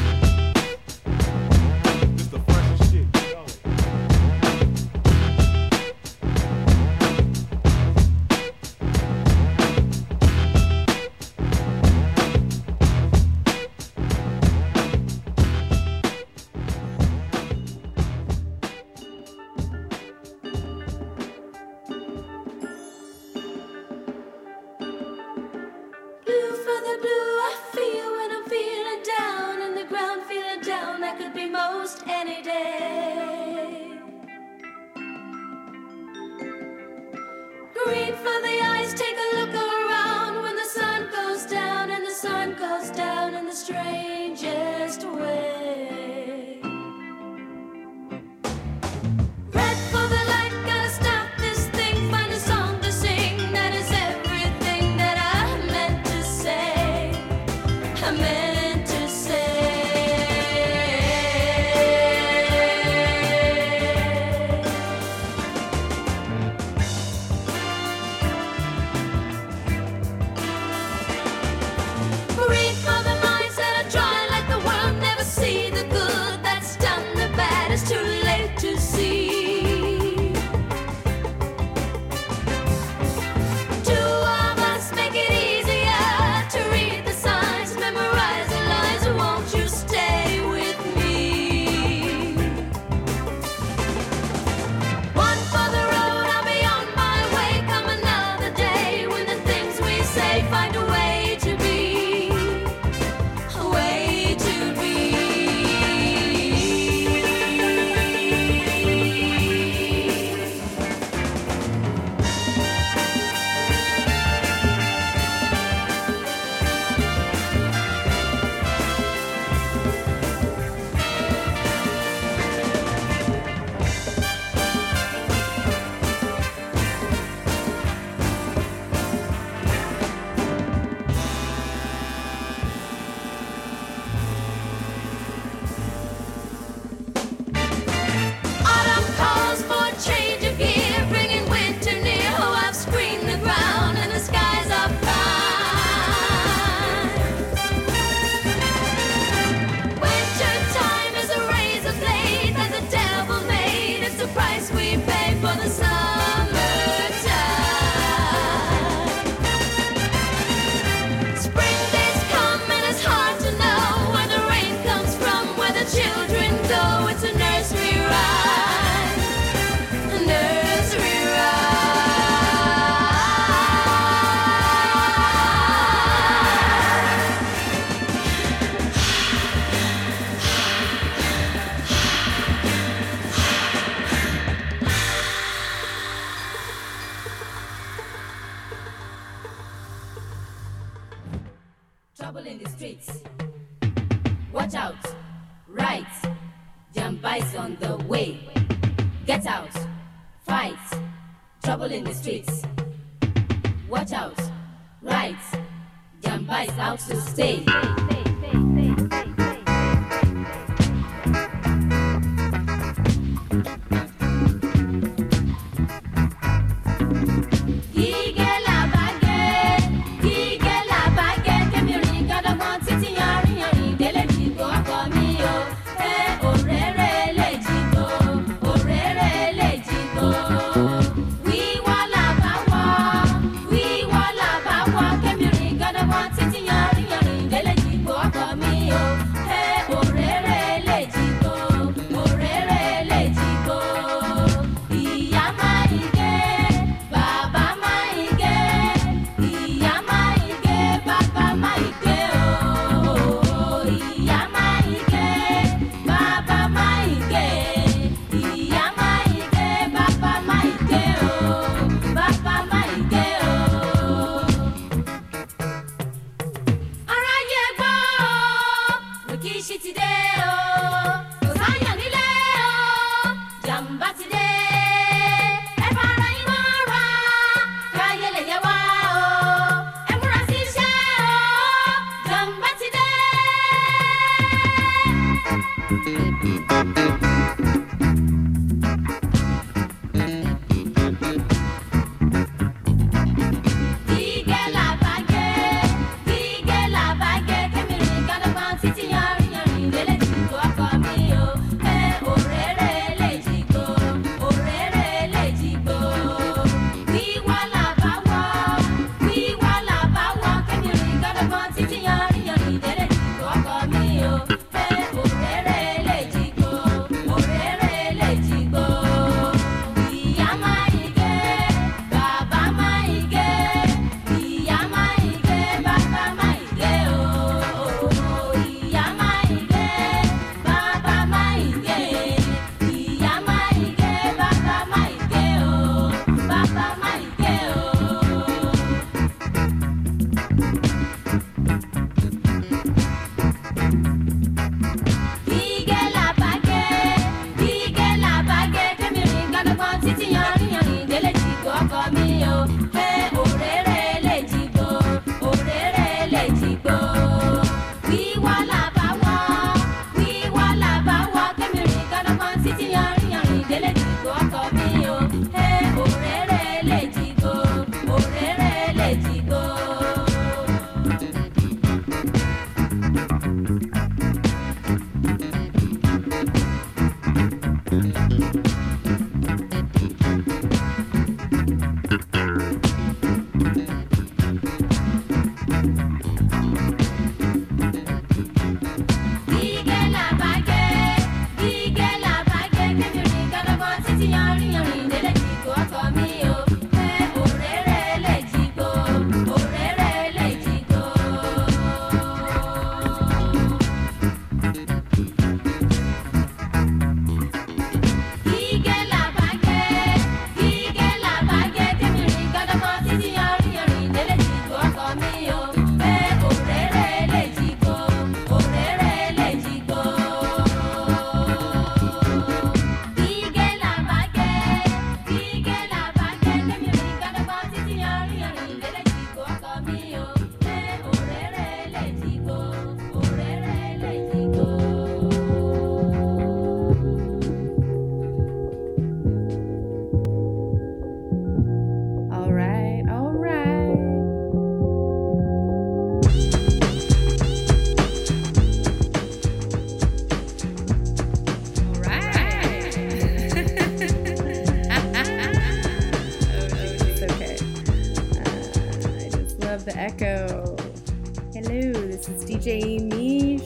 Jamie. 462.66 463.60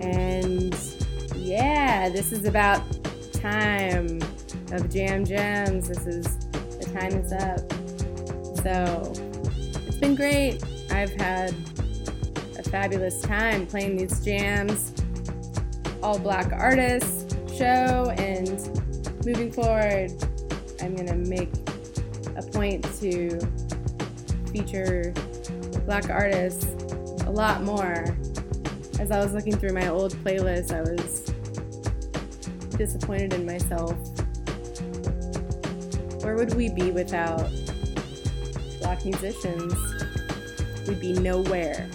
And 0.00 0.76
yeah, 1.36 2.08
this 2.08 2.32
is 2.32 2.44
about 2.44 2.82
time 3.34 4.20
of 4.72 4.90
Jam 4.90 5.24
Gemz. 5.24 5.86
This 5.86 6.04
is 6.04 6.26
the 6.80 6.90
time 6.92 7.12
is 7.12 7.32
up. 7.32 7.60
So 8.64 9.12
it's 9.86 9.98
been 9.98 10.16
great. 10.16 10.60
I've 10.90 11.12
had 11.12 11.54
a 12.58 12.64
fabulous 12.64 13.20
time 13.22 13.64
playing 13.64 13.98
these 13.98 14.24
jams, 14.24 14.92
all 16.02 16.18
black 16.18 16.52
artists 16.52 17.36
show, 17.56 18.12
and 18.18 18.58
moving 19.24 19.52
forward, 19.52 20.10
I'm 20.80 20.96
gonna 20.96 21.14
make 21.14 21.52
a 22.34 22.42
point 22.42 22.82
to 22.98 23.38
feature 24.50 25.14
black 25.86 26.10
artists 26.10 26.73
lot 27.34 27.64
more. 27.64 28.16
As 29.00 29.10
I 29.10 29.18
was 29.18 29.32
looking 29.32 29.56
through 29.56 29.72
my 29.72 29.88
old 29.88 30.14
playlist, 30.24 30.72
I 30.72 30.82
was 30.82 31.22
disappointed 32.76 33.34
in 33.34 33.44
myself. 33.44 33.92
Where 36.22 36.36
would 36.36 36.54
we 36.54 36.68
be 36.68 36.92
without 36.92 37.50
black 38.80 39.04
musicians? 39.04 39.74
We'd 40.86 41.00
be 41.00 41.12
nowhere. 41.14 41.90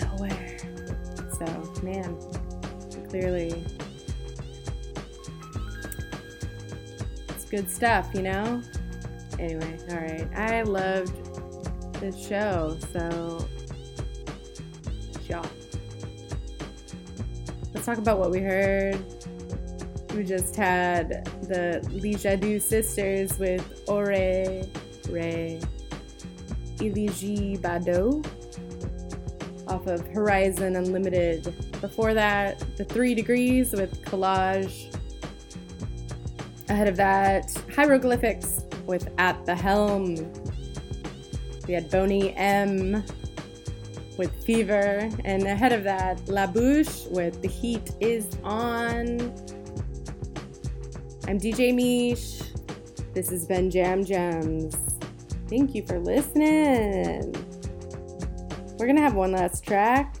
Nowhere. 0.00 0.58
So, 1.38 1.46
man, 1.84 2.16
clearly 3.08 3.64
it's 7.28 7.44
good 7.44 7.70
stuff, 7.70 8.10
you 8.14 8.22
know? 8.22 8.60
Anyway, 9.38 9.78
alright. 9.88 10.28
I 10.34 10.62
loved 10.62 11.14
this 12.00 12.26
show, 12.26 12.76
so 12.92 13.35
talk 17.86 17.98
about 17.98 18.18
what 18.18 18.32
we 18.32 18.40
heard. 18.40 18.98
We 20.12 20.24
just 20.24 20.56
had 20.56 21.24
the 21.42 21.80
Lijadu 21.92 22.60
sisters 22.60 23.38
with 23.38 23.84
Ore 23.86 24.06
Re 25.08 25.60
Iliji 26.78 27.60
Bado 27.60 28.26
off 29.68 29.86
of 29.86 30.04
Horizon 30.08 30.74
Unlimited. 30.74 31.44
Before 31.80 32.12
that, 32.12 32.58
The 32.76 32.84
Three 32.84 33.14
Degrees 33.14 33.72
with 33.72 34.02
Collage. 34.04 34.92
Ahead 36.68 36.88
of 36.88 36.96
that, 36.96 37.52
Hieroglyphics 37.72 38.62
with 38.86 39.08
At 39.18 39.46
the 39.46 39.54
Helm. 39.54 40.16
We 41.68 41.74
had 41.74 41.88
Boney 41.88 42.34
M 42.34 43.04
with 44.16 44.32
Fever. 44.44 45.10
And 45.24 45.42
ahead 45.44 45.72
of 45.72 45.84
that, 45.84 46.26
La 46.28 46.46
Bouche 46.46 47.10
with 47.10 47.40
The 47.42 47.48
Heat 47.48 47.90
is 48.00 48.26
On. 48.42 49.20
I'm 51.28 51.38
DJ 51.38 51.74
Mish. 51.74 52.42
This 53.14 53.30
has 53.30 53.46
been 53.46 53.70
Jam 53.70 54.04
Gemz. 54.04 54.76
Thank 55.48 55.74
you 55.74 55.84
for 55.86 55.98
listening. 55.98 57.34
We're 58.78 58.86
gonna 58.86 59.00
have 59.00 59.14
one 59.14 59.32
last 59.32 59.64
track. 59.64 60.16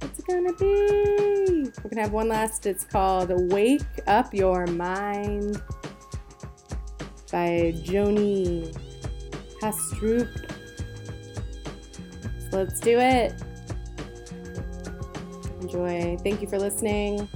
What's 0.00 0.18
it 0.18 0.26
gonna 0.26 0.52
be? 0.54 1.70
We're 1.82 1.90
gonna 1.90 2.02
have 2.02 2.12
one 2.12 2.28
last. 2.28 2.66
It's 2.66 2.84
called 2.84 3.30
Wake 3.52 3.82
Up 4.06 4.34
Your 4.34 4.66
Mind 4.66 5.62
by 7.30 7.74
Joni 7.84 8.76
Haastrup. 9.60 10.53
Let's 12.54 12.78
do 12.78 13.00
it. 13.00 13.34
Enjoy. 15.60 16.16
Thank 16.22 16.40
you 16.40 16.46
for 16.46 16.58
listening. 16.58 17.28